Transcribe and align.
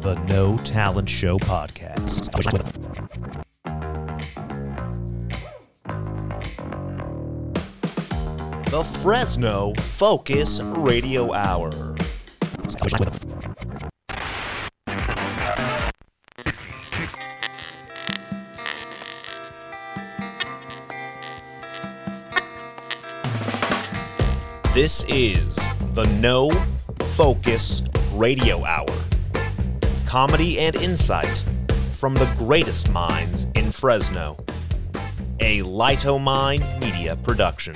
the 0.00 0.14
No 0.28 0.56
Talent 0.58 1.10
Show 1.10 1.38
podcast. 1.38 2.30
The 8.70 8.84
Fresno 9.00 9.74
Focus 9.74 10.60
Radio 10.62 11.32
Hour. 11.32 11.70
This 24.74 25.04
is 25.08 25.56
the 25.94 26.04
No 26.20 26.50
Focus 27.16 27.82
Radio 28.12 28.64
Hour. 28.64 28.87
Comedy 30.08 30.58
and 30.58 30.74
insight 30.76 31.44
from 31.92 32.14
the 32.14 32.24
greatest 32.38 32.88
minds 32.88 33.46
in 33.54 33.70
Fresno. 33.70 34.38
A 35.40 35.60
Lightomine 35.60 36.80
Media 36.80 37.14
production. 37.16 37.74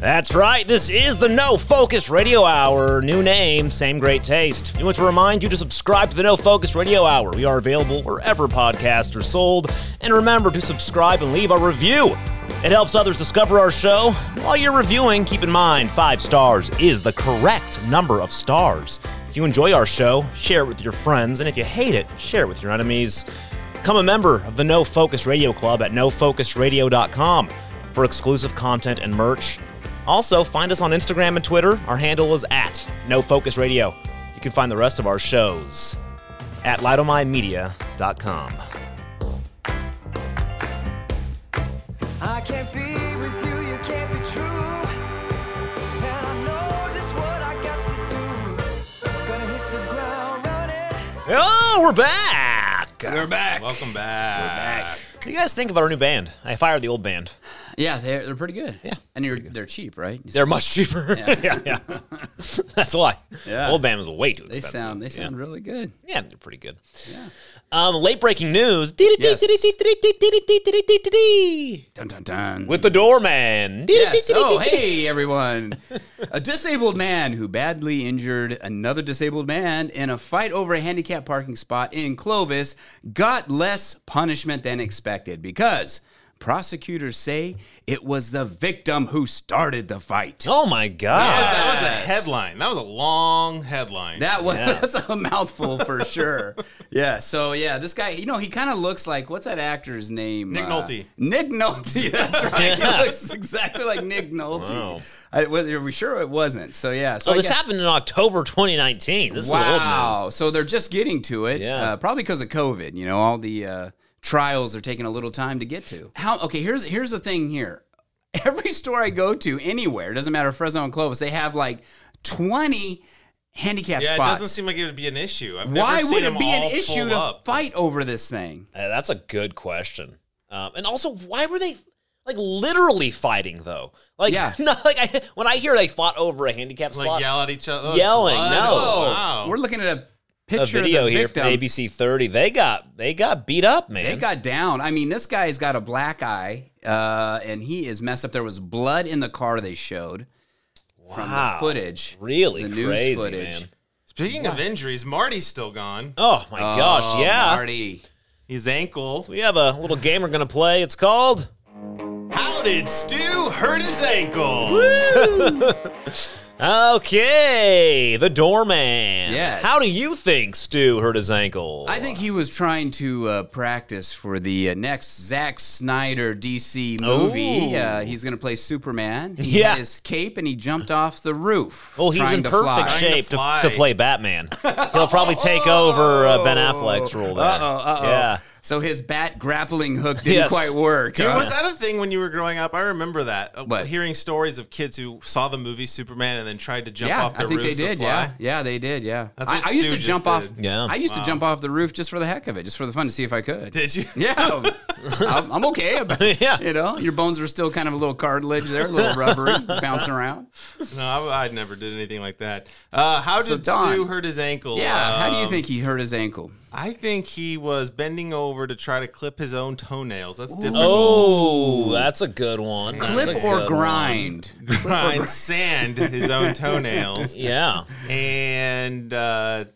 That's 0.00 0.34
right, 0.34 0.68
this 0.68 0.90
is 0.90 1.16
the 1.16 1.30
No 1.30 1.56
Focus 1.56 2.10
Radio 2.10 2.44
Hour. 2.44 3.00
New 3.00 3.22
name, 3.22 3.70
same 3.70 3.98
great 3.98 4.22
taste. 4.22 4.76
We 4.76 4.84
want 4.84 4.96
to 4.96 5.04
remind 5.06 5.42
you 5.42 5.48
to 5.48 5.56
subscribe 5.56 6.10
to 6.10 6.16
the 6.16 6.24
No 6.24 6.36
Focus 6.36 6.74
Radio 6.74 7.06
Hour. 7.06 7.30
We 7.30 7.46
are 7.46 7.56
available 7.56 8.02
wherever 8.02 8.46
podcasts 8.46 9.16
are 9.16 9.22
sold. 9.22 9.72
And 10.02 10.12
remember 10.12 10.50
to 10.50 10.60
subscribe 10.60 11.22
and 11.22 11.32
leave 11.32 11.52
a 11.52 11.58
review. 11.58 12.14
It 12.62 12.72
helps 12.72 12.94
others 12.94 13.16
discover 13.16 13.58
our 13.58 13.70
show. 13.70 14.12
While 14.42 14.58
you're 14.58 14.76
reviewing, 14.76 15.24
keep 15.24 15.42
in 15.42 15.50
mind 15.50 15.90
five 15.90 16.20
stars 16.20 16.68
is 16.78 17.02
the 17.02 17.14
correct 17.14 17.82
number 17.86 18.20
of 18.20 18.30
stars. 18.30 19.00
If 19.36 19.38
you 19.38 19.44
enjoy 19.44 19.74
our 19.74 19.84
show, 19.84 20.24
share 20.34 20.62
it 20.62 20.66
with 20.66 20.80
your 20.80 20.92
friends, 20.94 21.40
and 21.40 21.48
if 21.48 21.58
you 21.58 21.64
hate 21.64 21.94
it, 21.94 22.06
share 22.18 22.44
it 22.44 22.48
with 22.48 22.62
your 22.62 22.72
enemies. 22.72 23.26
Become 23.74 23.98
a 23.98 24.02
member 24.02 24.36
of 24.46 24.56
the 24.56 24.64
No 24.64 24.82
Focus 24.82 25.26
Radio 25.26 25.52
Club 25.52 25.82
at 25.82 25.92
nofocusradio.com 25.92 27.50
for 27.92 28.06
exclusive 28.06 28.54
content 28.54 29.00
and 29.00 29.14
merch. 29.14 29.58
Also, 30.06 30.42
find 30.42 30.72
us 30.72 30.80
on 30.80 30.92
Instagram 30.92 31.36
and 31.36 31.44
Twitter. 31.44 31.78
Our 31.86 31.98
handle 31.98 32.32
is 32.32 32.46
at 32.50 32.88
No 33.08 33.20
Focus 33.20 33.58
Radio. 33.58 33.94
You 34.34 34.40
can 34.40 34.52
find 34.52 34.72
the 34.72 34.76
rest 34.78 34.98
of 34.98 35.06
our 35.06 35.18
shows 35.18 35.96
at 36.64 36.80
lightomymedia.com. 36.80 38.54
Oh, 51.28 51.80
we're 51.82 51.92
back! 51.92 53.02
We're 53.02 53.26
back. 53.26 53.60
Welcome 53.60 53.92
back. 53.92 54.40
We're 54.40 54.46
back. 54.46 54.98
What 55.14 55.24
do 55.24 55.30
you 55.30 55.36
guys 55.36 55.54
think 55.54 55.72
about 55.72 55.82
our 55.82 55.88
new 55.88 55.96
band? 55.96 56.30
I 56.44 56.54
fired 56.54 56.82
the 56.82 56.88
old 56.88 57.02
band. 57.02 57.32
Yeah, 57.76 57.98
they're, 57.98 58.24
they're 58.24 58.36
pretty 58.36 58.54
good. 58.54 58.78
Yeah, 58.82 58.94
and 59.14 59.24
you're, 59.24 59.38
they're 59.38 59.66
cheap, 59.66 59.98
right? 59.98 60.20
They're 60.24 60.46
much 60.46 60.70
cheaper. 60.70 61.14
Yeah, 61.42 61.58
yeah. 61.64 61.78
That's 62.74 62.94
why. 62.94 63.16
Yeah. 63.46 63.70
Old 63.70 63.82
band 63.82 64.00
was 64.00 64.08
way 64.08 64.32
too 64.32 64.44
They 64.44 64.58
expensive. 64.58 64.80
sound 64.80 65.02
they 65.02 65.08
sound 65.08 65.36
really 65.36 65.60
good. 65.60 65.90
Yeah, 66.06 66.22
they're 66.22 66.38
pretty 66.38 66.58
good. 66.58 66.76
Yeah. 67.10 67.26
Um, 67.72 67.96
late 67.96 68.20
breaking 68.20 68.52
news. 68.52 68.92
Yes. 68.98 69.40
Dun 71.94 72.08
dun 72.08 72.22
dun. 72.22 72.66
With 72.66 72.82
the 72.82 72.90
doorman. 72.90 73.86
Yes. 73.88 74.30
Oh, 74.34 74.58
hey 74.58 75.08
everyone! 75.08 75.74
a 76.30 76.40
disabled 76.40 76.96
man 76.96 77.32
who 77.32 77.48
badly 77.48 78.06
injured 78.06 78.58
another 78.62 79.02
disabled 79.02 79.46
man 79.46 79.90
in 79.90 80.10
a 80.10 80.18
fight 80.18 80.52
over 80.52 80.74
a 80.74 80.80
handicap 80.80 81.24
parking 81.24 81.56
spot 81.56 81.92
in 81.92 82.16
Clovis 82.16 82.76
got 83.12 83.50
less 83.50 83.96
punishment 84.06 84.62
than 84.62 84.78
expected 84.80 85.42
because 85.42 86.00
prosecutors 86.38 87.16
say 87.16 87.56
it 87.86 88.04
was 88.04 88.30
the 88.30 88.44
victim 88.44 89.06
who 89.06 89.26
started 89.26 89.88
the 89.88 89.98
fight. 89.98 90.46
Oh 90.48 90.66
my 90.66 90.88
god. 90.88 91.52
That 91.52 91.66
was 91.66 91.82
a 91.82 92.08
headline. 92.08 92.58
That 92.58 92.68
was 92.68 92.78
a 92.78 92.82
long 92.88 93.62
headline. 93.62 94.20
That 94.20 94.44
was 94.44 94.56
Yeah. 94.56 94.74
that's 94.74 94.94
a 95.08 95.16
mouthful 95.16 95.78
for 95.80 96.04
sure. 96.04 96.54
yeah. 96.90 97.18
So 97.18 97.52
yeah, 97.52 97.78
this 97.78 97.94
guy, 97.94 98.10
you 98.10 98.26
know, 98.26 98.38
he 98.38 98.48
kind 98.48 98.70
of 98.70 98.78
looks 98.78 99.06
like 99.06 99.28
what's 99.30 99.44
that 99.44 99.58
actor's 99.58 100.10
name? 100.10 100.52
Nick 100.52 100.64
Uh, 100.64 100.68
Nolte. 100.82 101.04
Nick 101.16 101.48
Nolte. 101.50 102.10
That's 102.12 102.44
right. 102.52 102.78
Yeah. 102.78 102.98
He 102.98 103.02
looks 103.04 103.30
exactly 103.30 103.84
like 103.84 104.04
Nick 104.04 104.30
Nolte. 104.30 104.70
Wow. 104.70 105.00
I, 105.32 105.46
was, 105.46 105.68
are 105.68 105.80
we 105.80 105.92
sure 105.92 106.20
it 106.20 106.28
wasn't? 106.30 106.74
So 106.74 106.92
yeah. 106.92 107.18
So 107.18 107.24
So 107.26 107.32
I 107.32 107.36
this 107.36 107.48
guess- 107.48 107.56
happened 107.56 107.80
in 107.80 107.86
October 107.86 108.44
2019. 108.44 109.34
This 109.34 109.44
is 109.46 109.50
old 109.50 109.58
Wow. 109.60 110.24
news. 110.24 110.34
So 110.34 110.50
they're 110.50 110.64
just 110.64 110.90
getting 110.90 111.22
to 111.22 111.46
it. 111.46 111.60
Yeah. 111.60 111.92
Uh, 111.92 111.96
probably 111.96 112.22
because 112.22 112.40
of 112.40 112.48
COVID. 112.48 112.94
You 112.94 113.04
know, 113.06 113.18
all 113.18 113.38
the 113.38 113.66
uh, 113.66 113.90
trials 114.22 114.74
are 114.76 114.80
taking 114.80 115.06
a 115.06 115.10
little 115.10 115.30
time 115.30 115.58
to 115.60 115.64
get 115.66 115.86
to. 115.86 116.10
How? 116.14 116.38
Okay. 116.40 116.62
Here's 116.62 116.84
here's 116.84 117.10
the 117.10 117.18
thing 117.20 117.48
here. 117.50 117.82
Every 118.44 118.70
store 118.70 119.02
I 119.02 119.10
go 119.10 119.34
to 119.34 119.58
anywhere, 119.62 120.12
doesn't 120.14 120.32
matter 120.32 120.52
Fresno 120.52 120.84
and 120.84 120.92
Clovis, 120.92 121.18
they 121.18 121.30
have 121.30 121.54
like 121.54 121.84
20 122.24 123.02
handicap 123.54 124.02
yeah, 124.02 124.14
it 124.14 124.18
doesn't 124.18 124.48
seem 124.48 124.66
like 124.66 124.76
it 124.76 124.84
would 124.84 124.96
be 124.96 125.06
an 125.08 125.16
issue. 125.16 125.56
I've 125.58 125.70
Why 125.72 125.96
never 125.96 126.00
seen 126.06 126.14
would 126.14 126.24
it 126.34 126.38
be 126.38 126.50
an 126.50 126.62
issue 126.64 127.08
to 127.08 127.16
up. 127.16 127.44
fight 127.46 127.72
over 127.74 128.04
this 128.04 128.28
thing? 128.28 128.66
Uh, 128.74 128.88
that's 128.88 129.08
a 129.08 129.14
good 129.14 129.54
question. 129.54 130.18
Um, 130.50 130.72
and 130.76 130.84
also, 130.86 131.14
why 131.14 131.46
were 131.46 131.58
they 131.58 131.76
like 132.26 132.36
literally 132.36 133.10
fighting 133.10 133.62
though? 133.64 133.92
Like, 134.18 134.34
Yeah. 134.34 134.52
not 134.58 134.84
like 134.84 134.98
I, 134.98 135.22
when 135.34 135.46
I 135.46 135.56
hear 135.56 135.74
they 135.74 135.88
fought 135.88 136.18
over 136.18 136.46
a 136.46 136.52
handicap 136.52 136.92
spot, 136.92 137.06
Like 137.06 137.20
yell 137.22 137.40
at 137.40 137.48
each 137.50 137.68
other. 137.68 137.96
Yelling, 137.96 138.34
blood. 138.34 138.50
no. 138.50 138.66
Oh, 138.68 139.06
wow. 139.06 139.46
We're 139.48 139.56
looking 139.56 139.80
at 139.80 139.96
a 139.96 140.06
a 140.52 140.66
video 140.66 141.00
of 141.00 141.06
the 141.06 141.10
here 141.10 141.28
victim. 141.28 141.42
from 141.44 141.52
ABC 141.52 141.90
30. 141.90 142.28
They 142.28 142.50
got 142.50 142.96
they 142.96 143.14
got 143.14 143.46
beat 143.46 143.64
up, 143.64 143.90
man. 143.90 144.04
They 144.04 144.16
got 144.16 144.42
down. 144.42 144.80
I 144.80 144.90
mean, 144.90 145.08
this 145.08 145.26
guy's 145.26 145.58
got 145.58 145.74
a 145.76 145.80
black 145.80 146.22
eye, 146.22 146.70
uh, 146.84 147.40
and 147.44 147.62
he 147.62 147.86
is 147.86 148.00
messed 148.00 148.24
up. 148.24 148.32
There 148.32 148.44
was 148.44 148.60
blood 148.60 149.06
in 149.06 149.20
the 149.20 149.28
car 149.28 149.60
they 149.60 149.74
showed 149.74 150.26
from 151.14 151.30
the 151.30 151.56
footage. 151.60 152.16
really 152.20 152.62
the 152.62 152.68
news 152.68 152.86
crazy, 152.86 153.14
footage. 153.16 153.60
man. 153.60 153.68
Speaking 154.06 154.46
of 154.46 154.58
injuries, 154.58 155.04
Marty's 155.04 155.46
still 155.46 155.70
gone. 155.70 156.14
Oh 156.16 156.46
my 156.50 156.58
gosh, 156.60 157.04
Oh, 157.06 157.20
yeah. 157.20 157.54
Marty. 157.54 158.02
His 158.48 158.66
ankle. 158.68 159.26
We 159.28 159.40
have 159.40 159.56
a 159.56 159.72
little 159.72 159.96
game 159.96 160.22
we're 160.22 160.28
gonna 160.28 160.46
play. 160.46 160.82
It's 160.82 160.94
called 160.96 161.48
How 162.30 162.62
did 162.62 162.88
Stu 162.88 163.50
hurt 163.50 163.78
his 163.82 164.02
ankle? 164.04 164.80
Okay, 166.58 168.16
the 168.16 168.30
doorman. 168.30 169.32
Yes. 169.32 169.62
How 169.62 169.78
do 169.78 169.90
you 169.90 170.16
think 170.16 170.56
Stu 170.56 170.98
hurt 171.00 171.14
his 171.16 171.30
ankle? 171.30 171.84
I 171.88 172.00
think 172.00 172.16
he 172.16 172.30
was 172.30 172.48
trying 172.48 172.90
to 172.92 173.28
uh, 173.28 173.42
practice 173.44 174.14
for 174.14 174.40
the 174.40 174.70
uh, 174.70 174.74
next 174.74 175.20
Zack 175.20 175.60
Snyder 175.60 176.34
DC 176.34 177.00
movie. 177.00 177.76
Uh, 177.76 178.00
he's 178.00 178.22
going 178.24 178.32
to 178.32 178.38
play 178.40 178.56
Superman. 178.56 179.36
He 179.36 179.60
Yeah. 179.60 179.70
had 179.70 179.78
his 179.78 180.00
cape 180.00 180.38
and 180.38 180.46
he 180.46 180.56
jumped 180.56 180.90
off 180.90 181.22
the 181.22 181.34
roof. 181.34 181.96
Well, 181.98 182.10
he's 182.10 182.30
in 182.32 182.42
to 182.44 182.50
perfect 182.50 182.90
fly. 182.90 182.98
shape 182.98 183.24
to 183.26 183.36
to, 183.36 183.58
to 183.68 183.70
play 183.76 183.92
Batman. 183.92 184.48
He'll 184.92 185.08
probably 185.08 185.34
take 185.36 185.66
over 185.66 186.26
uh, 186.26 186.42
Ben 186.42 186.56
Affleck's 186.56 187.14
role 187.14 187.34
there. 187.34 187.44
Uh-oh, 187.44 187.76
uh-oh. 187.84 188.02
Yeah. 188.04 188.38
So 188.66 188.80
his 188.80 189.00
bat 189.00 189.38
grappling 189.38 189.94
hook 189.94 190.16
didn't 190.24 190.32
Yes. 190.32 190.48
quite 190.48 190.70
work. 190.72 191.14
Dude, 191.14 191.26
huh? 191.26 191.36
was 191.38 191.50
that 191.50 191.64
a 191.66 191.70
thing 191.72 192.00
when 192.00 192.10
you 192.10 192.18
were 192.18 192.30
growing 192.30 192.58
up? 192.58 192.74
I 192.74 192.80
remember 192.80 193.22
that. 193.22 193.56
Uh, 193.56 193.64
What? 193.64 193.86
Hearing 193.86 194.12
stories 194.12 194.58
of 194.58 194.70
kids 194.70 194.96
who 194.96 195.20
saw 195.22 195.46
the 195.46 195.56
movie 195.56 195.86
Superman 195.86 196.38
and 196.38 196.48
then 196.48 196.58
tried 196.58 196.86
to 196.86 196.90
jump 196.90 197.10
yeah, 197.10 197.24
off 197.26 197.34
I 197.36 197.38
their 197.38 197.46
think 197.48 197.60
they 197.60 197.66
roofs 197.68 197.76
to 197.78 197.86
did. 197.86 197.98
fly. 197.98 198.06
Yeah, 198.08 198.30
yeah, 198.40 198.62
they 198.64 198.80
did. 198.80 199.04
Yeah, 199.04 199.28
That's 199.36 199.52
I, 199.52 199.56
what 199.58 199.66
I 199.68 199.70
used 199.70 199.90
to 199.90 199.94
just 199.98 200.06
jump 200.08 200.26
off. 200.26 200.48
did. 200.56 200.64
Yeah. 200.64 200.84
I 200.90 200.96
used 200.96 201.14
to 201.14 201.22
jump 201.22 201.44
off 201.44 201.60
the 201.60 201.70
roof 201.70 201.92
just 201.92 202.10
for 202.10 202.18
the 202.18 202.26
heck 202.26 202.48
of 202.48 202.56
it, 202.56 202.64
just 202.64 202.76
for 202.76 202.86
the 202.86 202.92
fun 202.92 203.06
to 203.06 203.12
see 203.12 203.22
if 203.22 203.32
I 203.32 203.40
could. 203.40 203.70
Did 203.70 203.94
you? 203.94 204.04
Yeah, 204.16 204.34
I'm, 205.20 205.52
I'm 205.52 205.64
okay. 205.66 205.98
about- 205.98 206.20
it. 206.20 206.40
Yeah. 206.40 206.58
you 206.60 206.72
know, 206.72 206.98
your 206.98 207.12
bones 207.12 207.40
are 207.40 207.46
still 207.46 207.70
kind 207.70 207.86
of 207.86 207.94
a 207.94 207.96
little 207.96 208.16
cartilage 208.16 208.64
there, 208.64 208.86
a 208.86 208.88
little 208.88 209.14
rubbery, 209.14 209.54
bouncing 209.80 210.12
around. 210.12 210.48
No, 210.96 211.02
I, 211.28 211.44
I 211.44 211.48
never 211.52 211.76
did 211.76 211.92
anything 211.94 212.20
like 212.20 212.38
that. 212.38 212.66
Uh, 212.92 213.22
how 213.22 213.38
So, 213.42 213.54
did 213.54 213.64
Don- 213.64 213.92
Stu 213.92 214.06
hurt 214.06 214.24
his 214.24 214.40
ankle? 214.40 214.76
Yeah, 214.76 215.20
how 215.20 215.30
do 215.30 215.36
you 215.36 215.44
Um, 215.44 215.50
think 215.50 215.66
he 215.66 215.78
hurt 215.78 216.00
his 216.00 216.12
ankle? 216.12 216.50
I 216.72 216.92
think 216.92 217.26
he 217.26 217.56
was 217.56 217.90
bending 217.90 218.32
over 218.34 218.66
to 218.66 218.74
try 218.74 219.00
to 219.00 219.06
clip 219.06 219.38
his 219.38 219.54
own 219.54 219.76
toenails. 219.76 220.36
That's 220.36 220.54
difficult. 220.56 220.82
Oh, 220.84 221.92
that's 221.92 222.20
a 222.20 222.28
good 222.28 222.60
one. 222.60 222.98
That's 222.98 223.10
a 223.26 223.32
Clip 223.32 223.44
or 223.44 223.58
good 223.60 223.68
grind? 223.68 224.52
grind 224.82 225.28
sand 225.28 225.96
his 225.98 226.30
own 226.30 226.54
toenails. 226.54 227.34
Yeah. 227.46 227.84
and 228.10 229.12
uh, 229.14 229.66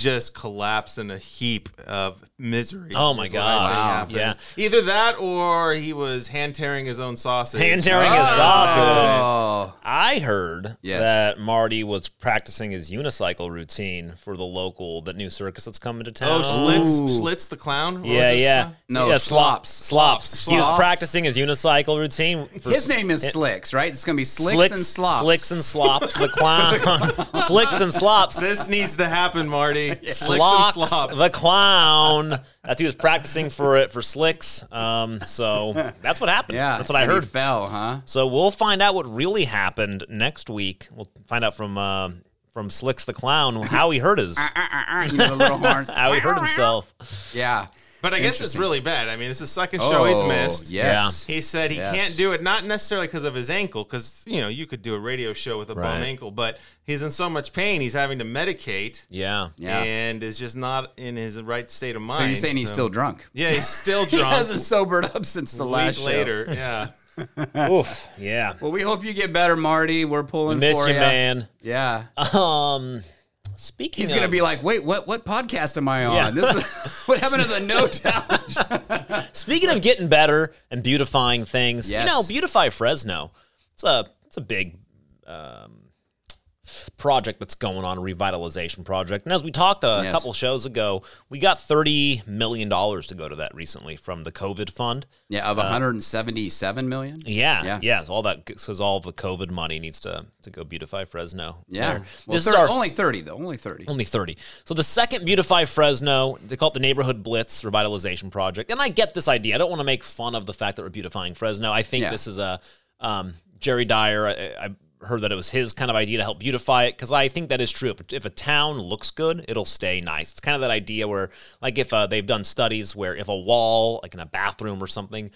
just 0.00 0.34
collapsed 0.34 0.98
in 0.98 1.10
a 1.10 1.18
heap 1.18 1.68
of 1.86 2.22
misery. 2.38 2.90
Oh 2.94 3.14
my 3.14 3.24
is 3.26 3.32
what 3.32 3.42
I 3.42 3.44
God. 3.44 4.10
Wow. 4.10 4.16
Yeah. 4.16 4.34
Either 4.56 4.82
that 4.82 5.18
or 5.18 5.72
he 5.74 5.92
was 5.92 6.28
hand 6.28 6.54
tearing 6.54 6.86
his 6.86 7.00
own 7.00 7.16
sausage. 7.16 7.60
Hand 7.60 7.82
tearing 7.82 8.10
his 8.12 8.20
Oh. 8.30 8.36
sausage. 8.36 8.88
Oh, 8.88 9.72
I 9.84 10.06
I 10.06 10.18
heard 10.20 10.76
Yes. 10.82 11.00
that 11.00 11.40
Marty 11.40 11.82
was 11.82 12.08
practicing 12.08 12.70
his 12.70 12.90
unicycle 12.92 13.50
routine 13.50 14.12
for 14.16 14.36
the 14.36 14.44
local, 14.44 15.00
that 15.02 15.16
new 15.16 15.28
circus 15.30 15.64
that's 15.64 15.78
coming 15.80 16.04
to 16.04 16.12
town. 16.12 16.42
Oh, 16.44 16.58
Slits, 16.58 16.98
Ooh. 17.00 17.08
Slits 17.08 17.48
the 17.48 17.56
clown. 17.56 18.02
What 18.02 18.10
yeah, 18.10 18.30
his 18.32 18.42
yeah. 18.42 18.62
name? 18.64 18.72
No, 18.88 19.08
yeah, 19.08 19.18
Slops. 19.18 19.68
Slops. 19.70 20.46
He 20.46 20.54
was 20.56 20.76
practicing 20.78 21.24
his 21.24 21.36
unicycle 21.36 21.98
routine. 21.98 22.46
For 22.60 22.70
His 22.70 22.88
name 22.88 23.10
is 23.10 23.22
Slicks, 23.28 23.74
right? 23.74 23.88
It's 23.88 24.04
gonna 24.04 24.16
be 24.16 24.24
Slicks, 24.24 24.70
and 24.72 24.80
Slops. 24.80 25.20
Slicks 25.22 25.50
and 25.50 25.62
Slops, 25.64 26.14
the 26.14 26.28
clown. 26.28 27.10
Slicks 27.34 27.80
and 27.80 27.92
Slops. 27.92 28.38
This 28.38 28.68
needs 28.68 28.96
to 28.98 29.06
happen, 29.06 29.48
Marty. 29.48 29.85
Slicks 30.02 30.22
and 30.22 30.36
Slocks, 30.38 30.90
slop. 30.90 31.10
the 31.16 31.30
clown. 31.30 32.40
That's 32.64 32.80
he 32.80 32.84
was 32.86 32.94
practicing 32.94 33.50
for 33.50 33.76
it 33.76 33.90
for 33.90 34.02
Slicks. 34.02 34.64
Um, 34.72 35.20
so 35.20 35.72
that's 36.02 36.20
what 36.20 36.28
happened. 36.28 36.56
Yeah, 36.56 36.76
that's 36.76 36.88
what 36.88 36.96
I 36.96 37.02
and 37.02 37.10
he 37.10 37.14
heard. 37.16 37.28
fell, 37.28 37.68
huh? 37.68 38.00
So 38.04 38.26
we'll 38.26 38.50
find 38.50 38.82
out 38.82 38.94
what 38.94 39.06
really 39.12 39.44
happened 39.44 40.04
next 40.08 40.50
week. 40.50 40.88
We'll 40.92 41.08
find 41.26 41.44
out 41.44 41.54
from 41.56 41.78
uh, 41.78 42.10
from 42.52 42.70
Slicks 42.70 43.04
the 43.04 43.12
clown 43.14 43.62
how 43.62 43.90
he 43.90 43.98
hurt 43.98 44.18
his 44.18 44.38
you 45.10 45.18
know, 45.18 45.28
the 45.28 45.36
little 45.36 45.58
horns. 45.58 45.88
how 45.88 46.12
he 46.12 46.20
hurt 46.20 46.38
himself. 46.38 46.92
Yeah. 47.34 47.66
But 48.06 48.14
I 48.14 48.20
guess 48.20 48.40
it's 48.40 48.54
really 48.54 48.78
bad. 48.78 49.08
I 49.08 49.16
mean, 49.16 49.30
it's 49.32 49.40
the 49.40 49.48
second 49.48 49.80
show 49.80 50.04
he's 50.04 50.18
Oh, 50.18 50.28
missed. 50.28 50.70
Yes. 50.70 51.24
He 51.26 51.40
said 51.40 51.72
he 51.72 51.78
Yes. 51.78 51.92
can't 51.92 52.16
do 52.16 52.30
it, 52.30 52.40
not 52.40 52.64
necessarily 52.64 53.08
because 53.08 53.24
of 53.24 53.34
his 53.34 53.50
ankle, 53.50 53.82
because 53.82 54.22
you 54.28 54.40
know 54.40 54.46
you 54.46 54.64
could 54.64 54.80
do 54.80 54.94
a 54.94 54.98
radio 54.98 55.32
show 55.32 55.58
with 55.58 55.70
a 55.70 55.74
Right. 55.74 55.94
bum 55.94 56.02
ankle, 56.04 56.30
but 56.30 56.58
he's 56.84 57.02
in 57.02 57.10
so 57.10 57.28
much 57.28 57.52
pain, 57.52 57.80
he's 57.80 57.94
having 57.94 58.20
to 58.20 58.24
medicate, 58.24 59.04
Yeah. 59.10 59.48
Yeah. 59.56 59.82
and 59.82 60.22
is 60.22 60.38
just 60.38 60.54
not 60.54 60.92
in 60.96 61.16
his 61.16 61.42
right 61.42 61.68
state 61.68 61.96
of 61.96 62.02
mind. 62.02 62.18
So 62.18 62.24
you're 62.26 62.36
saying 62.36 62.56
he's 62.58 62.68
So- 62.68 62.74
still 62.74 62.88
drunk? 62.90 63.26
Yeah, 63.32 63.50
he's 63.50 63.66
still 63.66 64.04
drunk. 64.04 64.10
He 64.10 64.16
drunk. 64.18 64.34
hasn't 64.36 64.60
sobered 64.60 65.04
up 65.06 65.26
since 65.26 65.54
the 65.54 65.64
a 65.64 65.64
last 65.64 65.98
week 65.98 66.04
show. 66.06 66.12
later. 66.12 66.46
Yeah. 66.54 66.86
Oof. 67.70 68.08
Yeah. 68.18 68.52
Well, 68.60 68.70
we 68.70 68.82
hope 68.82 69.02
you 69.02 69.14
get 69.14 69.32
better, 69.32 69.56
Marty. 69.56 70.04
We're 70.04 70.22
pulling 70.22 70.58
Miss 70.60 70.76
for 70.78 70.86
you, 70.88 70.94
ya. 70.94 71.00
man. 71.00 71.48
Yeah. 71.62 72.04
Um, 72.34 73.02
speaking, 73.56 74.02
He's 74.02 74.10
of, 74.12 74.16
gonna 74.16 74.28
be 74.28 74.40
like, 74.42 74.62
wait, 74.62 74.84
what? 74.84 75.06
What 75.06 75.24
podcast 75.24 75.76
am 75.76 75.88
I 75.88 76.04
on? 76.06 76.14
Yeah. 76.16 76.30
This 76.30 76.54
is 76.54 77.02
what 77.06 77.20
happened 77.20 77.42
to 77.42 77.48
the 77.48 77.60
no 77.60 77.86
challenge. 77.86 79.26
Speaking 79.32 79.70
of 79.70 79.82
getting 79.82 80.08
better 80.08 80.54
and 80.70 80.82
beautifying 80.82 81.44
things, 81.44 81.90
Yes. 81.90 82.04
you 82.04 82.10
know, 82.10 82.22
beautify 82.26 82.70
Fresno. 82.70 83.32
It's 83.74 83.84
a 83.84 84.06
it's 84.26 84.36
a 84.36 84.40
big 84.40 84.76
um, 85.26 85.78
project 86.96 87.38
that's 87.40 87.54
going 87.54 87.84
on, 87.84 87.98
a 87.98 88.00
revitalization 88.00 88.84
project. 88.84 89.24
And 89.24 89.32
as 89.32 89.42
we 89.42 89.50
talked 89.50 89.84
a 89.84 90.00
Yes. 90.04 90.12
couple 90.12 90.32
shows 90.32 90.66
ago, 90.66 91.02
we 91.28 91.38
got 91.38 91.58
thirty 91.58 92.22
million 92.26 92.68
dollars 92.68 93.06
to 93.08 93.14
go 93.14 93.28
to 93.28 93.36
that 93.36 93.54
recently 93.54 93.96
from 93.96 94.24
the 94.24 94.32
COVID 94.32 94.70
fund. 94.70 95.06
yeah, 95.28 95.50
of 95.50 95.58
177 95.58 96.88
million. 96.88 97.18
Yeah, 97.26 97.64
Yeah. 97.64 97.78
yeah, 97.82 98.04
so 98.04 98.12
all 98.12 98.22
that 98.22 98.44
because 98.44 98.80
all 98.80 99.00
the 99.00 99.12
COVID 99.12 99.50
money 99.50 99.78
needs 99.78 100.00
to 100.00 100.26
to 100.42 100.50
go 100.50 100.62
beautify 100.64 101.04
Fresno. 101.04 101.64
Yeah. 101.68 101.98
Well, 102.26 102.34
this 102.36 102.44
thir- 102.44 102.50
is 102.50 102.56
our 102.56 102.68
only 102.68 102.88
30 102.90 103.22
though. 103.22 103.34
Only 103.34 103.56
30. 103.56 103.84
only 103.88 104.04
30. 104.04 104.36
So 104.64 104.74
the 104.74 104.84
second 104.84 105.24
Beautify 105.24 105.64
Fresno, 105.64 106.36
they 106.46 106.56
call 106.56 106.68
it 106.68 106.74
the 106.74 106.80
Neighborhood 106.80 107.22
Blitz 107.22 107.62
Revitalization 107.62 108.30
Project. 108.30 108.70
And 108.70 108.80
I 108.80 108.88
get 108.88 109.14
this 109.14 109.26
idea. 109.28 109.54
I 109.56 109.58
don't 109.58 109.70
want 109.70 109.80
to 109.80 109.84
make 109.84 110.04
fun 110.04 110.34
of 110.34 110.46
the 110.46 110.54
fact 110.54 110.76
that 110.76 110.82
we're 110.82 110.88
beautifying 110.90 111.34
Fresno. 111.34 111.72
I 111.72 111.82
think 111.82 112.02
Yeah. 112.02 112.10
this 112.10 112.26
is 112.26 112.38
a 112.38 112.60
um, 113.00 113.34
Jerry 113.58 113.84
Dyer. 113.84 114.26
I, 114.28 114.64
I 114.66 114.68
heard 115.06 115.22
that 115.22 115.32
it 115.32 115.36
was 115.36 115.50
his 115.50 115.72
kind 115.72 115.90
of 115.90 115.96
idea 115.96 116.18
to 116.18 116.24
help 116.24 116.38
beautify 116.38 116.84
it 116.84 116.96
because 116.96 117.12
I 117.12 117.28
think 117.28 117.48
that 117.48 117.60
is 117.60 117.70
true. 117.70 117.90
If, 117.90 118.12
if 118.12 118.24
a 118.24 118.30
town 118.30 118.78
looks 118.78 119.10
good, 119.10 119.44
it'll 119.48 119.64
stay 119.64 120.00
nice. 120.00 120.30
It's 120.32 120.40
kind 120.40 120.54
of 120.54 120.60
that 120.60 120.70
idea 120.70 121.08
where, 121.08 121.30
like, 121.60 121.78
if 121.78 121.92
uh, 121.92 122.06
they've 122.06 122.26
done 122.26 122.44
studies 122.44 122.94
where 122.94 123.14
if 123.16 123.28
a 123.28 123.36
wall, 123.36 124.00
like 124.02 124.14
in 124.14 124.20
a 124.20 124.26
bathroom 124.26 124.82
or 124.82 124.86
something, 124.86 125.30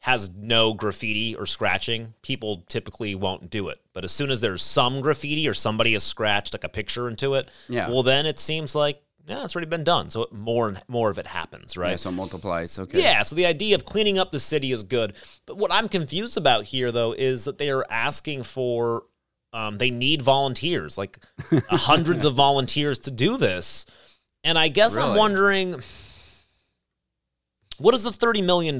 has 0.00 0.30
no 0.34 0.72
graffiti 0.72 1.34
or 1.36 1.44
scratching, 1.44 2.14
people 2.22 2.64
typically 2.68 3.14
won't 3.14 3.50
do 3.50 3.68
it. 3.68 3.78
But 3.92 4.04
as 4.04 4.12
soon 4.12 4.30
as 4.30 4.40
there's 4.40 4.62
some 4.62 5.02
graffiti 5.02 5.46
or 5.46 5.52
somebody 5.54 5.92
has 5.92 6.02
scratched 6.04 6.54
like 6.54 6.64
a 6.64 6.70
picture 6.70 7.06
into 7.08 7.34
it, 7.34 7.50
Yeah. 7.68 7.88
well 7.90 8.02
then 8.02 8.24
it 8.24 8.38
seems 8.38 8.74
like 8.74 9.02
yeah, 9.26 9.44
it's 9.44 9.54
already 9.54 9.68
been 9.68 9.84
done. 9.84 10.08
So 10.10 10.26
more 10.32 10.66
and 10.68 10.82
more 10.88 11.10
of 11.10 11.18
it 11.18 11.26
happens, 11.26 11.76
right? 11.76 11.90
Yeah, 11.90 11.96
so 11.96 12.10
multiplies. 12.10 12.78
Okay. 12.78 13.00
Yeah, 13.00 13.22
so 13.22 13.36
the 13.36 13.46
idea 13.46 13.76
of 13.76 13.84
cleaning 13.84 14.18
up 14.18 14.32
the 14.32 14.40
city 14.40 14.72
is 14.72 14.82
good. 14.82 15.12
But 15.46 15.56
what 15.58 15.70
I'm 15.70 15.88
confused 15.88 16.36
about 16.38 16.64
here, 16.64 16.90
though, 16.90 17.12
is 17.12 17.44
that 17.44 17.58
they 17.58 17.70
are 17.70 17.84
asking 17.90 18.42
for, 18.44 19.04
um, 19.52 19.78
they 19.78 19.90
need 19.90 20.22
volunteers, 20.22 20.96
like 20.96 21.18
hundreds 21.70 22.24
of 22.24 22.34
volunteers 22.34 22.98
to 23.00 23.10
do 23.10 23.36
this. 23.36 23.86
And 24.44 24.58
I 24.58 24.68
guess 24.68 24.96
I'm 24.96 25.16
wondering, 25.16 25.80
what 27.78 27.92
does 27.92 28.04
the 28.04 28.10
$30 28.10 28.44
million 28.44 28.78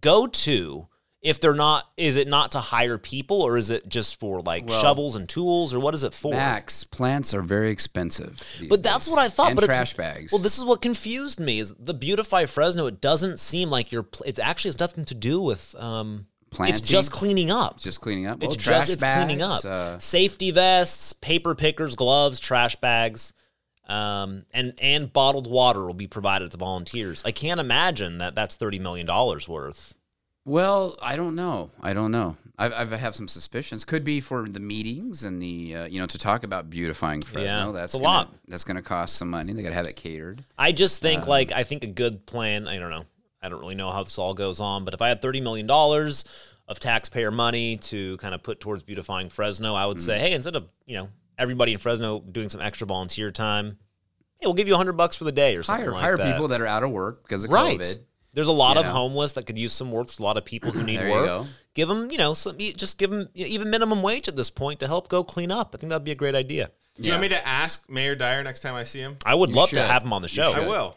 go 0.00 0.26
to? 0.26 0.86
If 1.22 1.38
they're 1.38 1.52
not, 1.52 1.86
is 1.98 2.16
it 2.16 2.28
not 2.28 2.52
to 2.52 2.60
hire 2.60 2.96
people 2.96 3.42
or 3.42 3.58
is 3.58 3.68
it 3.68 3.86
just 3.86 4.18
for 4.18 4.40
like 4.40 4.66
Well, 4.66 4.80
shovels 4.80 5.16
and 5.16 5.28
tools 5.28 5.74
or 5.74 5.80
what 5.80 5.92
is 5.92 6.02
it 6.02 6.14
for? 6.14 6.32
Max, 6.32 6.84
plants 6.84 7.34
are 7.34 7.42
very 7.42 7.70
expensive. 7.70 8.42
But 8.70 8.82
that's 8.82 9.04
days. 9.04 9.14
what 9.14 9.20
I 9.20 9.28
thought. 9.28 9.50
And 9.50 9.60
but 9.60 9.66
trash 9.66 9.90
it's, 9.90 9.92
bags. 9.98 10.32
Well, 10.32 10.40
this 10.40 10.56
is 10.56 10.64
what 10.64 10.80
confused 10.80 11.38
me: 11.38 11.60
is 11.60 11.74
the 11.78 11.92
beautify 11.92 12.46
Fresno. 12.46 12.86
It 12.86 13.02
doesn't 13.02 13.38
seem 13.38 13.68
like 13.68 13.92
you're. 13.92 14.08
actually 14.42 14.70
has 14.70 14.80
nothing 14.80 15.04
to 15.04 15.14
do 15.14 15.42
with. 15.42 15.74
Um, 15.78 16.24
it's 16.60 16.80
just 16.80 17.12
cleaning 17.12 17.50
up. 17.50 17.74
It's 17.74 17.84
just 17.84 18.00
cleaning 18.00 18.26
up. 18.26 18.42
it's 18.42 18.56
Well, 18.56 18.56
trash 18.56 18.80
just 18.82 18.92
it's 18.94 19.00
bags, 19.02 19.24
cleaning 19.24 19.42
up. 19.42 19.64
Uh, 19.64 19.98
Safety 19.98 20.50
vests, 20.50 21.12
paper 21.12 21.54
pickers, 21.54 21.94
gloves, 21.94 22.40
trash 22.40 22.76
bags, 22.76 23.32
um, 23.88 24.44
and 24.52 24.74
and 24.78 25.12
bottled 25.12 25.50
water 25.50 25.84
will 25.84 25.94
be 25.94 26.06
provided 26.06 26.50
to 26.50 26.56
volunteers. 26.56 27.22
I 27.24 27.32
can't 27.32 27.60
imagine 27.60 28.18
that 28.18 28.34
that's 28.34 28.56
thirty 28.56 28.78
million 28.78 29.06
dollars 29.06 29.48
worth. 29.48 29.96
well, 30.44 30.96
I 31.02 31.16
don't 31.16 31.34
know. 31.34 31.70
I 31.82 31.92
don't 31.92 32.10
know. 32.10 32.36
I, 32.58 32.82
I 32.82 32.84
have 32.84 33.14
some 33.14 33.26
suspicions. 33.26 33.86
Could 33.86 34.04
be 34.04 34.20
for 34.20 34.46
the 34.46 34.60
meetings 34.60 35.24
and 35.24 35.40
the 35.42 35.76
uh, 35.76 35.84
you 35.86 35.98
know 35.98 36.06
to 36.06 36.18
talk 36.18 36.44
about 36.44 36.68
beautifying 36.68 37.22
Fresno. 37.22 37.66
Yeah, 37.68 37.72
that's 37.72 37.94
a 37.94 37.96
gonna, 37.96 38.04
lot. 38.04 38.34
That's 38.48 38.64
going 38.64 38.76
to 38.76 38.82
cost 38.82 39.16
some 39.16 39.30
money. 39.30 39.54
They 39.54 39.62
got 39.62 39.70
to 39.70 39.74
have 39.74 39.86
it 39.86 39.96
catered. 39.96 40.44
I 40.58 40.72
just 40.72 41.00
think 41.00 41.22
Um, 41.22 41.28
like 41.28 41.52
I 41.52 41.62
think 41.64 41.84
a 41.84 41.88
good 41.88 42.26
plan. 42.26 42.68
I 42.68 42.78
don't 42.78 42.90
know. 42.90 43.04
I 43.42 43.48
don't 43.48 43.60
really 43.60 43.74
know 43.74 43.90
how 43.90 44.02
this 44.02 44.18
all 44.18 44.34
goes 44.34 44.60
on, 44.60 44.84
but 44.84 44.94
if 44.94 45.00
I 45.02 45.08
had 45.08 45.22
thirty 45.22 45.40
million 45.40 45.66
dollars 45.66 46.24
of 46.68 46.78
taxpayer 46.78 47.30
money 47.30 47.76
to 47.78 48.16
kind 48.18 48.34
of 48.34 48.42
put 48.42 48.60
towards 48.60 48.82
beautifying 48.82 49.28
Fresno, 49.28 49.74
I 49.74 49.86
would 49.86 49.96
Mm. 49.96 50.00
say, 50.02 50.18
hey, 50.18 50.32
instead 50.32 50.56
of 50.56 50.68
you 50.86 50.98
know 50.98 51.08
everybody 51.38 51.72
in 51.72 51.78
Fresno 51.78 52.20
doing 52.20 52.48
some 52.48 52.60
extra 52.60 52.86
volunteer 52.86 53.30
time, 53.30 53.78
hey, 54.36 54.46
we'll 54.46 54.54
give 54.54 54.68
you 54.68 54.74
a 54.74 54.76
hundred 54.76 54.92
bucks 54.94 55.16
for 55.16 55.24
the 55.24 55.32
day 55.32 55.56
or 55.56 55.62
something 55.62 55.84
Hire 55.84 55.92
like 55.92 56.00
hire 56.02 56.16
that. 56.16 56.32
people 56.32 56.48
that 56.48 56.60
are 56.60 56.66
out 56.66 56.82
of 56.84 56.90
work 56.90 57.22
because 57.22 57.44
of 57.44 57.50
right. 57.50 57.78
COVID. 57.78 57.98
There's 58.32 58.46
a 58.46 58.52
lot 58.52 58.74
you 58.76 58.80
of 58.82 58.86
know. 58.86 58.92
homeless 58.92 59.32
that 59.32 59.44
could 59.46 59.58
use 59.58 59.72
some 59.72 59.90
work. 59.90 60.06
There's 60.06 60.20
a 60.20 60.22
lot 60.22 60.36
of 60.36 60.44
people 60.44 60.70
who 60.70 60.82
need 60.84 61.00
work. 61.10 61.46
Give 61.74 61.88
them, 61.88 62.10
you 62.12 62.18
know, 62.18 62.34
some, 62.34 62.56
just 62.58 62.96
give 62.98 63.10
them 63.10 63.28
even 63.34 63.70
minimum 63.70 64.02
wage 64.02 64.28
at 64.28 64.36
this 64.36 64.50
point 64.50 64.78
to 64.80 64.86
help 64.86 65.08
go 65.08 65.24
clean 65.24 65.50
up. 65.50 65.74
I 65.74 65.78
think 65.78 65.90
that'd 65.90 66.04
be 66.04 66.12
a 66.12 66.16
great 66.16 66.36
idea. 66.36 66.70
Do 66.94 67.02
you 67.08 67.10
want 67.10 67.22
me 67.22 67.28
to 67.30 67.48
ask 67.48 67.88
Mayor 67.90 68.14
Dyer 68.14 68.44
next 68.44 68.60
time 68.60 68.74
I 68.74 68.84
see 68.84 69.00
him? 69.00 69.16
I 69.26 69.34
would 69.34 69.50
You 69.50 69.56
love 69.56 69.70
to 69.70 69.82
have 69.82 70.04
him 70.04 70.12
on 70.12 70.22
the 70.22 70.28
show. 70.28 70.52
I 70.54 70.60
will. 70.60 70.94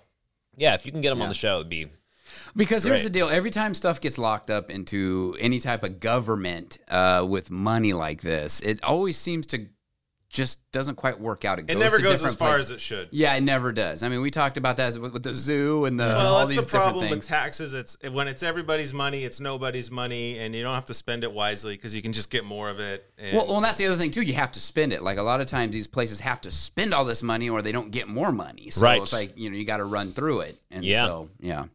Yeah, 0.57 0.75
if 0.75 0.85
you 0.85 0.91
can 0.91 1.01
get 1.01 1.11
him 1.11 1.21
on 1.23 1.29
the 1.29 1.33
show, 1.35 1.55
it'd 1.55 1.69
be 1.69 1.87
Because 2.55 2.83
here's 2.83 3.01
Great. 3.01 3.03
the 3.03 3.09
deal: 3.09 3.29
every 3.29 3.49
time 3.49 3.73
stuff 3.73 3.99
gets 4.01 4.17
locked 4.17 4.49
up 4.49 4.69
into 4.69 5.35
any 5.39 5.59
type 5.59 5.83
of 5.83 5.99
government 5.99 6.77
uh, 6.89 7.25
with 7.27 7.49
money 7.49 7.93
like 7.93 8.21
this, 8.21 8.59
it 8.61 8.83
always 8.83 9.17
seems 9.17 9.45
to 9.47 9.67
just 10.29 10.59
doesn't 10.71 10.95
quite 10.95 11.19
work 11.19 11.45
out. 11.45 11.59
It 11.59 11.77
never 11.77 11.99
goes 11.99 12.23
as 12.23 12.33
far 12.33 12.49
places. 12.55 12.71
as 12.71 12.77
it 12.77 12.81
should. 12.81 13.07
Yeah, 13.11 13.35
it 13.35 13.41
never 13.41 13.71
does. 13.71 14.01
I 14.01 14.09
mean, 14.09 14.19
we 14.21 14.31
talked 14.31 14.57
about 14.57 14.77
that 14.77 14.97
with, 14.97 15.13
with 15.13 15.21
the 15.21 15.31
zoo 15.31 15.85
and 15.85 15.99
the 15.99 16.05
Well, 16.05 16.33
all 16.33 16.39
that's 16.39 16.49
these 16.49 16.65
the 16.65 16.71
problem 16.75 17.07
with 17.11 17.23
taxes. 17.27 17.75
It's 17.75 17.95
when 18.11 18.27
it's 18.27 18.41
everybody's 18.41 18.93
money, 18.93 19.23
it's 19.23 19.39
nobody's 19.39 19.91
money, 19.91 20.39
and 20.39 20.55
you 20.55 20.63
don't 20.63 20.73
have 20.73 20.87
to 20.87 20.93
spend 20.95 21.23
it 21.23 21.31
wisely 21.31 21.75
because 21.75 21.93
you 21.95 22.01
can 22.01 22.13
just 22.13 22.31
get 22.31 22.43
more 22.45 22.71
of 22.71 22.79
it. 22.79 23.05
And 23.19 23.37
Well, 23.37 23.45
well, 23.45 23.55
and 23.57 23.63
that's 23.65 23.77
the 23.77 23.85
other 23.85 23.95
thing 23.95 24.09
too. 24.09 24.23
You 24.23 24.33
have 24.33 24.51
to 24.53 24.59
spend 24.59 24.91
it. 24.91 25.03
Like 25.03 25.19
a 25.19 25.23
lot 25.23 25.39
of 25.39 25.45
times, 25.45 25.71
these 25.71 25.85
places 25.87 26.19
have 26.21 26.41
to 26.41 26.49
spend 26.51 26.95
all 26.95 27.05
this 27.05 27.21
money, 27.21 27.51
or 27.51 27.61
they 27.61 27.71
don't 27.71 27.91
get 27.91 28.07
more 28.07 28.31
money. 28.31 28.71
So 28.71 28.81
Right. 28.81 28.99
it's 28.99 29.13
like 29.13 29.37
you 29.37 29.51
know 29.51 29.55
you 29.55 29.65
got 29.65 29.77
to 29.77 29.85
run 29.85 30.13
through 30.13 30.41
it. 30.41 30.59
And 30.71 30.83
Yeah. 30.83 31.05
so 31.05 31.29
yeah. 31.39 31.65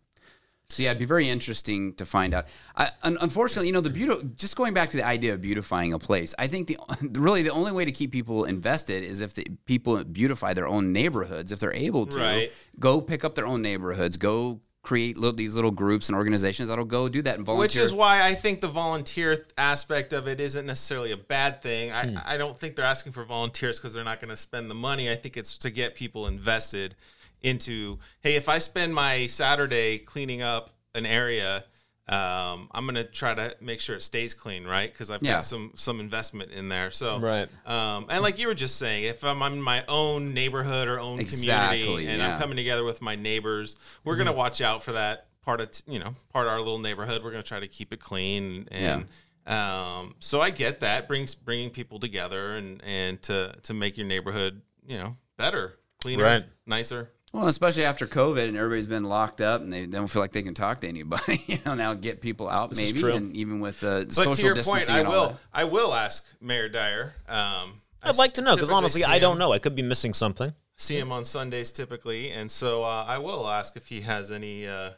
So 0.71 0.83
yeah, 0.83 0.91
it'd 0.91 0.99
be 0.99 1.07
very 1.07 1.29
interesting 1.31 1.95
to 1.95 2.05
find 2.05 2.35
out. 2.35 2.47
I, 2.77 2.91
unfortunately, 3.03 3.69
you 3.69 3.73
know, 3.73 3.81
the 3.81 3.89
beauty. 3.89 4.29
Just 4.37 4.55
going 4.55 4.75
back 4.75 4.91
to 4.91 4.99
the 4.99 5.07
idea 5.07 5.33
of 5.33 5.41
beautifying 5.41 5.95
a 5.95 5.99
place, 5.99 6.35
I 6.39 6.47
think 6.47 6.69
the 6.69 6.77
really 7.19 7.43
the 7.43 7.51
only 7.51 7.73
way 7.73 7.87
to 7.87 7.93
keep 7.93 8.13
people 8.13 8.45
invested 8.45 9.03
is 9.03 9.23
if 9.23 9.33
the 9.35 9.47
people 9.65 10.03
beautify 10.05 10.53
their 10.53 10.69
own 10.69 10.93
neighborhoods, 10.93 11.53
if 11.53 11.59
they're 11.61 11.73
able 11.73 12.05
to. 12.07 12.19
Right. 12.19 12.69
Go 12.79 13.01
pick 13.01 13.25
up 13.25 13.35
their 13.35 13.47
own 13.47 13.63
neighborhoods. 13.63 14.19
Go 14.19 14.61
create 14.83 15.17
little, 15.17 15.37
these 15.37 15.55
little 15.55 15.71
groups 15.71 16.09
and 16.11 16.17
organizations 16.17 16.69
that'll 16.69 16.85
go 16.85 17.09
do 17.09 17.23
that 17.23 17.37
and 17.37 17.47
volunteer. 17.47 17.83
Which 17.83 17.91
is 17.91 17.93
why 17.93 18.23
I 18.23 18.35
think 18.35 18.61
the 18.61 18.69
volunteer 18.69 19.47
aspect 19.57 20.13
of 20.13 20.29
it 20.29 20.39
isn't 20.39 20.67
necessarily 20.67 21.13
a 21.13 21.17
bad 21.17 21.63
thing. 21.63 21.93
I, 21.93 22.07
Hmm. 22.07 22.19
I 22.27 22.37
don't 22.37 22.59
think 22.59 22.77
they're 22.77 22.85
asking 22.85 23.13
for 23.13 23.25
volunteers 23.25 23.79
because 23.79 23.95
they're 23.95 24.05
not 24.05 24.21
going 24.21 24.31
to 24.31 24.37
spend 24.37 24.71
the 24.71 24.75
money. 24.75 25.11
I 25.11 25.17
think 25.17 25.39
it's 25.39 25.57
to 25.59 25.71
get 25.71 25.95
people 25.95 26.27
invested 26.27 26.95
into, 27.43 27.99
hey, 28.21 28.37
if 28.37 28.49
I 28.49 28.59
spend 28.59 28.95
my 28.95 29.27
Saturday 29.27 29.99
cleaning 29.99 30.43
up 30.43 30.71
an 30.95 31.07
area, 31.07 31.65
um, 32.09 32.69
I'm 32.73 32.85
going 32.85 32.95
to 32.95 33.05
try 33.05 33.35
to 33.35 33.55
make 33.61 33.81
sure 33.81 33.95
it 33.95 34.01
stays 34.03 34.33
clean, 34.33 34.65
right? 34.65 34.91
Because 34.91 35.11
I've 35.11 35.23
Yeah. 35.23 35.35
got 35.35 35.45
some 35.45 35.73
some 35.75 36.01
investment 36.01 36.53
in 36.53 36.69
there. 36.71 36.91
So 36.91 37.19
Right. 37.19 37.49
Um, 37.67 38.07
and 38.09 38.23
like 38.23 38.39
you 38.39 38.47
were 38.47 38.55
just 38.55 38.77
saying, 38.77 39.05
if 39.05 39.23
I'm 39.25 39.43
in 39.43 39.61
my 39.61 39.85
own 39.89 40.33
neighborhood 40.33 40.89
or 40.89 40.99
own 41.01 41.21
Exactly, 41.21 41.83
community, 41.85 42.07
and 42.11 42.19
yeah. 42.23 42.33
I'm 42.33 42.39
coming 42.41 42.57
together 42.57 42.83
with 42.85 43.03
my 43.03 43.15
neighbors, 43.15 43.77
we're 44.05 44.17
gonna 44.17 44.33
watch 44.33 44.63
out 44.63 44.83
for 44.83 44.93
that 44.93 45.27
part 45.43 45.61
of 45.61 45.71
you 45.87 45.99
know 45.99 46.15
part 46.33 46.47
of 46.47 46.53
our 46.53 46.59
little 46.61 46.79
neighborhood. 46.79 47.23
We're 47.23 47.31
gonna 47.31 47.43
try 47.43 47.61
to 47.61 47.69
keep 47.69 47.93
it 47.93 48.01
clean 48.01 48.67
and 48.71 49.07
Um, 49.47 50.15
so 50.19 50.43
I 50.43 50.51
get 50.51 50.81
that 50.81 51.09
brings 51.09 51.35
bringing 51.35 51.71
people 51.71 51.99
together 51.99 52.57
and 52.57 52.83
and 52.85 53.21
to 53.23 53.55
to 53.63 53.73
make 53.75 53.97
your 53.97 54.07
neighborhood 54.07 54.61
you 54.87 54.99
know 54.99 55.17
better, 55.39 55.79
cleaner, 56.01 56.25
Right. 56.25 56.45
nicer. 56.67 57.11
Well, 57.33 57.47
especially 57.47 57.85
after 57.85 58.07
COVID 58.07 58.49
and 58.49 58.57
everybody's 58.57 58.87
been 58.87 59.05
locked 59.05 59.41
up 59.41 59.61
and 59.61 59.71
they 59.73 59.85
don't 59.87 60.09
feel 60.09 60.23
like 60.23 60.33
they 60.33 60.43
can 60.43 60.55
talk 60.55 60.81
to 60.81 60.89
anybody. 60.89 61.43
You 61.47 61.59
know, 61.67 61.75
now 61.75 61.95
get 61.95 62.21
people 62.21 62.49
out 62.49 62.73
is 62.73 62.79
maybe, 62.79 63.01
true. 63.01 63.15
and 63.15 63.37
even 63.37 63.61
with 63.61 63.83
uh, 63.85 64.01
But 64.05 64.13
social 64.13 64.35
to 64.35 64.43
your 64.43 64.55
distancing. 64.55 64.95
point, 64.95 65.07
I 65.07 65.09
will. 65.09 65.37
I 65.53 65.65
will 65.65 65.93
ask 65.95 66.25
Mayor 66.41 66.69
Dyer. 66.69 67.15
Um, 67.29 67.81
I 68.03 68.11
I'd 68.11 68.17
like 68.17 68.35
to 68.35 68.43
know 68.43 68.55
because 68.55 68.71
honestly, 68.71 69.05
I 69.05 69.19
don't 69.19 69.33
him- 69.33 69.39
know. 69.41 69.53
I 69.53 69.59
could 69.59 69.75
be 69.77 69.83
missing 69.83 70.15
something. 70.15 70.53
see 70.77 70.99
him 70.99 71.13
on 71.13 71.25
Sundays 71.25 71.71
typically, 71.73 72.31
and 72.31 72.51
so 72.51 72.83
uh, 72.85 73.05
I 73.05 73.19
will 73.19 73.47
ask 73.49 73.77
if 73.77 73.89
he 73.89 74.01
has 74.03 74.31
any 74.31 74.67
uh, 74.67 74.93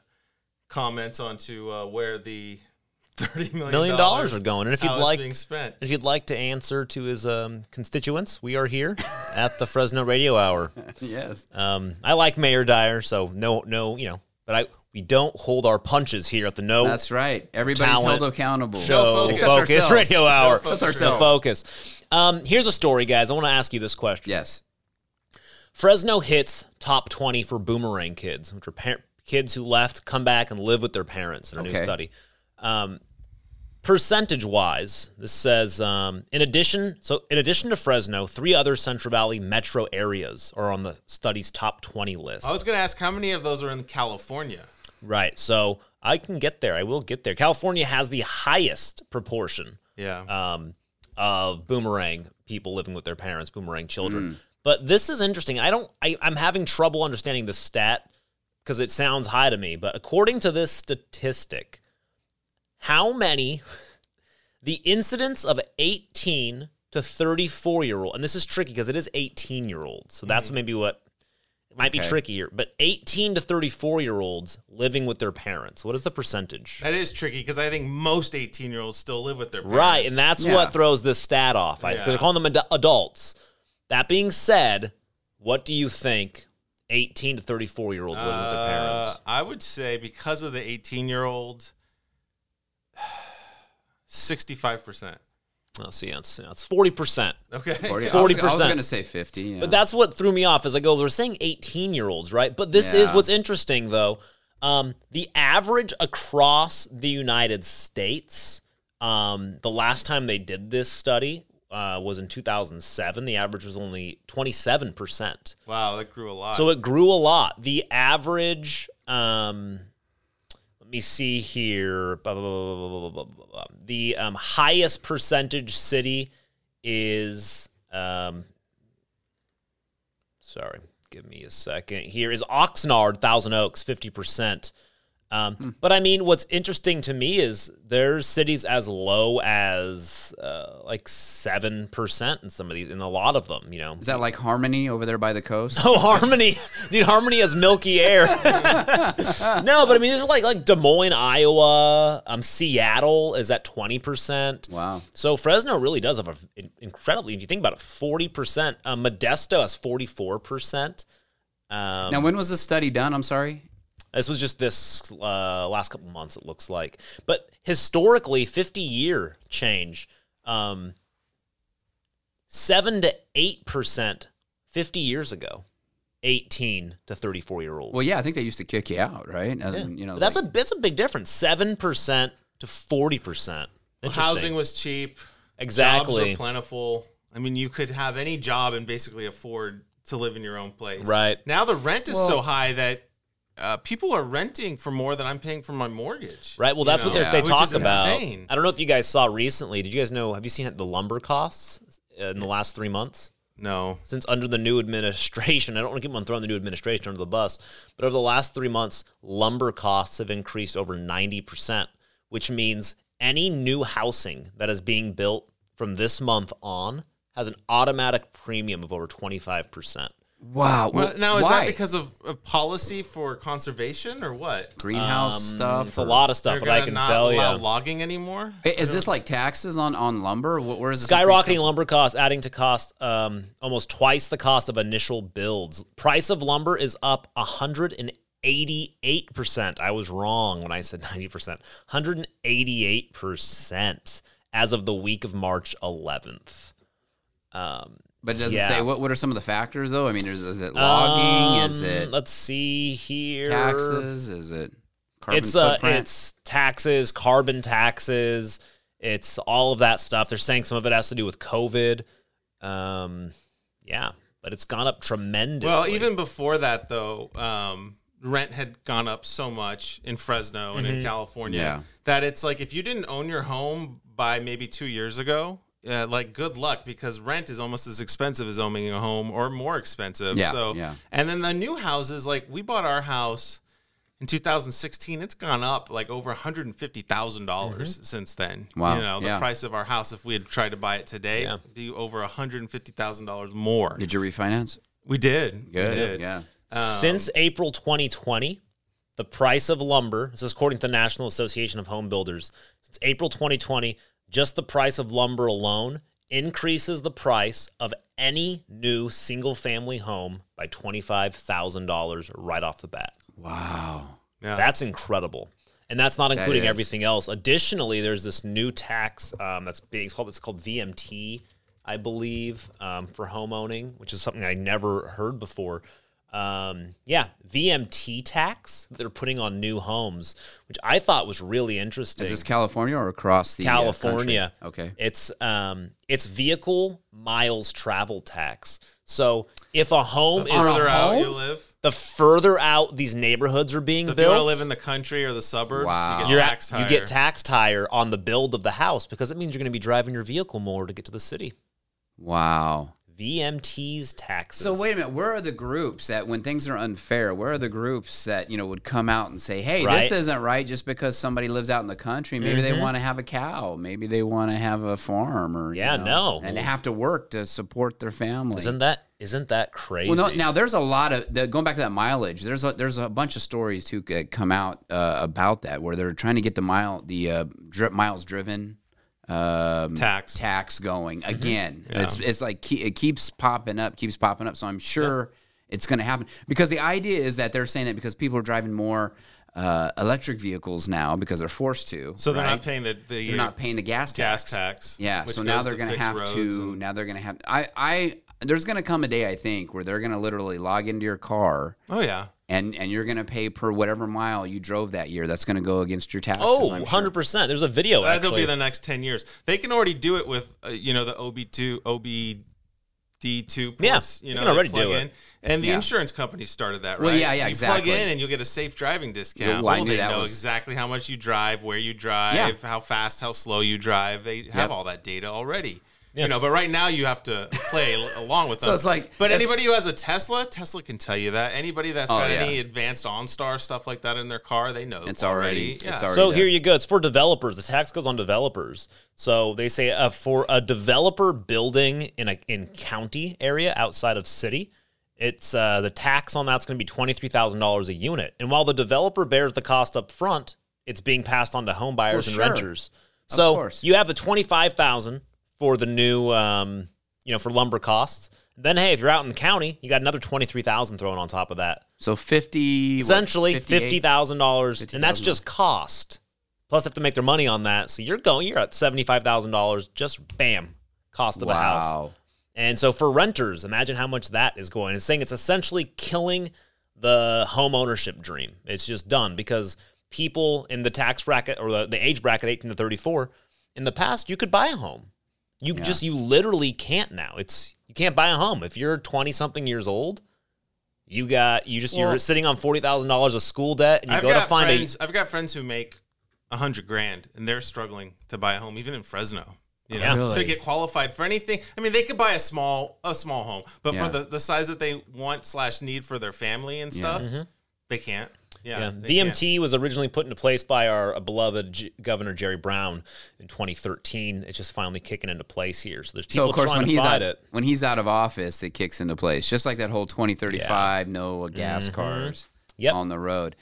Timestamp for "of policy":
222.24-223.02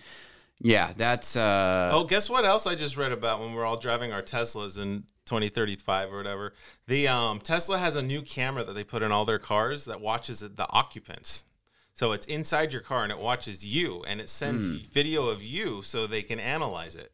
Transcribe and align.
Yeah, 0.61 0.93
that's 0.97 1.37
uh, 1.37 1.91
Oh, 1.93 2.03
guess 2.05 2.29
what 2.29 2.45
else 2.45 2.67
I 2.67 2.75
just 2.75 2.97
read 2.97 3.13
about 3.13 3.41
when 3.41 3.53
we're 3.53 3.65
all 3.65 3.77
driving 3.77 4.13
our 4.13 4.23
Teslas 4.23 4.81
in 4.81 5.05
2035 5.27 6.13
or 6.13 6.17
whatever? 6.17 6.55
The 6.89 7.07
um, 7.09 7.39
Tesla 7.41 7.79
has 7.79 7.95
a 7.97 8.03
new 8.03 8.23
camera 8.23 8.65
that 8.65 8.73
they 8.73 8.83
put 8.85 9.03
in 9.05 9.13
all 9.13 9.25
their 9.25 9.39
cars 9.39 9.85
that 9.85 10.01
watches 10.01 10.41
the 10.41 10.67
occupants. 10.71 11.45
So 11.99 12.13
it's 12.13 12.27
inside 12.27 12.73
your 12.73 12.81
car 12.81 13.03
and 13.03 13.11
it 13.11 13.19
watches 13.19 13.67
you 13.67 14.05
and 14.07 14.21
it 14.21 14.31
sends 14.31 14.65
Hmm. 14.65 14.77
video 14.93 15.27
of 15.27 15.43
you 15.43 15.83
so 15.83 16.07
they 16.07 16.23
can 16.23 16.39
analyze 16.39 16.95
it. 16.95 17.11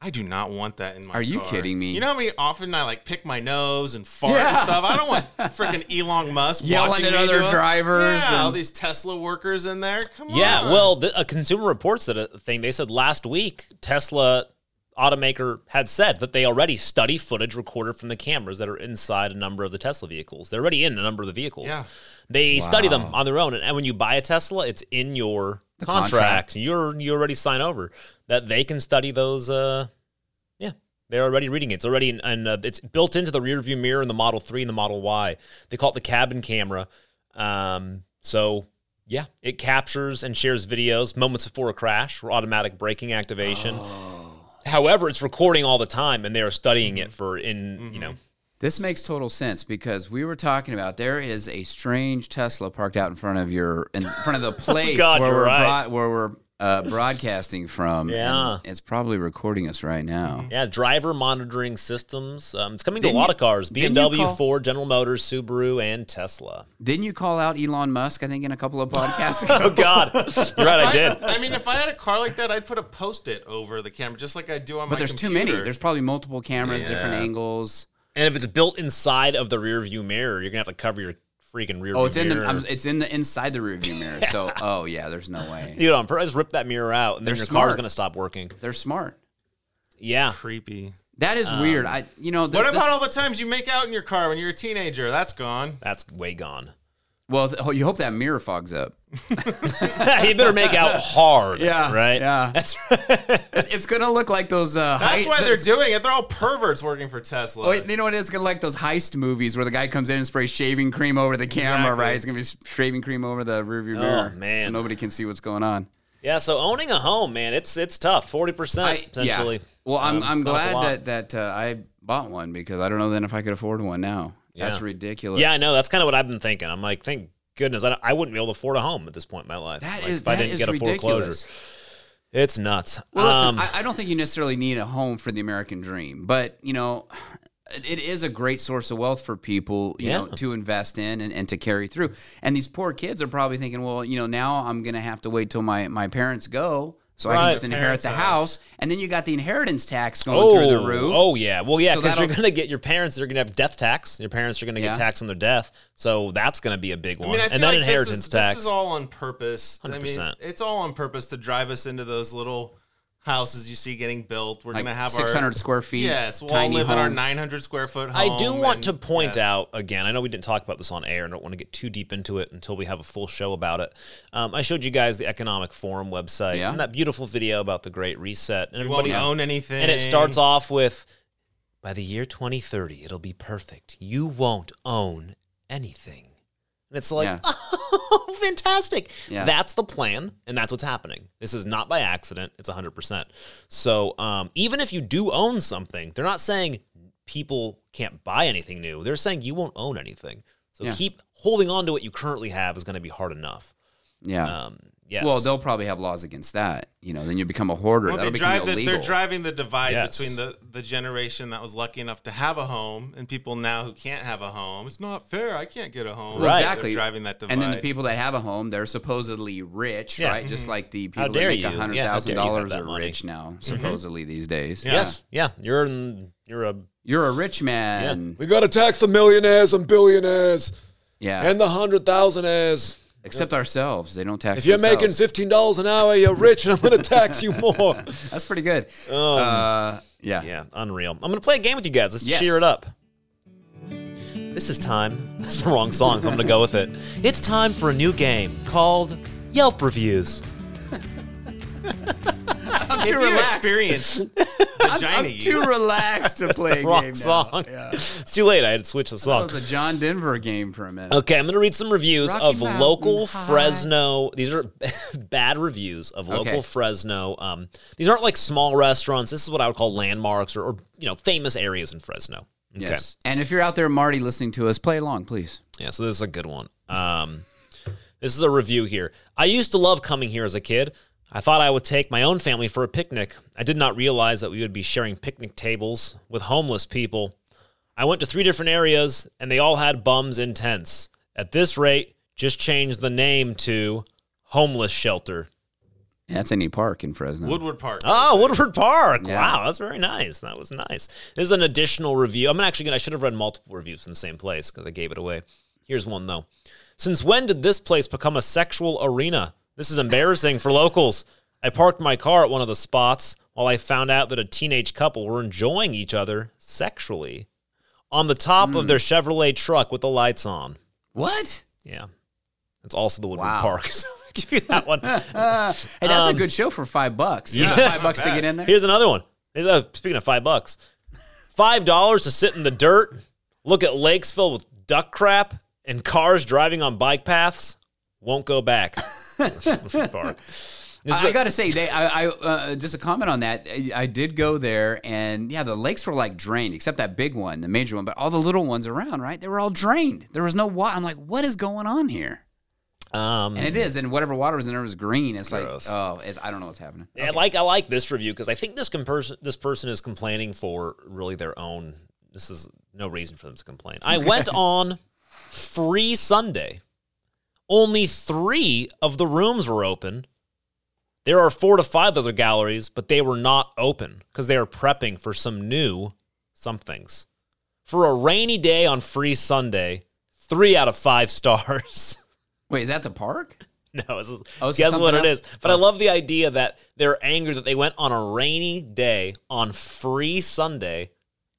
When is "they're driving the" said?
208.94-209.52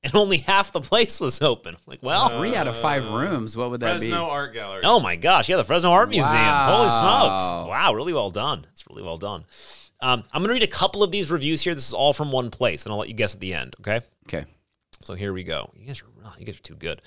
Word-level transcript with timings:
and 0.13 0.15
only 0.15 0.37
half 0.37 0.71
the 0.71 0.81
place 0.81 1.19
was 1.19 1.41
open. 1.41 1.77
Like, 1.85 2.03
well, 2.03 2.29
Three 2.29 2.55
out 2.55 2.67
of 2.67 2.75
five 2.77 3.09
rooms. 3.09 3.55
What 3.55 3.69
would 3.69 3.79
that 3.79 3.91
Fresno 3.91 4.05
be? 4.05 4.11
Fresno 4.11 4.29
Art 4.29 4.53
Gallery. 4.53 4.81
oh 4.83 4.99
my 4.99 5.15
gosh, 5.15 5.49
yeah, 5.49 5.57
the 5.57 5.63
Fresno 5.63 5.91
Art 5.91 6.09
Museum. 6.09 6.33
Holy 6.33 6.89
smokes. 6.89 7.69
Wow, 7.69 7.93
really 7.93 8.13
well 8.13 8.29
done. 8.29 8.65
It's 8.71 8.83
really 8.89 9.03
well 9.03 9.17
done. 9.17 9.45
Um, 10.01 10.23
I'm 10.33 10.41
going 10.41 10.49
to 10.49 10.53
read 10.53 10.63
a 10.63 10.67
couple 10.67 11.01
of 11.01 11.11
these 11.11 11.31
reviews 11.31 11.61
here. 11.61 11.73
This 11.73 11.87
is 11.87 11.93
all 11.93 12.11
from 12.11 12.31
one 12.31 12.49
place, 12.49 12.85
and 12.85 12.91
I'll 12.91 12.99
let 12.99 13.07
you 13.07 13.13
guess 13.13 13.33
at 13.33 13.39
the 13.39 13.53
end, 13.53 13.73
okay? 13.79 14.01
Okay. 14.27 14.45
So 15.01 15.13
here 15.13 15.31
we 15.31 15.43
go. 15.43 15.69
You 15.77 15.87
guys 15.87 16.01
are 16.01 16.05
oh, 16.25 16.33
you 16.37 16.45
guys 16.45 16.57
are 16.57 16.61
too 16.61 16.75
good. 16.75 17.01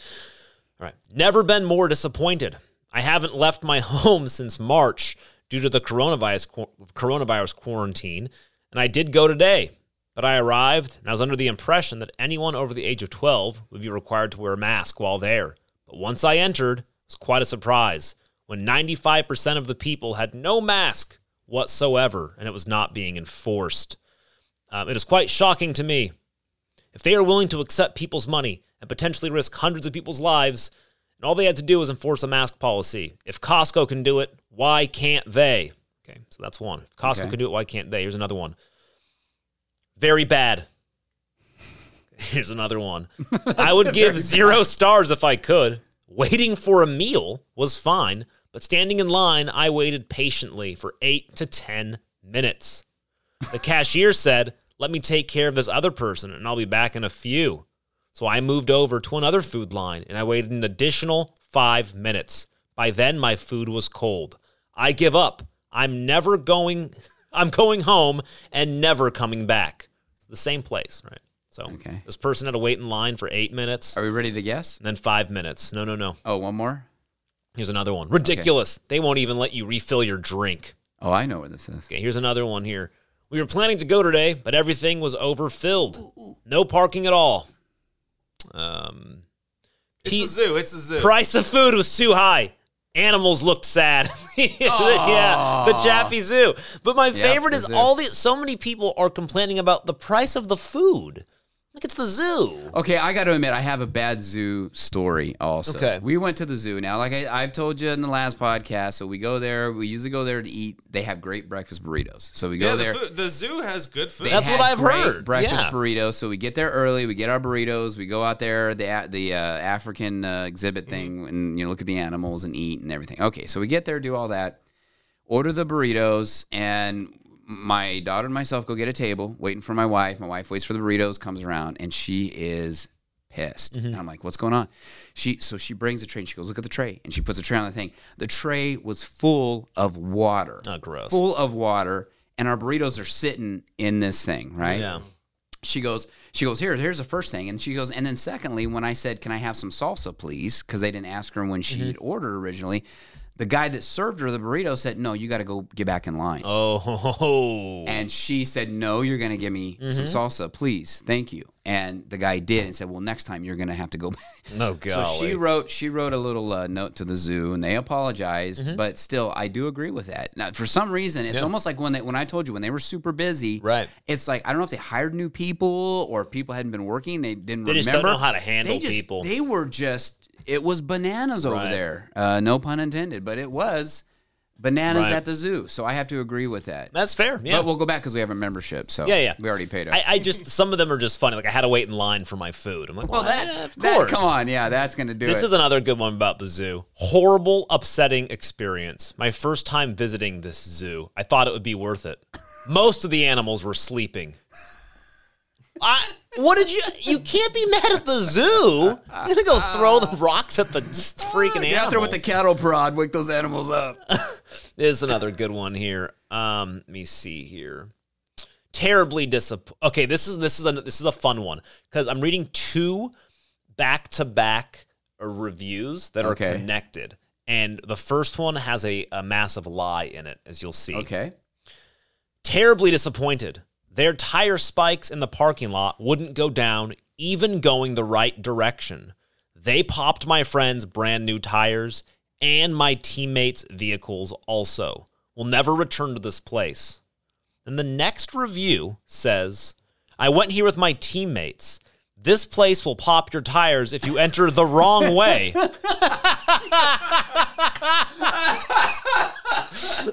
All 0.80 0.84
right. 0.86 0.94
Never 1.14 1.42
been 1.42 1.64
more 1.64 1.88
disappointed. 1.88 2.56
I 2.92 3.02
haven't 3.02 3.34
left 3.34 3.62
my 3.62 3.80
home 3.84 4.28
since 4.28 4.58
March 4.58 5.16
due 5.50 5.60
to 5.60 5.68
the 5.68 5.80
coronavirus 5.80 6.68
coronavirus 6.94 7.56
quarantine, 7.56 8.30
and 8.70 8.80
I 8.80 8.86
did 8.86 9.12
go 9.12 9.28
today. 9.28 9.72
But 10.16 10.24
I 10.24 10.38
arrived 10.38 10.96
and 10.98 11.08
I 11.08 11.12
was 11.12 11.20
under 11.20 11.36
the 11.36 11.46
impression 11.46 12.00
that 12.00 12.10
anyone 12.18 12.56
over 12.56 12.74
the 12.74 12.84
age 12.84 13.02
of 13.04 13.10
12 13.10 13.62
would 13.70 13.82
be 13.82 13.88
required 13.90 14.32
to 14.32 14.40
wear 14.40 14.54
a 14.54 14.56
mask 14.56 14.98
while 14.98 15.18
there. 15.18 15.54
But 15.86 15.98
once 15.98 16.24
I 16.24 16.36
entered, 16.38 16.80
it 16.80 16.84
was 17.06 17.16
quite 17.16 17.42
a 17.42 17.46
surprise 17.46 18.14
when 18.46 18.64
95% 18.66 19.56
of 19.58 19.66
the 19.68 19.74
people 19.74 20.14
had 20.14 20.34
no 20.34 20.60
mask 20.60 21.18
whatsoever 21.44 22.34
and 22.38 22.48
it 22.48 22.52
was 22.52 22.66
not 22.66 22.94
being 22.94 23.16
enforced. 23.16 23.98
Um, 24.70 24.88
it 24.88 24.96
is 24.96 25.04
quite 25.04 25.30
shocking 25.30 25.72
to 25.74 25.84
me 25.84 26.12
if 26.94 27.02
they 27.02 27.14
are 27.14 27.22
willing 27.22 27.48
to 27.48 27.60
accept 27.60 27.94
people's 27.94 28.26
money 28.26 28.62
and 28.80 28.88
potentially 28.88 29.30
risk 29.30 29.54
hundreds 29.54 29.86
of 29.86 29.92
people's 29.92 30.20
lives, 30.20 30.70
and 31.18 31.26
all 31.26 31.34
they 31.34 31.44
had 31.44 31.56
to 31.56 31.62
do 31.62 31.78
was 31.78 31.90
enforce 31.90 32.22
a 32.22 32.26
mask 32.26 32.58
policy. 32.58 33.16
If 33.26 33.40
Costco 33.40 33.86
can 33.88 34.02
do 34.02 34.20
it, 34.20 34.34
why 34.48 34.86
can't 34.86 35.30
they? 35.30 35.72
Okay, 36.08 36.20
so 36.30 36.42
that's 36.42 36.58
one. 36.60 36.80
If 36.82 36.96
Costco 36.96 37.20
Okay. 37.20 37.30
can 37.30 37.38
do 37.38 37.44
it, 37.46 37.52
why 37.52 37.64
can't 37.64 37.90
they? 37.90 38.02
Here's 38.02 38.14
another 38.14 38.34
one. 38.34 38.56
Very 39.98 40.24
bad. 40.24 40.66
Here's 42.16 42.50
another 42.50 42.78
one. 42.78 43.08
I 43.58 43.72
would 43.72 43.92
give 43.92 44.18
zero 44.18 44.62
stars 44.62 45.10
if 45.10 45.24
I 45.24 45.36
could. 45.36 45.80
Waiting 46.06 46.56
for 46.56 46.82
a 46.82 46.86
meal 46.86 47.42
was 47.54 47.76
fine, 47.76 48.26
but 48.52 48.62
standing 48.62 49.00
in 49.00 49.08
line, 49.08 49.48
I 49.48 49.70
waited 49.70 50.08
patiently 50.08 50.74
for 50.74 50.94
eight 51.02 51.34
to 51.36 51.46
10 51.46 51.98
minutes. 52.22 52.84
The 53.52 53.58
cashier 53.58 54.12
said, 54.12 54.54
Let 54.78 54.90
me 54.90 55.00
take 55.00 55.28
care 55.28 55.48
of 55.48 55.54
this 55.54 55.68
other 55.68 55.90
person 55.90 56.32
and 56.32 56.46
I'll 56.46 56.56
be 56.56 56.64
back 56.64 56.96
in 56.96 57.04
a 57.04 57.10
few. 57.10 57.66
So 58.12 58.26
I 58.26 58.40
moved 58.40 58.70
over 58.70 58.98
to 59.00 59.18
another 59.18 59.42
food 59.42 59.74
line 59.74 60.04
and 60.08 60.16
I 60.16 60.22
waited 60.22 60.50
an 60.50 60.64
additional 60.64 61.36
five 61.52 61.94
minutes. 61.94 62.46
By 62.74 62.90
then, 62.90 63.18
my 63.18 63.36
food 63.36 63.68
was 63.68 63.88
cold. 63.88 64.38
I 64.74 64.92
give 64.92 65.14
up. 65.14 65.42
I'm 65.70 66.06
never 66.06 66.38
going, 66.38 66.94
I'm 67.36 67.50
going 67.50 67.82
home 67.82 68.22
and 68.52 68.80
never 68.80 69.10
coming 69.10 69.46
back. 69.46 69.88
It's 70.18 70.26
the 70.26 70.36
same 70.36 70.62
place, 70.62 71.02
right? 71.04 71.20
So 71.50 71.64
Okay. 71.74 72.02
this 72.04 72.16
person 72.16 72.46
had 72.46 72.52
to 72.52 72.58
wait 72.58 72.78
in 72.78 72.88
line 72.88 73.16
for 73.16 73.28
eight 73.32 73.52
minutes 73.52 73.96
Are 73.96 74.02
we 74.02 74.10
ready 74.10 74.32
to 74.32 74.42
guess? 74.42 74.76
and 74.78 74.86
then 74.86 74.96
five 74.96 75.30
minutes. 75.30 75.72
No, 75.72 75.84
no, 75.84 75.96
no. 75.96 76.16
Oh, 76.24 76.36
one 76.38 76.54
more. 76.54 76.84
Here's 77.54 77.68
another 77.70 77.94
one. 77.94 78.08
Ridiculous. 78.10 78.78
They 78.88 79.00
won't 79.00 79.18
even 79.18 79.36
let 79.38 79.54
you 79.54 79.64
refill 79.66 80.02
your 80.04 80.18
drink. 80.18 80.74
Oh, 81.00 81.12
I 81.12 81.24
know 81.26 81.40
where 81.40 81.48
this 81.48 81.68
is. 81.68 81.86
Okay, 81.86 82.00
here's 82.00 82.16
another 82.16 82.44
one 82.44 82.64
here. 82.64 82.90
We 83.30 83.40
were 83.40 83.46
planning 83.46 83.78
to 83.78 83.86
go 83.86 84.02
today, 84.02 84.34
but 84.34 84.54
everything 84.54 85.00
was 85.00 85.14
overfilled. 85.14 86.12
No 86.44 86.64
parking 86.64 87.06
at 87.06 87.12
all. 87.12 87.48
Um, 88.52 89.22
It's 90.04 90.10
Pete- 90.10 90.24
a 90.24 90.28
zoo. 90.28 90.56
It's 90.56 90.72
a 90.72 90.80
zoo. 90.80 91.00
price 91.00 91.34
of 91.34 91.46
food 91.46 91.74
was 91.74 91.96
too 91.96 92.12
high. 92.14 92.52
Animals 92.96 93.42
looked 93.42 93.64
sad. 93.64 94.08
yeah, 94.36 95.64
the 95.66 95.78
Chaffee 95.84 96.20
Zoo. 96.20 96.54
But 96.82 96.96
my 96.96 97.12
favorite 97.12 97.54
is 97.54 97.64
zoo. 97.64 97.74
all 97.74 97.94
the 97.94 98.04
so 98.04 98.36
many 98.36 98.56
people 98.56 98.94
are 98.96 99.10
complaining 99.10 99.58
about 99.58 99.86
the 99.86 99.94
price 99.94 100.34
of 100.34 100.48
the 100.48 100.56
food. 100.56 101.24
Like 101.76 101.84
it's 101.84 101.94
the 101.94 102.06
zoo. 102.06 102.58
Okay, 102.72 102.96
I 102.96 103.12
got 103.12 103.24
to 103.24 103.34
admit, 103.34 103.52
I 103.52 103.60
have 103.60 103.82
a 103.82 103.86
bad 103.86 104.22
zoo 104.22 104.70
story 104.72 105.36
also. 105.38 105.76
Okay. 105.76 105.98
We 106.02 106.16
went 106.16 106.38
to 106.38 106.46
the 106.46 106.54
zoo. 106.54 106.80
Now, 106.80 106.96
like 106.96 107.12
I, 107.12 107.42
I've 107.42 107.52
told 107.52 107.82
you 107.82 107.90
in 107.90 108.00
the 108.00 108.08
last 108.08 108.38
podcast, 108.38 108.94
so 108.94 109.06
we 109.06 109.18
go 109.18 109.38
there. 109.38 109.70
We 109.70 109.86
usually 109.86 110.08
go 110.08 110.24
there 110.24 110.40
to 110.40 110.48
eat. 110.48 110.78
They 110.90 111.02
have 111.02 111.20
great 111.20 111.50
breakfast 111.50 111.84
burritos. 111.84 112.34
So 112.34 112.48
we 112.48 112.56
go 112.56 112.70
yeah, 112.70 112.76
there. 112.76 112.92
the, 112.94 112.98
food, 113.00 113.16
the 113.16 113.28
zoo 113.28 113.60
has 113.60 113.86
good 113.88 114.10
food. 114.10 114.28
They 114.28 114.30
That's 114.30 114.48
what 114.48 114.62
I've 114.62 114.78
great 114.78 115.02
heard. 115.02 115.24
Breakfast 115.26 115.64
Yeah. 115.64 115.70
burritos. 115.70 116.14
So 116.14 116.30
we 116.30 116.38
get 116.38 116.54
there 116.54 116.70
early. 116.70 117.04
We 117.04 117.14
get 117.14 117.28
our 117.28 117.38
burritos. 117.38 117.98
We 117.98 118.06
go 118.06 118.24
out 118.24 118.38
there, 118.38 118.74
the 118.74 119.06
the 119.10 119.34
uh, 119.34 119.36
African 119.36 120.24
uh, 120.24 120.44
exhibit 120.44 120.88
thing, 120.88 121.28
and 121.28 121.58
you 121.58 121.66
know 121.66 121.70
look 121.70 121.82
at 121.82 121.86
the 121.86 121.98
animals 121.98 122.44
and 122.44 122.56
eat 122.56 122.80
and 122.80 122.90
everything. 122.90 123.20
Okay, 123.20 123.44
so 123.44 123.60
we 123.60 123.66
get 123.66 123.84
there, 123.84 124.00
do 124.00 124.14
all 124.14 124.28
that, 124.28 124.62
order 125.26 125.52
the 125.52 125.66
burritos, 125.66 126.46
and 126.50 127.12
my 127.46 128.00
daughter 128.00 128.26
and 128.26 128.34
myself 128.34 128.66
go 128.66 128.74
get 128.74 128.88
a 128.88 128.92
table, 128.92 129.34
waiting 129.38 129.60
for 129.60 129.72
my 129.74 129.86
wife. 129.86 130.18
My 130.20 130.26
wife 130.26 130.50
waits 130.50 130.64
for 130.64 130.72
the 130.72 130.78
burritos, 130.80 131.18
comes 131.18 131.42
around, 131.42 131.76
and 131.80 131.92
she 131.94 132.26
is 132.26 132.88
pissed. 133.30 133.76
And 133.76 133.94
I'm 133.96 134.06
like, 134.06 134.24
"What's 134.24 134.36
going 134.36 134.52
on?" 134.52 134.68
She 135.14 135.38
so 135.38 135.56
she 135.56 135.74
brings 135.74 136.02
a 136.02 136.06
tray. 136.06 136.20
and 136.22 136.28
She 136.28 136.34
goes, 136.36 136.48
"Look 136.48 136.58
at 136.58 136.64
the 136.64 136.70
tray," 136.70 137.00
and 137.04 137.12
she 137.14 137.20
puts 137.20 137.38
a 137.38 137.42
tray 137.42 137.58
on 137.58 137.66
the 137.66 137.72
thing. 137.72 137.92
The 138.18 138.26
tray 138.26 138.76
was 138.76 139.02
full 139.04 139.68
of 139.76 139.96
water 139.96 140.60
Oh, 140.66 140.78
gross. 140.78 141.10
full 141.10 141.36
of 141.36 141.54
water, 141.54 142.08
and 142.38 142.48
our 142.48 142.56
burritos 142.56 143.00
are 143.00 143.04
sitting 143.04 143.62
in 143.78 144.00
this 144.00 144.24
thing, 144.24 144.54
right? 144.56 144.80
Yeah. 144.80 144.98
She 145.62 145.80
goes, 145.80 146.06
she 146.32 146.44
goes, 146.44 146.60
here, 146.60 146.76
here's 146.76 146.98
the 146.98 147.02
first 147.02 147.32
thing. 147.32 147.48
And 147.48 147.60
she 147.60 147.74
goes, 147.74 147.90
and 147.90 148.06
then 148.06 148.14
secondly, 148.14 148.68
when 148.68 148.84
I 148.84 148.92
said, 148.92 149.20
Can 149.20 149.32
I 149.32 149.38
have 149.38 149.56
some 149.56 149.70
salsa, 149.70 150.16
please? 150.16 150.62
Because 150.62 150.80
they 150.80 150.92
didn't 150.92 151.06
ask 151.08 151.34
her 151.34 151.44
when 151.44 151.60
she 151.60 151.80
Mm-hmm. 151.80 151.96
ordered 152.06 152.36
originally. 152.36 152.84
The 153.38 153.46
guy 153.46 153.68
that 153.68 153.82
served 153.84 154.20
her 154.20 154.30
the 154.30 154.38
burrito 154.38 154.78
said, 154.78 154.98
No, 154.98 155.12
you 155.12 155.28
got 155.28 155.38
to 155.38 155.44
go 155.44 155.62
get 155.74 155.86
back 155.86 156.06
in 156.06 156.16
line. 156.16 156.42
Oh. 156.44 157.84
And 157.86 158.10
she 158.10 158.44
said, 158.44 158.70
No, 158.70 159.02
you're 159.02 159.18
going 159.18 159.30
to 159.30 159.36
give 159.36 159.52
me 159.52 159.76
some 159.78 159.86
Mm-hmm. 160.06 160.16
salsa, 160.16 160.52
please. 160.52 161.02
Thank 161.06 161.32
you. 161.32 161.44
And 161.64 162.08
the 162.08 162.16
guy 162.16 162.38
did 162.38 162.64
and 162.64 162.74
said, 162.74 162.88
Well, 162.88 163.00
next 163.00 163.24
time 163.24 163.44
you're 163.44 163.56
going 163.56 163.68
to 163.68 163.74
have 163.74 163.90
to 163.90 163.98
go 163.98 164.10
back. 164.10 164.20
no 164.56 164.72
So 164.74 164.90
golly. 165.02 165.18
she 165.28 165.34
wrote 165.34 165.68
she 165.68 165.88
wrote 165.88 166.12
a 166.12 166.16
little 166.16 166.52
uh, 166.52 166.66
note 166.66 166.96
to 166.96 167.04
the 167.04 167.16
zoo 167.16 167.52
and 167.54 167.62
they 167.62 167.76
apologized, 167.76 168.64
Mm-hmm. 168.64 168.76
but 168.76 168.98
still 168.98 169.32
I 169.36 169.48
do 169.48 169.66
agree 169.68 169.90
with 169.90 170.06
that. 170.06 170.36
Now 170.36 170.50
for 170.52 170.64
some 170.66 170.90
reason 170.90 171.26
it's 171.26 171.42
almost 171.42 171.66
like 171.66 171.78
when 171.80 171.92
they 171.92 172.00
when 172.00 172.14
I 172.16 172.24
told 172.24 172.46
you 172.46 172.52
when 172.54 172.62
they 172.62 172.70
were 172.70 172.78
super 172.78 173.12
busy, 173.12 173.60
Right. 173.62 173.88
It's 174.06 174.28
like 174.28 174.42
I 174.44 174.50
don't 174.52 174.58
know 174.60 174.64
if 174.64 174.70
they 174.70 174.76
hired 174.76 175.14
new 175.14 175.28
people 175.28 176.06
or 176.08 176.24
people 176.24 176.54
hadn't 176.54 176.70
been 176.72 176.84
working, 176.84 177.20
they 177.20 177.34
didn't 177.34 177.64
They 177.64 177.74
just 177.74 177.86
remember. 177.88 178.08
don't 178.08 178.12
know 178.20 178.24
how 178.24 178.32
to 178.32 178.38
handle 178.38 178.72
They 178.72 178.78
just- 178.78 178.94
people. 178.94 179.24
They 179.24 179.40
were 179.40 179.66
just 179.66 180.14
it 180.46 180.62
was 180.62 180.80
bananas 180.80 181.44
over 181.46 181.56
Right. 181.56 181.70
there. 181.70 182.10
Uh, 182.16 182.40
no 182.40 182.58
pun 182.58 182.80
intended, 182.80 183.24
but 183.24 183.38
it 183.38 183.50
was 183.50 184.04
bananas 184.58 185.02
Right. 185.04 185.12
at 185.12 185.24
the 185.26 185.34
zoo. 185.34 185.66
So 185.68 185.84
I 185.84 185.92
have 185.92 186.06
to 186.08 186.20
agree 186.20 186.46
with 186.46 186.64
that. 186.64 186.88
That's 186.92 187.12
fair. 187.12 187.38
Yeah. 187.44 187.58
But 187.58 187.66
we'll 187.66 187.76
go 187.76 187.84
back 187.84 188.00
because 188.00 188.14
we 188.14 188.20
have 188.20 188.30
a 188.30 188.34
membership. 188.34 188.90
So 188.90 189.06
Yeah, 189.06 189.16
yeah. 189.20 189.34
we 189.38 189.48
already 189.50 189.66
paid 189.66 189.86
it. 189.86 189.92
I, 189.92 190.02
I 190.06 190.18
just 190.18 190.46
some 190.46 190.72
of 190.72 190.78
them 190.78 190.90
are 190.90 190.96
just 190.96 191.18
funny. 191.20 191.36
Like 191.36 191.44
I 191.46 191.50
had 191.50 191.60
to 191.60 191.68
wait 191.68 191.86
in 191.88 191.94
line 191.94 192.24
for 192.24 192.36
my 192.36 192.52
food. 192.52 192.88
I'm 192.88 192.96
like, 192.96 193.08
well, 193.10 193.22
well, 193.22 193.30
that, 193.30 193.46
yeah, 193.54 193.64
of 193.64 193.74
that- 193.76 193.94
course. 193.94 194.10
come 194.12 194.24
on, 194.24 194.48
yeah, 194.48 194.70
that's 194.70 194.94
gonna 194.94 195.12
do 195.12 195.26
it. 195.26 195.28
This 195.28 195.42
it. 195.42 195.46
is 195.46 195.52
another 195.52 195.80
good 195.82 195.98
one 195.98 196.14
about 196.14 196.38
the 196.38 196.46
zoo. 196.46 196.86
Horrible, 196.94 197.66
upsetting 197.68 198.28
experience. 198.30 199.12
My 199.18 199.30
first 199.30 199.66
time 199.66 199.94
visiting 199.94 200.40
this 200.40 200.56
zoo. 200.62 201.10
I 201.16 201.22
thought 201.22 201.48
it 201.48 201.52
would 201.52 201.62
be 201.62 201.74
worth 201.74 202.06
it. 202.06 202.24
Most 202.66 203.04
of 203.04 203.10
the 203.10 203.26
animals 203.26 203.62
were 203.62 203.74
sleeping. 203.74 204.36
I, 205.82 206.10
what 206.36 206.56
did 206.58 206.70
you? 206.72 206.80
You 207.00 207.18
can't 207.20 207.52
be 207.54 207.66
mad 207.66 207.92
at 207.92 208.04
the 208.06 208.20
zoo. 208.20 208.40
You're 208.82 208.98
gonna 209.26 209.44
go 209.44 209.60
throw 209.76 210.00
the 210.00 210.16
rocks 210.16 210.58
at 210.58 210.72
the 210.72 210.80
freaking 210.80 211.56
animals. 211.56 211.68
Get 211.70 211.82
out 211.84 211.90
there 211.90 212.00
with 212.00 212.10
the 212.10 212.18
cattle 212.18 212.54
prod, 212.54 212.96
wake 212.96 213.12
those 213.12 213.30
animals 213.30 213.70
up. 213.70 213.96
There's 214.76 215.02
another 215.02 215.30
good 215.30 215.50
one 215.50 215.74
here. 215.74 216.12
Um, 216.30 216.76
let 216.76 216.88
me 216.88 217.04
see 217.04 217.44
here. 217.44 217.88
terribly 218.72 219.26
disappointed. 219.26 219.76
Okay, 219.82 220.06
this 220.06 220.26
is 220.28 220.38
this 220.38 220.58
is 220.60 220.66
a 220.66 220.72
this 220.72 221.00
is 221.00 221.06
a 221.06 221.12
fun 221.12 221.42
one 221.42 221.60
because 221.90 222.08
I'm 222.08 222.20
reading 222.20 222.48
two 222.52 223.10
back 223.76 224.08
to 224.08 224.24
back 224.24 224.86
reviews 225.18 226.10
that 226.10 226.24
are 226.26 226.32
Okay. 226.32 226.52
connected, 226.52 227.16
and 227.46 227.80
the 227.86 227.96
first 227.96 228.38
one 228.38 228.56
has 228.56 228.84
a, 228.84 229.06
a 229.12 229.22
massive 229.22 229.66
lie 229.66 230.04
in 230.04 230.26
it, 230.26 230.40
as 230.46 230.60
you'll 230.62 230.72
see. 230.72 230.94
Okay. 230.96 231.32
Terribly 232.42 232.90
disappointed. 232.90 233.62
Their 233.96 234.12
tire 234.12 234.58
spikes 234.58 235.10
in 235.10 235.20
the 235.20 235.26
parking 235.26 235.70
lot 235.70 235.98
wouldn't 235.98 236.34
go 236.34 236.50
down, 236.50 236.96
even 237.16 237.60
going 237.60 237.94
the 237.94 238.04
right 238.04 238.40
direction. 238.42 239.14
They 239.54 239.82
popped 239.82 240.26
my 240.26 240.44
friend's 240.44 240.84
brand 240.84 241.24
new 241.24 241.38
tires 241.38 242.02
and 242.38 242.76
my 242.76 242.92
teammates' 242.92 243.64
vehicles 243.70 244.34
also. 244.46 245.06
We'll 245.34 245.46
never 245.46 245.74
return 245.74 246.12
to 246.12 246.20
this 246.20 246.40
place. 246.40 247.00
And 247.64 247.78
the 247.78 247.84
next 247.84 248.34
review 248.34 248.98
says, 249.06 249.72
I 250.18 250.28
went 250.28 250.52
here 250.52 250.64
with 250.64 250.76
my 250.76 250.92
teammates. 250.92 251.80
This 252.26 252.44
place 252.44 252.84
will 252.84 252.96
pop 252.96 253.32
your 253.32 253.40
tires 253.40 253.92
if 253.92 254.04
you 254.04 254.18
enter 254.18 254.50
the 254.50 254.66
wrong 254.66 255.14
way. 255.14 255.54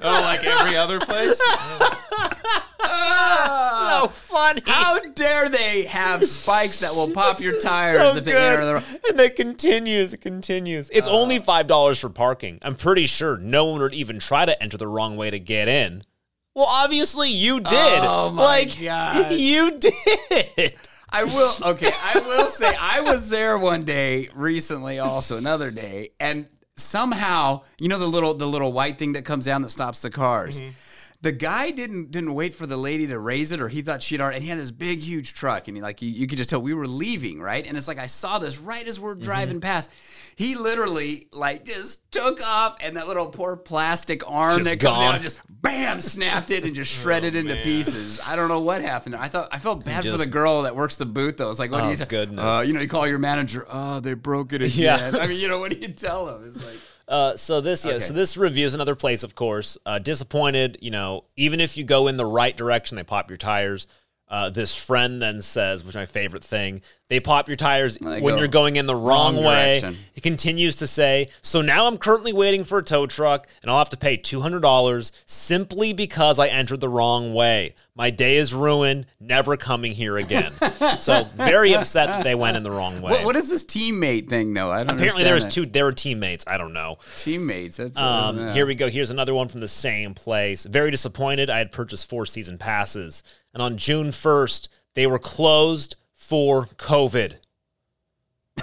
Oh, 0.06 0.22
like 0.22 0.44
every 0.44 0.76
other 0.76 1.00
place? 1.00 1.38
so 1.38 1.46
ah. 2.82 4.08
funny. 4.12 4.62
How 4.66 5.00
dare 5.00 5.48
they 5.50 5.84
have 5.84 6.26
spikes 6.26 6.82
that 6.82 6.94
will 6.94 7.10
pop 7.14 7.40
your 7.40 7.60
tires 7.60 8.14
so 8.14 8.18
if 8.18 8.26
they 8.26 8.32
good. 8.32 8.54
enter 8.54 8.66
the 8.66 8.74
wrong 8.74 8.84
and 9.10 9.20
it 9.20 9.36
continues, 9.36 10.14
it 10.14 10.22
continues. 10.22 10.90
It's 10.92 11.08
uh. 11.08 11.12
only 11.12 11.40
five 11.40 11.68
dollars 11.68 12.00
for 12.00 12.10
parking. 12.10 12.60
I'm 12.64 12.76
pretty 12.76 13.06
sure 13.06 13.38
no 13.38 13.66
one 13.66 13.82
would 13.82 13.94
even 13.94 14.20
try 14.20 14.46
to 14.46 14.62
enter 14.62 14.78
the 14.78 14.88
wrong 14.88 15.16
way 15.16 15.32
to 15.32 15.40
get 15.40 15.68
in. 15.68 16.04
Well, 16.56 16.68
obviously 16.68 17.30
you 17.30 17.60
did. 17.62 18.00
Oh 18.02 18.30
my 18.32 18.44
like, 18.44 18.82
God. 18.84 19.32
you 19.34 19.78
did. 19.78 20.74
I 21.14 21.24
will. 21.26 21.54
Okay, 21.64 21.92
I 22.04 22.20
will 22.20 22.48
say 22.48 22.74
I 22.80 23.02
was 23.02 23.30
there 23.30 23.58
one 23.58 23.86
day 23.86 24.30
recently, 24.34 25.00
also 25.00 25.38
another 25.38 25.70
day, 25.70 26.10
and 26.20 26.48
somehow 26.76 27.62
you 27.80 27.88
know 27.88 28.00
the 28.00 28.08
little 28.08 28.34
the 28.34 28.48
little 28.48 28.74
white 28.74 28.98
thing 28.98 29.14
that 29.14 29.24
comes 29.24 29.46
down 29.46 29.62
that 29.62 29.70
stops 29.70 30.02
the 30.02 30.10
cars. 30.10 30.60
Mm-hmm. 30.60 30.70
The 31.22 31.32
guy 31.32 31.72
didn't 31.72 32.12
didn't 32.12 32.34
wait 32.34 32.56
for 32.56 32.66
the 32.66 32.76
lady 32.76 33.08
to 33.08 33.20
raise 33.20 33.52
it, 33.52 33.62
or 33.62 33.70
he 33.70 33.82
thought 33.82 34.02
she'd 34.02 34.20
already. 34.20 34.38
And 34.38 34.44
he 34.44 34.50
had 34.50 34.58
this 34.58 34.72
big, 34.72 35.00
huge 35.00 35.36
truck, 35.36 35.68
and 35.68 35.78
he 35.78 35.84
like 35.84 36.02
you, 36.02 36.10
you 36.10 36.28
could 36.28 36.38
just 36.38 36.50
tell 36.50 36.62
we 36.62 36.74
were 36.74 36.88
leaving, 36.88 37.40
right? 37.40 37.66
And 37.66 37.78
it's 37.78 37.88
like 37.88 38.00
I 38.00 38.08
saw 38.08 38.40
this 38.40 38.58
right 38.58 38.86
as 38.86 39.00
we're 39.00 39.14
mm-hmm. 39.14 39.24
driving 39.24 39.62
past. 39.62 39.90
He 40.36 40.56
literally 40.56 41.28
like 41.32 41.66
just 41.66 42.12
took 42.12 42.42
off, 42.46 42.78
and 42.82 42.96
that 42.98 43.08
little 43.08 43.28
poor 43.28 43.56
plastic 43.56 44.30
arm 44.30 44.58
Just 44.58 44.70
that 44.70 44.80
comes 44.80 44.98
gone. 44.98 45.16
out 45.16 45.22
just 45.22 45.42
bam 45.50 46.00
snapped 46.02 46.52
it 46.52 46.66
and 46.66 46.76
just 46.76 46.92
shredded 47.02 47.36
into 47.36 47.54
man. 47.56 47.64
pieces. 47.64 48.20
I 48.28 48.36
don't 48.36 48.50
know 48.50 48.60
what 48.62 48.82
happened. 48.82 49.16
I 49.16 49.28
thought 49.28 49.50
I 49.52 49.60
felt 49.60 49.86
bad 49.86 50.04
for 50.06 50.18
the 50.18 50.26
girl 50.28 50.64
that 50.64 50.76
works 50.76 50.96
the 50.98 51.06
booth 51.06 51.38
though. 51.38 51.50
It's 51.50 51.60
like, 51.60 51.72
what 51.72 51.82
do 51.82 51.88
Oh, 51.88 51.92
you 51.92 51.98
tell? 51.98 52.08
goodness. 52.08 52.44
Uh, 52.44 52.64
you 52.66 52.74
know, 52.74 52.82
you 52.82 52.88
call 52.88 53.08
your 53.08 53.20
manager. 53.20 53.66
Oh, 53.70 54.00
they 54.00 54.14
broke 54.14 54.54
it 54.54 54.62
again. 54.64 55.14
Yeah. 55.14 55.20
I 55.20 55.28
mean, 55.28 55.40
you 55.40 55.48
know, 55.48 55.60
what 55.60 55.72
do 55.72 55.78
you 55.78 55.88
tell 55.90 56.26
them? 56.26 56.44
It's 56.48 56.64
like, 56.66 56.78
Uh, 57.06 57.36
so 57.36 57.60
this, 57.60 57.84
yeah, 57.84 57.92
Okay. 57.92 58.00
so 58.00 58.14
this 58.14 58.38
review 58.38 58.66
is 58.66 58.74
another 58.74 58.96
place, 58.96 59.24
of 59.24 59.36
course. 59.36 59.78
Uh, 59.86 60.00
disappointed, 60.00 60.78
you 60.80 60.90
know, 60.90 61.26
even 61.36 61.60
if 61.60 61.76
you 61.76 61.84
go 61.84 62.08
in 62.08 62.16
the 62.16 62.26
right 62.26 62.56
direction, 62.56 62.96
they 62.96 63.04
pop 63.04 63.30
your 63.30 63.36
tires. 63.38 63.88
Uh, 64.34 64.50
this 64.50 64.76
friend 64.76 65.22
then 65.22 65.40
says, 65.40 65.84
which 65.84 65.92
is 65.92 65.96
my 65.96 66.08
favorite 66.08 66.44
thing, 66.44 66.82
they 67.08 67.20
pop 67.20 67.48
your 67.48 67.56
tires 67.56 68.00
They 68.00 68.20
when 68.20 68.34
go 68.34 68.40
you're 68.40 68.48
going 68.48 68.78
in 68.78 68.88
the 68.88 68.96
wrong, 68.96 69.36
wrong 69.36 69.46
way. 69.46 69.80
direction. 69.82 70.04
He 70.12 70.22
continues 70.22 70.78
to 70.78 70.88
say, 70.88 71.28
so 71.44 71.62
now 71.62 71.86
I'm 71.86 72.00
currently 72.00 72.34
waiting 72.34 72.64
for 72.64 72.80
a 72.80 72.84
tow 72.84 73.06
truck 73.06 73.48
and 73.62 73.70
I'll 73.70 73.78
have 73.78 73.92
to 73.92 73.98
pay 73.98 74.18
$200 74.18 75.12
simply 75.28 75.94
because 75.94 76.40
I 76.40 76.48
entered 76.48 76.80
the 76.82 76.90
wrong 76.90 77.36
way. 77.36 77.76
My 77.96 78.10
day 78.10 78.38
is 78.38 78.56
ruined, 78.56 79.06
never 79.20 79.56
coming 79.56 79.92
here 79.92 80.18
again. 80.18 80.52
so 80.98 81.26
very 81.26 81.76
upset 81.76 82.08
that 82.08 82.24
they 82.24 82.34
went 82.34 82.58
in 82.58 82.64
the 82.64 82.72
wrong 82.72 83.04
way. 83.04 83.12
what, 83.12 83.26
what 83.26 83.36
is 83.36 83.52
this 83.52 83.64
teammate 83.64 84.30
thing 84.30 84.52
though? 84.56 84.72
I 84.72 84.80
don't 84.80 84.90
Apparently 84.90 85.24
there 85.24 85.36
was 85.36 85.46
two, 85.46 85.68
there 85.68 85.86
were 85.86 85.92
teammates. 85.92 86.44
I 86.48 86.58
don't 86.58 86.74
know. 86.74 86.98
teammates. 87.18 87.78
That's 87.78 87.96
uh, 87.96 88.02
Um. 88.02 88.50
Here 88.54 88.66
we 88.66 88.74
go. 88.74 88.90
Here's 88.90 89.12
another 89.12 89.36
one 89.36 89.48
from 89.48 89.62
the 89.62 89.68
same 89.68 90.16
place. 90.16 90.64
Very 90.66 90.90
disappointed. 90.90 91.52
I 91.52 91.60
had 91.60 91.72
purchased 91.72 92.10
four 92.10 92.26
season 92.26 92.58
passes, 92.58 93.22
and 93.54 93.62
on 93.62 93.78
June 93.78 94.08
1st, 94.08 94.68
they 94.96 95.08
were 95.08 95.20
closed 95.20 95.96
for 96.14 96.66
COVID. 96.78 97.36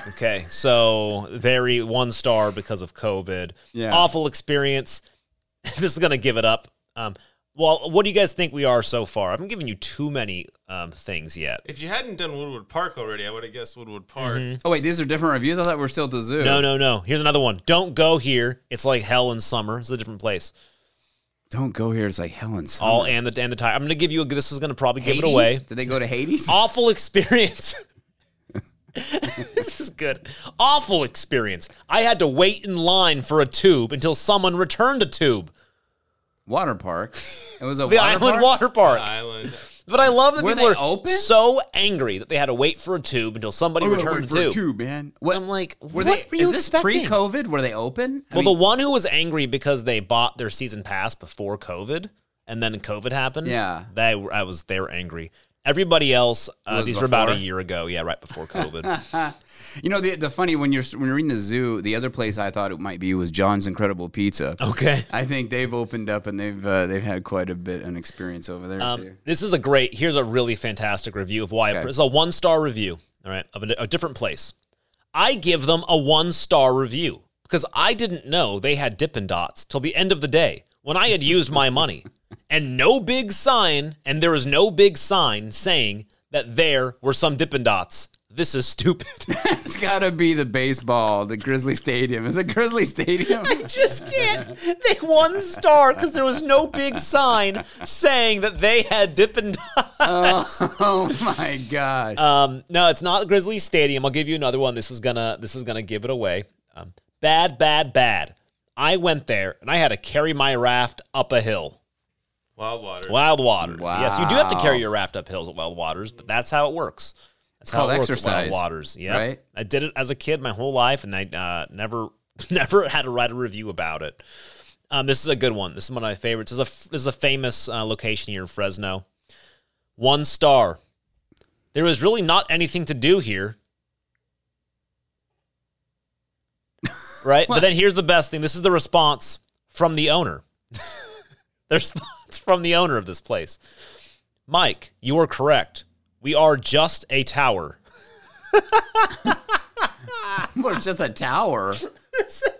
Okay, 0.08 0.40
so 0.46 1.28
very 1.32 1.82
one 1.82 2.10
star 2.12 2.52
because 2.52 2.82
of 2.82 2.94
COVID. 2.94 3.52
Yeah. 3.72 3.94
Awful 3.94 4.26
experience. 4.26 5.02
this 5.64 5.92
is 5.92 5.98
gonna 5.98 6.16
give 6.16 6.36
it 6.36 6.44
up. 6.44 6.68
Um, 6.96 7.14
well, 7.56 7.90
what 7.90 8.04
do 8.04 8.10
you 8.10 8.14
guys 8.14 8.32
think 8.32 8.52
we 8.52 8.64
are 8.64 8.82
so 8.82 9.04
far? 9.04 9.28
I 9.28 9.32
haven't 9.32 9.48
given 9.48 9.68
you 9.68 9.74
too 9.74 10.10
many 10.10 10.46
um, 10.68 10.92
things 10.92 11.36
yet. 11.36 11.60
If 11.64 11.82
you 11.82 11.88
hadn't 11.88 12.16
done 12.16 12.32
Woodward 12.32 12.68
Park 12.68 12.96
already, 12.96 13.26
I 13.26 13.30
would 13.30 13.42
have 13.42 13.52
guessed 13.52 13.76
Woodward 13.76 14.06
Park. 14.06 14.40
Oh 14.64 14.70
wait, 14.70 14.82
these 14.82 15.00
are 15.00 15.04
different 15.04 15.34
reviews. 15.34 15.58
I 15.58 15.64
thought 15.64 15.76
we 15.76 15.84
are 15.84 15.88
still 15.88 16.04
at 16.04 16.10
the 16.10 16.22
zoo. 16.22 16.44
No, 16.44 16.60
no, 16.60 16.76
no. 16.76 17.00
Here's 17.00 17.20
another 17.20 17.40
one. 17.40 17.60
Don't 17.66 17.94
go 17.94 18.18
here. 18.18 18.62
It's 18.70 18.84
like 18.84 19.02
hell 19.02 19.32
in 19.32 19.40
summer. 19.40 19.78
It's 19.78 19.90
a 19.90 19.96
different 19.96 20.20
place. 20.20 20.52
Don't 21.50 21.72
go 21.74 21.90
here. 21.90 22.06
It's 22.06 22.18
like 22.18 22.30
hell 22.30 22.56
and 22.56 22.68
summer. 22.68 22.90
All 22.90 23.04
and 23.06 23.26
the 23.26 23.42
and 23.42 23.50
the 23.52 23.56
time. 23.56 23.74
I'm 23.74 23.82
gonna 23.82 23.94
give 23.94 24.12
you 24.12 24.22
a. 24.22 24.24
This 24.24 24.52
is 24.52 24.58
gonna 24.58 24.74
probably 24.74 25.02
give 25.02 25.18
it 25.18 25.24
away. 25.24 25.58
Did 25.66 25.76
they 25.76 25.84
go 25.84 25.98
to 25.98 26.06
Hades? 26.06 26.46
Awful 26.48 26.88
experience. 26.88 27.74
this 28.94 29.80
is 29.80 29.90
good. 29.90 30.28
Awful 30.58 31.04
experience. 31.04 31.68
I 31.88 32.02
had 32.02 32.18
to 32.20 32.26
wait 32.26 32.64
in 32.64 32.76
line 32.76 33.22
for 33.22 33.40
a 33.40 33.46
tube 33.46 33.92
until 33.92 34.14
someone 34.14 34.56
returned 34.56 35.02
a 35.02 35.06
tube. 35.06 35.50
Water 36.46 36.74
park. 36.74 37.16
It 37.60 37.64
was 37.64 37.78
a 37.78 37.86
The 37.86 37.96
water 37.96 38.00
island 38.00 38.32
park? 38.32 38.42
water 38.42 38.68
park. 38.68 39.00
Island. 39.00 39.52
But 39.90 40.00
I 40.00 40.08
love 40.08 40.36
that 40.36 40.44
Were 40.44 40.52
people 40.54 40.68
they 40.68 40.74
are 40.74 40.78
open? 40.78 41.12
so 41.12 41.60
angry 41.74 42.18
that 42.18 42.28
they 42.28 42.36
had 42.36 42.46
to 42.46 42.54
wait 42.54 42.78
for 42.78 42.94
a 42.94 43.00
tube 43.00 43.34
until 43.36 43.52
somebody 43.52 43.86
Oh, 43.86 43.90
returned 43.96 44.14
wait 44.20 44.24
a 44.24 44.26
for 44.28 44.38
a 44.38 44.42
tube. 44.44 44.52
tube, 44.52 44.78
man. 44.78 45.12
What 45.20 45.36
I'm 45.36 45.48
like, 45.48 45.76
were 45.80 45.88
what 45.88 46.06
they? 46.06 46.26
were 46.30 46.36
you 46.36 46.46
is 46.46 46.52
this 46.52 46.68
expecting? 46.68 47.00
pre-COVID? 47.06 47.46
Were 47.48 47.60
they 47.62 47.74
open? 47.74 48.24
I 48.30 48.36
Well, 48.36 48.44
mean, 48.44 48.54
the 48.56 48.60
one 48.62 48.78
who 48.78 48.90
was 48.90 49.04
angry 49.06 49.46
because 49.46 49.84
they 49.84 50.00
bought 50.00 50.38
their 50.38 50.50
season 50.50 50.82
pass 50.82 51.14
before 51.14 51.58
COVID, 51.58 52.08
and 52.46 52.62
then 52.62 52.78
COVID 52.80 53.12
happened. 53.12 53.46
Yeah. 53.48 53.84
they 53.94 54.14
were- 54.14 54.32
I 54.32 54.44
was 54.44 54.62
they 54.64 54.78
were 54.80 54.90
angry. 54.90 55.32
Everybody 55.64 56.14
else, 56.14 56.48
uh, 56.64 56.76
Was 56.78 56.86
these 56.86 56.98
were 56.98 57.04
about 57.04 57.28
a 57.28 57.36
year 57.36 57.58
ago. 57.58 57.86
Yeah, 57.86 58.00
right 58.00 58.18
before 58.20 58.46
COVID. 58.46 58.82
You 59.82 59.90
know 59.90 60.00
the 60.00 60.16
the 60.16 60.30
funny 60.30 60.56
when 60.56 60.72
you're 60.72 60.82
when 60.94 61.06
you're 61.06 61.14
reading 61.14 61.28
the 61.28 61.36
zoo, 61.36 61.80
the 61.82 61.94
other 61.96 62.10
place 62.10 62.38
I 62.38 62.50
thought 62.50 62.72
it 62.72 62.80
might 62.80 63.00
be 63.00 63.14
was 63.14 63.30
John's 63.30 63.66
Incredible 63.66 64.08
Pizza. 64.08 64.56
okay. 64.60 65.02
I 65.12 65.24
think 65.24 65.50
they've 65.50 65.72
opened 65.72 66.10
up 66.10 66.26
and 66.26 66.38
they've 66.40 66.66
uh, 66.66 66.86
they've 66.86 67.02
had 67.02 67.24
quite 67.24 67.50
a 67.50 67.54
bit 67.54 67.82
an 67.82 67.96
experience 67.96 68.48
over 68.48 68.66
there 68.68 68.82
Um, 68.82 69.00
too. 69.02 69.16
this 69.24 69.42
is 69.42 69.52
a 69.52 69.58
great. 69.58 69.94
Here's 69.94 70.16
a 70.16 70.24
really 70.24 70.54
fantastic 70.54 71.14
review 71.14 71.42
of 71.44 71.52
why. 71.52 71.70
Okay. 71.76 71.88
It's 71.88 71.98
a 71.98 72.06
one 72.06 72.32
star 72.32 72.60
review. 72.60 72.98
All 73.24 73.30
right, 73.30 73.44
of 73.54 73.62
a, 73.62 73.74
a 73.78 73.86
different 73.86 74.16
place. 74.16 74.52
I 75.12 75.34
give 75.34 75.66
them 75.66 75.84
a 75.88 75.96
one 75.96 76.32
star 76.32 76.74
review 76.74 77.22
because 77.42 77.64
I 77.74 77.94
didn't 77.94 78.26
know 78.26 78.58
they 78.58 78.76
had 78.76 78.96
Dippin' 78.96 79.26
Dots 79.26 79.64
till 79.64 79.80
the 79.80 79.94
end 79.96 80.12
of 80.12 80.20
the 80.20 80.28
day 80.28 80.64
when 80.82 80.96
I 80.96 81.08
had 81.08 81.22
used 81.22 81.50
my 81.52 81.68
money, 81.68 82.04
and 82.50 82.76
no 82.76 82.98
big 83.00 83.32
sign, 83.32 83.96
and 84.06 84.22
there 84.22 84.30
was 84.30 84.46
no 84.46 84.70
big 84.70 84.96
sign 84.96 85.50
saying 85.52 86.06
that 86.30 86.56
there 86.56 86.94
were 87.02 87.12
some 87.12 87.36
Dippin' 87.36 87.62
Dots. 87.64 88.08
This 88.30 88.54
is 88.54 88.66
stupid. 88.66 89.08
It's 89.70 89.80
got 89.80 90.00
to 90.00 90.10
be 90.10 90.34
the 90.34 90.44
baseball, 90.44 91.26
the 91.26 91.36
Grizzly 91.36 91.76
Stadium. 91.76 92.26
Is 92.26 92.36
it 92.36 92.52
Grizzly 92.52 92.84
Stadium? 92.84 93.42
I 93.46 93.62
just 93.68 94.10
can't. 94.10 94.56
They 94.56 94.94
one 95.00 95.40
star 95.40 95.94
because 95.94 96.12
there 96.12 96.24
was 96.24 96.42
no 96.42 96.66
big 96.66 96.98
sign 96.98 97.62
saying 97.84 98.40
that 98.40 98.60
they 98.60 98.82
had 98.82 99.14
Dippin' 99.14 99.52
Dots. 99.52 100.58
oh 100.80 101.08
my 101.24 101.60
gosh! 101.70 102.18
Um, 102.18 102.64
no, 102.68 102.88
it's 102.88 103.00
not 103.00 103.28
Grizzly 103.28 103.60
Stadium. 103.60 104.04
I'll 104.04 104.10
give 104.10 104.28
you 104.28 104.34
another 104.34 104.58
one. 104.58 104.74
This 104.74 104.90
is 104.90 104.98
gonna 104.98 105.36
this 105.40 105.54
is 105.54 105.62
gonna 105.62 105.82
give 105.82 106.04
it 106.04 106.10
away. 106.10 106.42
Um, 106.74 106.94
bad, 107.20 107.56
bad, 107.58 107.92
bad. 107.92 108.34
I 108.76 108.96
went 108.96 109.28
there 109.28 109.56
and 109.60 109.70
I 109.70 109.76
had 109.76 109.88
to 109.88 109.96
carry 109.96 110.32
my 110.32 110.56
raft 110.56 111.00
up 111.14 111.30
a 111.32 111.40
hill. 111.40 111.80
Wild 112.56 112.82
Water. 112.82 113.08
Wild 113.10 113.40
Waters. 113.40 113.78
Yes, 113.80 114.18
you 114.18 114.28
do 114.28 114.34
have 114.34 114.48
to 114.48 114.58
carry 114.58 114.78
your 114.80 114.90
raft 114.90 115.16
up 115.16 115.28
hills 115.28 115.48
at 115.48 115.54
Wild 115.54 115.76
Waters, 115.76 116.12
but 116.12 116.26
that's 116.26 116.50
how 116.50 116.68
it 116.68 116.74
works. 116.74 117.14
That's 117.60 117.70
how 117.70 117.80
called 117.80 117.92
it 117.92 117.98
works 117.98 118.10
exercise, 118.10 118.50
Waters. 118.50 118.96
Yeah, 118.98 119.16
right? 119.16 119.40
I 119.54 119.62
did 119.62 119.82
it 119.82 119.92
as 119.94 120.10
a 120.10 120.14
kid 120.14 120.40
my 120.40 120.50
whole 120.50 120.72
life, 120.72 121.04
and 121.04 121.14
I 121.14 121.24
uh, 121.24 121.66
never 121.70 122.08
never 122.50 122.88
had 122.88 123.02
to 123.02 123.10
write 123.10 123.30
a 123.30 123.34
review 123.34 123.68
about 123.68 124.02
it. 124.02 124.20
Um, 124.90 125.06
this 125.06 125.20
is 125.20 125.28
a 125.28 125.36
good 125.36 125.52
one. 125.52 125.74
This 125.74 125.84
is 125.84 125.90
one 125.90 125.98
of 125.98 126.02
my 126.02 126.14
favorites. 126.14 126.50
This 126.50 126.58
is 126.58 126.86
a 126.86 126.88
this 126.90 127.00
is 127.02 127.06
a 127.06 127.12
famous 127.12 127.68
uh, 127.68 127.84
location 127.84 128.32
here 128.32 128.42
in 128.42 128.48
Fresno. 128.48 129.04
One 129.96 130.24
star. 130.24 130.80
There 131.72 131.86
is 131.86 132.02
really 132.02 132.22
not 132.22 132.46
anything 132.50 132.84
to 132.86 132.94
do 132.94 133.18
here. 133.18 133.56
Right? 137.22 137.46
but 137.46 137.60
then 137.60 137.74
here's 137.74 137.94
the 137.94 138.02
best 138.02 138.30
thing. 138.30 138.40
This 138.40 138.56
is 138.56 138.62
the 138.62 138.70
response 138.70 139.40
from 139.68 139.94
the 139.94 140.08
owner. 140.08 140.42
the 140.70 141.76
response 141.76 142.38
from 142.38 142.62
the 142.62 142.74
owner 142.74 142.96
of 142.96 143.04
this 143.04 143.20
place. 143.20 143.58
Mike, 144.46 144.92
you 145.02 145.18
are 145.18 145.26
correct. 145.26 145.84
We 146.20 146.34
are 146.34 146.56
just 146.56 147.04
a 147.10 147.24
tower. 147.24 147.78
We're 150.56 150.78
just 150.80 151.00
a 151.00 151.08
tower. 151.08 151.74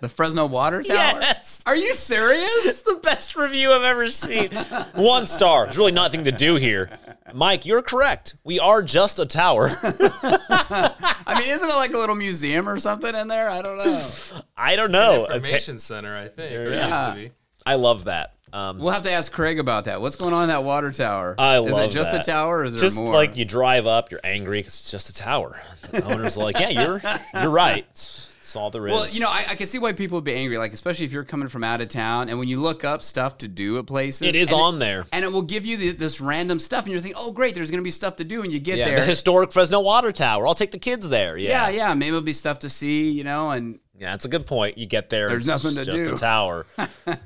The 0.01 0.09
Fresno 0.09 0.47
Water 0.47 0.83
Tower. 0.83 1.21
Yes. 1.21 1.63
Are 1.67 1.77
you 1.77 1.93
serious? 1.95 2.67
It's 2.67 2.83
the 2.83 2.95
best 3.03 3.37
review 3.37 3.73
I've 3.73 3.83
ever 3.83 4.11
seen. 4.11 4.49
One 4.95 5.27
star. 5.27 5.67
There's 5.67 5.77
really 5.77 5.93
nothing 5.93 6.25
to 6.25 6.33
do 6.33 6.55
here. 6.57 6.89
Mike, 7.35 7.67
you're 7.67 7.83
correct. 7.83 8.37
We 8.45 8.59
are 8.59 8.83
just 8.83 9.19
a 9.19 9.27
tower. 9.27 9.71
I 9.83 11.37
mean, 11.39 11.51
isn't 11.51 11.69
it 11.69 11.75
like 11.75 11.93
a 11.93 11.99
little 11.99 12.15
museum 12.17 12.69
or 12.69 12.79
something 12.81 13.15
in 13.15 13.29
there? 13.29 13.51
I 13.51 13.61
don't 13.61 13.77
know. 13.79 14.09
I 14.57 14.77
don't 14.77 14.93
know. 14.93 15.27
Information 15.27 15.79
center, 15.79 16.17
I 16.17 16.29
think. 16.29 16.55
Or 16.55 16.65
it 16.65 16.71
Yeah. 16.77 16.89
used 16.89 17.03
to 17.03 17.15
be. 17.29 17.35
I 17.67 17.75
love 17.75 18.05
that. 18.07 18.35
Um, 18.53 18.79
We'll 18.79 18.93
have 18.93 19.03
to 19.03 19.13
ask 19.13 19.31
Craig 19.33 19.59
about 19.59 19.85
that. 19.87 20.01
What's 20.01 20.17
going 20.17 20.33
on 20.35 20.45
in 20.45 20.49
that 20.49 20.65
water 20.65 20.91
tower? 20.91 21.35
I 21.39 21.59
is 21.61 21.71
love 21.73 21.91
it 21.91 21.93
just 21.93 22.11
that. 22.13 22.27
a 22.27 22.31
tower 22.31 22.59
or 22.59 22.65
is 22.65 22.73
there 22.75 22.81
just 22.81 22.97
more? 22.97 23.13
like 23.13 23.37
you 23.37 23.45
drive 23.45 23.87
up, 23.87 24.11
you're 24.11 24.21
angry 24.25 24.59
because 24.61 24.75
it's 24.75 24.91
just 24.91 25.09
a 25.11 25.15
tower. 25.15 25.61
The 25.91 26.05
owner's 26.05 26.37
like, 26.37 26.59
yeah, 26.59 26.69
you're 26.71 27.01
you're 27.35 27.51
right. 27.51 27.85
It's, 27.91 28.29
it's 28.41 28.57
all 28.57 28.71
there 28.71 28.89
is. 28.89 28.93
Well, 28.93 29.09
you 29.09 29.21
know, 29.21 29.29
I, 29.29 29.45
I 29.51 29.55
can 29.55 29.67
see 29.67 29.79
why 29.79 29.93
people 29.93 30.17
would 30.17 30.25
be 30.25 30.35
angry, 30.35 30.59
like 30.59 30.73
especially 30.73 31.05
if 31.05 31.13
you're 31.13 31.23
coming 31.23 31.47
from 31.47 31.63
out 31.63 31.81
of 31.81 31.89
town, 31.89 32.29
and 32.29 32.37
when 32.39 32.49
you 32.49 32.61
look 32.61 32.83
up 32.83 33.03
stuff 33.03 33.39
to 33.39 33.49
do 33.49 33.79
at 33.79 33.87
places, 33.87 34.23
it 34.23 34.35
is 34.35 34.53
on 34.53 34.81
there. 34.81 35.07
and 35.13 35.25
it 35.25 35.31
will 35.31 35.43
give 35.43 35.65
you 35.67 35.77
the, 35.77 35.93
this 35.93 36.21
random 36.21 36.59
stuff, 36.59 36.83
and 36.85 36.91
you're 36.93 37.01
thinking, 37.01 37.21
oh, 37.21 37.33
great, 37.33 37.55
there's 37.55 37.71
going 37.71 37.81
to 37.81 37.85
be 37.85 37.93
stuff 37.93 38.17
to 38.17 38.25
do, 38.25 38.43
and 38.43 38.53
you 38.53 38.59
get 38.59 38.79
Yeah, 38.79 38.87
there, 38.87 38.97
the 39.01 39.05
historic 39.07 39.53
Fresno 39.53 39.79
Water 39.81 40.11
Tower. 40.11 40.49
I'll 40.49 40.57
take 40.57 40.73
the 40.73 40.81
kids 40.81 41.09
there. 41.09 41.37
yeah, 41.37 41.69
Yeah, 41.69 41.77
yeah, 41.89 41.95
maybe 41.95 42.09
it'll 42.09 42.23
be 42.23 42.33
stuff 42.33 42.59
to 42.61 42.69
see, 42.71 43.11
you 43.13 43.23
know, 43.23 43.51
and 43.51 43.79
Yeah, 44.01 44.13
that's 44.13 44.25
a 44.25 44.29
good 44.29 44.47
point. 44.47 44.79
You 44.79 44.87
get 44.87 45.11
there, 45.11 45.29
There's 45.29 45.47
it's 45.47 45.63
nothing 45.63 45.77
to 45.77 45.85
just 45.85 46.05
do. 46.05 46.15
a 46.15 46.17
tower. 46.17 46.65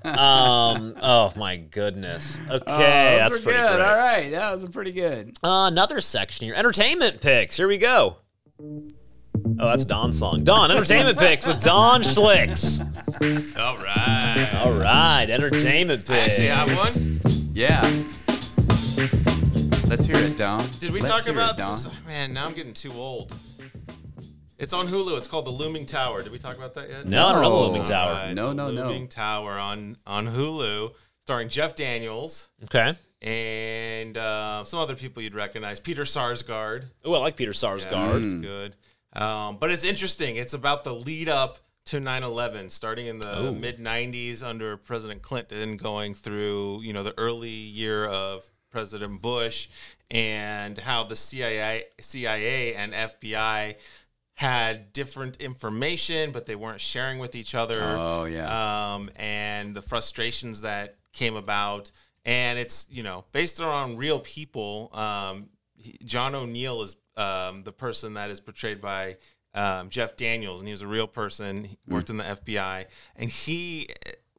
um, 0.04 0.94
oh 1.00 1.32
my 1.36 1.56
goodness. 1.56 2.40
Okay, 2.50 2.64
Oh, 2.66 2.76
that's 2.76 3.40
pretty 3.40 3.56
good. 3.60 3.76
great. 3.76 3.80
All 3.80 3.96
right, 3.96 4.30
that 4.32 4.52
was 4.52 4.64
pretty 4.70 4.90
good. 4.90 5.38
Uh, 5.44 5.68
another 5.70 6.00
section 6.00 6.46
here. 6.46 6.54
Entertainment 6.56 7.20
picks. 7.20 7.56
Here 7.56 7.68
we 7.68 7.78
go. 7.78 8.16
Oh, 8.60 8.86
that's 9.68 9.84
Don's 9.84 10.18
song. 10.18 10.42
Don, 10.42 10.72
entertainment 10.72 11.16
picks 11.20 11.46
with 11.46 11.60
Don 11.62 12.02
Schlicks. 12.02 12.80
All 13.56 13.76
right. 13.76 14.54
All 14.64 14.72
right, 14.72 15.30
entertainment 15.30 16.04
I 16.10 16.14
picks. 16.14 16.40
actually 16.40 16.48
have 16.48 16.76
one. 16.76 16.92
Yeah. 17.52 17.82
Let's 19.88 20.06
hear 20.06 20.16
it, 20.16 20.36
Don. 20.36 20.64
Did 20.80 20.90
we 20.90 21.00
Let's 21.02 21.24
talk 21.24 21.32
about 21.32 21.56
it, 21.56 21.60
Don? 21.60 21.72
this? 21.74 21.88
Man, 22.04 22.32
now 22.32 22.46
I'm 22.46 22.54
getting 22.54 22.72
too 22.74 22.90
old. 22.94 23.32
It's 24.58 24.72
on 24.72 24.86
Hulu. 24.88 25.16
It's 25.18 25.26
called 25.26 25.46
The 25.46 25.50
Looming 25.50 25.86
Tower. 25.86 26.22
Did 26.22 26.30
we 26.32 26.38
talk 26.38 26.56
about 26.56 26.74
that 26.74 26.88
yet? 26.88 27.06
No, 27.06 27.26
I 27.26 27.32
don't 27.32 27.42
know 27.42 27.50
the 27.50 27.56
No. 27.60 27.66
Looming 27.66 27.82
Tower. 27.82 28.10
Alright, 28.12 28.34
No, 28.34 28.48
The 28.48 28.54
no, 28.54 28.70
no. 28.70 28.86
Looming 28.86 29.08
Tower 29.08 29.52
on 29.52 29.96
on 30.06 30.26
Hulu, 30.26 30.94
starring 31.22 31.48
Jeff 31.48 31.74
Daniels 31.74 32.48
Okay. 32.64 32.94
and 33.22 34.16
uh, 34.16 34.64
some 34.64 34.78
other 34.80 34.94
people 34.94 35.22
you'd 35.22 35.34
recognize. 35.34 35.80
Peter 35.80 36.02
Sarsgaard. 36.02 36.84
Oh, 37.04 37.14
I 37.14 37.18
like 37.18 37.36
Peter 37.36 37.50
Yeah, 37.50 37.68
Sarsgaard. 37.68 38.20
that's 38.22 38.34
good. 38.34 38.76
Um, 39.14 39.58
but 39.58 39.70
it's 39.70 39.84
interesting. 39.84 40.36
It's 40.36 40.54
about 40.54 40.82
the 40.84 40.94
lead 40.94 41.28
up 41.28 41.58
to 41.86 41.98
9/11, 42.00 42.70
starting 42.70 43.06
in 43.06 43.18
the 43.20 43.52
mid 43.52 43.78
90s 43.78 44.42
under 44.42 44.76
President 44.76 45.22
Clinton, 45.22 45.76
going 45.76 46.14
through 46.14 46.80
you 46.82 46.92
know 46.92 47.02
the 47.02 47.14
early 47.18 47.50
year 47.50 48.06
of 48.06 48.48
President 48.70 49.20
Bush, 49.22 49.68
and 50.10 50.78
how 50.78 51.04
the 51.04 51.14
CIA, 51.16 51.84
CIA 52.00 52.74
and 52.74 52.92
FBI 52.92 53.76
had 54.34 54.92
different 54.92 55.36
information, 55.36 56.32
but 56.32 56.44
they 56.46 56.56
weren't 56.56 56.80
sharing 56.80 57.18
with 57.18 57.34
each 57.34 57.54
other 57.54 57.78
Oh, 57.80 58.24
yeah. 58.24 58.94
um, 58.94 59.08
and 59.16 59.74
the 59.74 59.82
frustrations 59.82 60.62
that 60.62 60.96
came 61.12 61.36
about. 61.36 61.90
And 62.26 62.58
it's 62.58 62.86
you 62.90 63.02
know 63.02 63.24
based 63.32 63.60
on 63.60 63.96
real 63.96 64.18
people. 64.20 64.90
Um, 64.92 65.50
he- 65.76 65.98
John 66.04 66.34
O'Neill 66.34 66.82
is 66.82 66.96
um, 67.16 67.62
the 67.62 67.72
person 67.72 68.14
that 68.14 68.30
is 68.30 68.40
portrayed 68.40 68.80
by 68.80 69.16
um, 69.54 69.88
Jeff 69.88 70.16
Daniels, 70.16 70.60
and 70.60 70.66
he 70.66 70.72
was 70.72 70.82
a 70.82 70.86
real 70.88 71.06
person. 71.06 71.64
He 71.64 71.78
worked 71.86 72.10
in 72.10 72.16
the 72.16 72.24
FBI, 72.24 72.86
and 73.16 73.30
he 73.30 73.88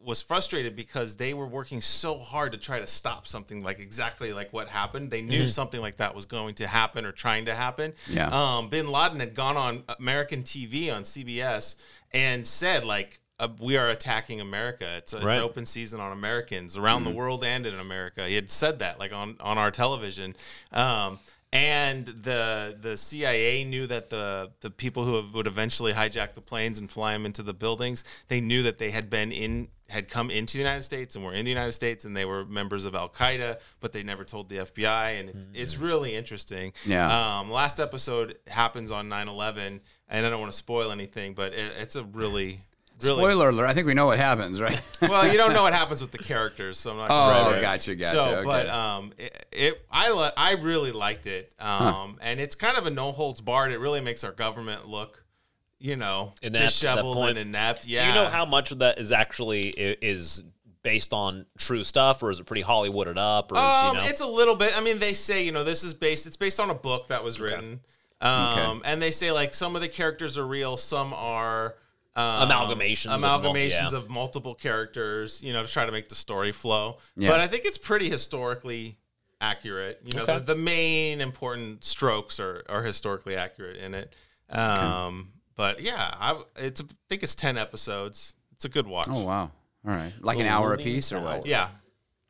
was 0.05 0.21
frustrated 0.21 0.75
because 0.75 1.15
they 1.15 1.33
were 1.33 1.47
working 1.47 1.81
so 1.81 2.19
hard 2.19 2.51
to 2.51 2.57
try 2.57 2.79
to 2.79 2.87
stop 2.87 3.25
something 3.27 3.63
like 3.63 3.79
exactly 3.79 4.31
like 4.33 4.53
what 4.53 4.67
happened. 4.67 5.09
They 5.11 5.21
knew 5.21 5.47
something 5.47 5.81
like 5.81 5.97
that 5.97 6.13
was 6.15 6.25
going 6.25 6.53
to 6.55 6.67
happen 6.67 7.05
or 7.05 7.11
trying 7.11 7.45
to 7.45 7.55
happen. 7.55 7.93
Yeah. 8.09 8.29
Um, 8.31 8.69
Bin 8.69 8.87
Laden 8.91 9.19
had 9.19 9.33
gone 9.33 9.57
on 9.57 9.83
American 9.99 10.43
TV 10.43 10.93
on 10.95 11.03
CBS 11.03 11.75
and 12.13 12.45
said 12.45 12.85
like. 12.85 13.19
Uh, 13.37 13.49
we 13.59 13.75
are 13.75 13.89
attacking 13.89 14.39
America. 14.39 14.85
It's, 14.95 15.11
a, 15.11 15.17
Right. 15.19 15.35
it's 15.35 15.43
open 15.43 15.65
season 15.65 15.99
on 15.99 16.13
Americans 16.13 16.77
around 16.77 17.03
the 17.03 17.09
world 17.09 17.43
and 17.43 17.65
in 17.65 17.77
America. 17.77 18.25
He 18.25 18.33
had 18.35 18.49
said 18.49 18.79
that 18.79 18.97
like 18.97 19.11
on 19.11 19.35
on 19.41 19.57
our 19.57 19.71
television. 19.71 20.37
Um, 20.71 21.19
and 21.55 22.05
the 22.05 22.77
the 22.81 22.97
CIA 22.97 23.63
knew 23.63 23.87
that 23.87 24.09
the 24.09 24.51
the 24.59 24.69
people 24.69 25.05
who 25.05 25.23
would 25.33 25.47
eventually 25.47 25.93
hijack 25.93 26.33
the 26.33 26.41
planes 26.41 26.79
and 26.79 26.91
fly 26.91 27.13
them 27.13 27.25
into 27.25 27.43
the 27.43 27.53
buildings, 27.53 28.03
they 28.27 28.41
knew 28.41 28.63
that 28.63 28.77
they 28.77 28.91
had 28.91 29.09
been 29.09 29.31
in 29.31 29.69
had 29.87 30.09
come 30.09 30.31
into 30.31 30.53
the 30.53 30.59
United 30.59 30.81
States 30.81 31.15
and 31.15 31.23
were 31.23 31.33
in 31.33 31.45
the 31.45 31.51
United 31.51 31.71
States 31.71 32.03
and 32.03 32.17
they 32.17 32.25
were 32.25 32.43
members 32.45 32.83
of 32.83 32.93
Al 32.93 33.07
Qaeda, 33.07 33.57
but 33.79 33.93
they 33.93 34.03
never 34.03 34.25
told 34.25 34.49
the 34.49 34.57
FBI. 34.57 35.19
And 35.19 35.29
it's 35.29 35.47
it's 35.53 35.77
really 35.77 36.13
interesting. 36.13 36.73
Yeah. 36.85 37.39
Um, 37.39 37.49
last 37.49 37.79
episode 37.79 38.35
happens 38.47 38.91
on 38.91 39.07
9/11, 39.07 39.79
and 40.09 40.25
I 40.25 40.29
don't 40.29 40.41
want 40.41 40.51
to 40.51 40.57
spoil 40.57 40.91
anything, 40.91 41.35
but 41.35 41.53
it, 41.53 41.71
it's 41.79 41.95
a 41.95 42.03
really 42.03 42.59
really 43.03 43.17
Spoiler 43.17 43.49
alert! 43.49 43.65
I 43.67 43.73
think 43.73 43.87
we 43.87 43.93
know 43.93 44.05
what 44.05 44.17
happens, 44.19 44.61
right? 44.61 44.81
well, 45.01 45.27
you 45.29 45.37
don't 45.37 45.53
know 45.53 45.63
what 45.63 45.73
happens 45.81 46.01
with 46.01 46.11
the 46.11 46.17
characters, 46.17 46.77
so 46.77 46.91
I'm 46.91 46.97
not. 46.97 47.09
Oh, 47.11 47.31
gonna 47.31 47.51
say 47.51 47.57
it. 47.57 47.61
gotcha, 47.61 47.95
gotcha, 47.95 48.15
So, 48.15 48.29
okay. 48.37 48.43
but 48.45 48.67
um, 48.67 49.13
it, 49.17 49.47
it 49.51 49.85
I 49.91 50.11
li- 50.11 50.31
I 50.37 50.53
really 50.61 50.91
liked 50.91 51.25
it, 51.27 51.53
um, 51.59 52.17
and 52.21 52.39
it's 52.39 52.55
kind 52.55 52.77
of 52.77 52.85
a 52.85 52.89
no 52.89 53.11
holds 53.11 53.41
barred. 53.41 53.71
It 53.71 53.79
really 53.79 54.01
makes 54.01 54.23
our 54.23 54.31
government 54.31 54.87
look, 54.87 55.23
you 55.79 55.95
know, 55.97 56.33
Inept 56.41 56.63
disheveled 56.65 57.29
and 57.29 57.37
inept. 57.37 57.85
Yeah. 57.85 58.03
Do 58.03 58.07
you 58.09 58.15
know 58.15 58.29
how 58.29 58.45
much 58.45 58.71
of 58.71 58.79
that 58.79 58.97
is 58.99 59.11
actually 59.11 59.69
is 59.69 60.43
based 60.81 61.13
on 61.13 61.45
true 61.57 61.83
stuff, 61.83 62.21
or 62.23 62.29
is 62.31 62.39
it 62.39 62.45
pretty 62.45 62.61
Hollywooded 62.63 63.17
up? 63.17 63.51
Or 63.51 63.55
is, 63.55 63.59
Um, 63.61 63.95
you 63.97 64.01
know, 64.03 64.07
it's 64.07 64.21
a 64.21 64.27
little 64.27 64.55
bit. 64.55 64.77
I 64.77 64.81
mean, 64.81 64.99
they 64.99 65.13
say 65.13 65.43
you 65.43 65.51
know 65.51 65.63
this 65.63 65.83
is 65.83 65.93
based. 65.93 66.27
It's 66.27 66.37
based 66.37 66.59
on 66.59 66.69
a 66.69 66.75
book 66.75 67.07
that 67.07 67.23
was 67.23 67.41
written, 67.41 67.79
um, 68.21 68.81
and 68.85 69.01
they 69.01 69.11
say 69.11 69.31
like 69.31 69.53
some 69.53 69.75
of 69.75 69.81
the 69.81 69.89
characters 69.89 70.37
are 70.37 70.47
real, 70.47 70.77
some 70.77 71.13
are. 71.13 71.75
Um, 72.17 72.47
Amalgamations 72.49 73.13
of 73.13 73.21
mul- 73.21 73.39
amalgamations 73.41 73.91
yeah. 73.91 73.97
of 73.97 74.09
multiple 74.09 74.55
characters, 74.55 75.43
you 75.43 75.51
know, 75.53 75.63
to 75.65 75.71
try 75.71 75.85
to 75.85 75.91
make 75.91 76.07
the 76.07 76.15
story 76.15 76.51
flow. 76.53 76.97
Yeah. 77.17 77.29
But 77.29 77.41
I 77.41 77.47
think 77.47 77.65
it's 77.65 77.77
pretty 77.77 78.09
historically 78.09 78.97
accurate. 79.41 79.99
You 80.05 80.13
know, 80.13 80.23
Okay. 80.23 80.35
the, 80.39 80.53
the 80.53 80.55
main 80.55 81.19
important 81.19 81.83
strokes 81.83 82.39
are, 82.39 82.63
are 82.69 82.83
historically 82.83 83.35
accurate 83.35 83.77
in 83.77 83.93
it. 83.93 84.15
Um, 84.49 85.29
But 85.55 85.81
yeah, 85.81 86.13
I 86.19 86.41
it's 86.57 86.81
I 86.81 86.85
think 87.09 87.23
it's 87.23 87.35
ten 87.35 87.57
episodes. 87.57 88.35
It's 88.53 88.65
a 88.65 88.69
good 88.69 88.87
watch. 88.87 89.07
oh 89.09 89.23
wow! 89.25 89.41
All 89.43 89.93
right, 89.93 90.11
like 90.21 90.37
an 90.37 90.43
The 90.45 90.49
hour 90.51 90.69
Looming 90.71 90.81
apiece 90.87 91.11
or 91.13 91.19
what? 91.21 91.45
Yeah. 91.45 91.69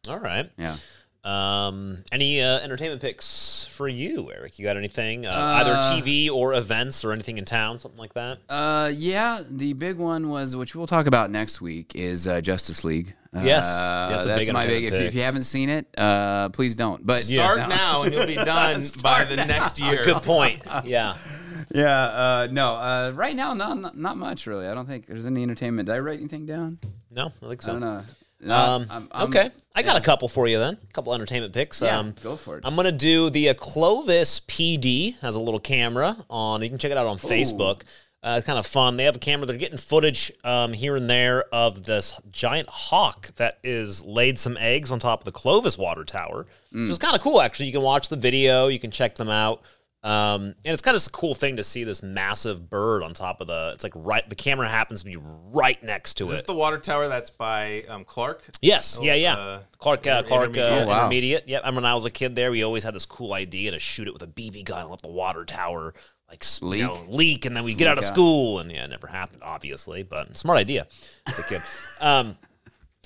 all 0.07 0.19
right. 0.19 0.49
Yeah. 0.57 0.77
Um, 1.25 2.03
any 2.11 2.41
uh, 2.41 2.59
entertainment 2.59 3.01
picks 3.01 3.65
for 3.71 3.87
you, 3.87 4.31
Eric? 4.31 4.59
You 4.59 4.63
got 4.63 4.77
anything? 4.77 5.25
Uh, 5.25 5.31
either 5.61 5.73
TV 5.75 6.29
or 6.29 6.53
events 6.53 7.03
or 7.03 7.11
anything 7.11 7.37
in 7.39 7.45
town, 7.45 7.79
something 7.79 7.99
like 7.99 8.13
that? 8.13 8.37
Uh, 8.47 8.91
yeah, 8.95 9.41
the 9.49 9.73
big 9.73 9.97
one 9.97 10.29
was, 10.29 10.55
which 10.55 10.75
we'll 10.75 10.85
talk 10.87 11.07
about 11.07 11.31
next 11.31 11.61
week, 11.61 11.93
is 11.95 12.27
uh, 12.27 12.41
Justice 12.41 12.83
League. 12.83 13.15
Yes. 13.33 13.65
uh, 13.67 14.07
That's 14.11 14.25
that's 14.25 14.45
big 14.45 14.53
my 14.53 14.65
big. 14.67 14.85
If, 14.85 14.93
if 14.93 15.15
you 15.15 15.21
haven't 15.23 15.43
seen 15.43 15.67
it, 15.69 15.87
uh, 15.97 16.49
please 16.49 16.75
don't. 16.75 17.05
But 17.05 17.21
Start 17.23 17.57
No. 17.57 17.67
now 17.67 18.01
and 18.03 18.13
you'll 18.13 18.27
be 18.27 18.35
done 18.45 18.81
by 19.03 19.25
the 19.25 19.35
next 19.35 19.79
year. 19.79 20.05
Good 20.05 20.23
point. 20.23 20.61
Yeah. 20.85 21.17
Yeah, 21.73 21.89
uh, 21.99 22.47
no. 22.51 22.75
Uh, 22.75 23.11
right 23.15 23.35
now, 23.35 23.53
not, 23.55 23.77
not 23.79 23.97
not 23.97 24.17
much 24.17 24.45
really. 24.45 24.67
I 24.67 24.75
don't 24.75 24.85
think 24.85 25.07
there's 25.07 25.25
any 25.25 25.41
entertainment. 25.41 25.87
Did 25.87 25.95
I 25.95 25.99
write 25.99 26.19
anything 26.19 26.45
down? 26.45 26.77
No, 27.11 27.33
I 27.41 27.47
think 27.47 27.63
I 27.67 27.71
don't 27.71 27.79
know. 27.81 28.03
No, 28.41 28.55
Um, 28.55 28.87
I'm- 28.89 29.09
I'm- 29.11 29.27
okay, 29.29 29.49
I 29.75 29.81
got 29.81 29.95
a 29.95 30.01
couple 30.01 30.27
for 30.27 30.47
you 30.47 30.59
then. 30.59 30.77
A 30.89 30.93
couple 30.93 31.13
entertainment 31.13 31.53
picks. 31.53 31.81
Yeah, 31.81 31.97
um, 31.99 32.15
go 32.21 32.35
for 32.35 32.57
it. 32.57 32.63
I'm 32.65 32.75
gonna 32.75 32.91
do 32.91 33.29
the 33.29 33.49
uh, 33.49 33.53
Clovis 33.53 34.41
PD 34.41 35.15
has 35.21 35.35
a 35.35 35.39
little 35.39 35.59
camera 35.59 36.17
on. 36.29 36.61
You 36.61 36.69
can 36.69 36.77
check 36.77 36.91
it 36.91 36.97
out 36.97 37.07
on 37.07 37.17
Facebook. 37.17 37.81
Uh, 38.23 38.35
it's 38.37 38.47
kind 38.47 38.57
of 38.57 38.65
fun. 38.65 38.97
They 38.97 39.03
have 39.03 39.15
a 39.15 39.19
camera. 39.19 39.45
They're 39.45 39.55
getting 39.55 39.77
footage 39.77 40.31
um, 40.43 40.73
here 40.73 40.95
and 40.95 41.07
there 41.07 41.43
of 41.53 41.83
this 41.83 42.19
giant 42.31 42.67
hawk 42.69 43.29
that 43.35 43.59
is 43.63 44.03
laid 44.03 44.39
some 44.39 44.57
eggs 44.57 44.91
on 44.91 44.97
top 44.99 45.21
of 45.21 45.25
the 45.25 45.31
Clovis 45.31 45.77
water 45.77 46.03
tower, 46.03 46.47
Mm. 46.73 46.83
which 46.83 46.91
is 46.91 46.97
kind 46.97 47.15
of 47.15 47.21
cool. 47.21 47.39
Actually, 47.39 47.67
you 47.67 47.71
can 47.71 47.83
watch 47.83 48.09
the 48.09 48.15
video. 48.15 48.67
You 48.67 48.79
can 48.79 48.89
check 48.91 49.15
them 49.15 49.29
out. 49.29 49.61
Um, 50.05 50.43
and 50.43 50.55
it's 50.65 50.83
kind 50.83 50.95
of 50.95 51.05
a 51.05 51.09
cool 51.09 51.33
thing 51.33 51.55
to 51.55 51.63
see 51.63 51.83
this 51.83 52.03
massive 52.03 52.69
bird 52.69 53.01
on 53.01 53.15
top 53.15 53.41
of 53.41 53.47
the. 53.47 53.71
It's 53.73 53.83
like 53.83 53.93
right. 53.95 54.27
The 54.29 54.35
camera 54.35 54.69
happens 54.69 54.99
to 54.99 55.05
be 55.05 55.17
right 55.19 55.81
next 55.83 56.13
to 56.17 56.25
Is 56.25 56.29
it. 56.29 56.33
this 56.33 56.41
the 56.43 56.53
water 56.53 56.77
tower 56.77 57.07
that's 57.07 57.31
by 57.31 57.83
um, 57.89 58.05
Clark? 58.05 58.43
Yes, 58.61 58.99
yeah, 59.01 59.15
yeah. 59.15 59.35
uh, 59.35 59.59
Clark, 59.79 60.05
uh, 60.05 60.17
inter- 60.19 60.27
Clark, 60.27 60.57
uh, 60.57 60.59
intermediate. 60.59 60.83
Oh, 60.83 60.87
wow. 60.87 60.97
intermediate. 60.99 61.47
Yep. 61.47 61.61
I 61.63 61.67
remember 61.67 61.85
when 61.87 61.91
I 61.91 61.95
was 61.95 62.05
a 62.05 62.11
kid 62.11 62.35
there, 62.35 62.51
we 62.51 62.61
always 62.61 62.83
had 62.83 62.93
this 62.93 63.07
cool 63.07 63.33
idea 63.33 63.71
to 63.71 63.79
shoot 63.79 64.07
it 64.07 64.13
with 64.13 64.21
a 64.21 64.27
BB 64.27 64.65
gun 64.65 64.81
and 64.81 64.91
let 64.91 65.01
the 65.01 65.07
water 65.07 65.43
tower 65.43 65.95
like 66.29 66.45
Leak? 66.61 66.81
you 66.81 66.87
know, 66.87 67.05
leak, 67.07 67.45
and 67.45 67.57
then 67.57 67.63
we 67.63 67.73
get 67.73 67.87
out 67.87 67.97
of 67.97 68.03
school, 68.03 68.59
and 68.59 68.71
yeah, 68.71 68.85
it 68.85 68.89
never 68.89 69.07
happened, 69.07 69.41
obviously, 69.43 70.03
but 70.03 70.37
smart 70.37 70.59
idea 70.59 70.87
as 71.27 71.39
a 71.39 71.43
kid. 71.43 71.61
um, 72.01 72.37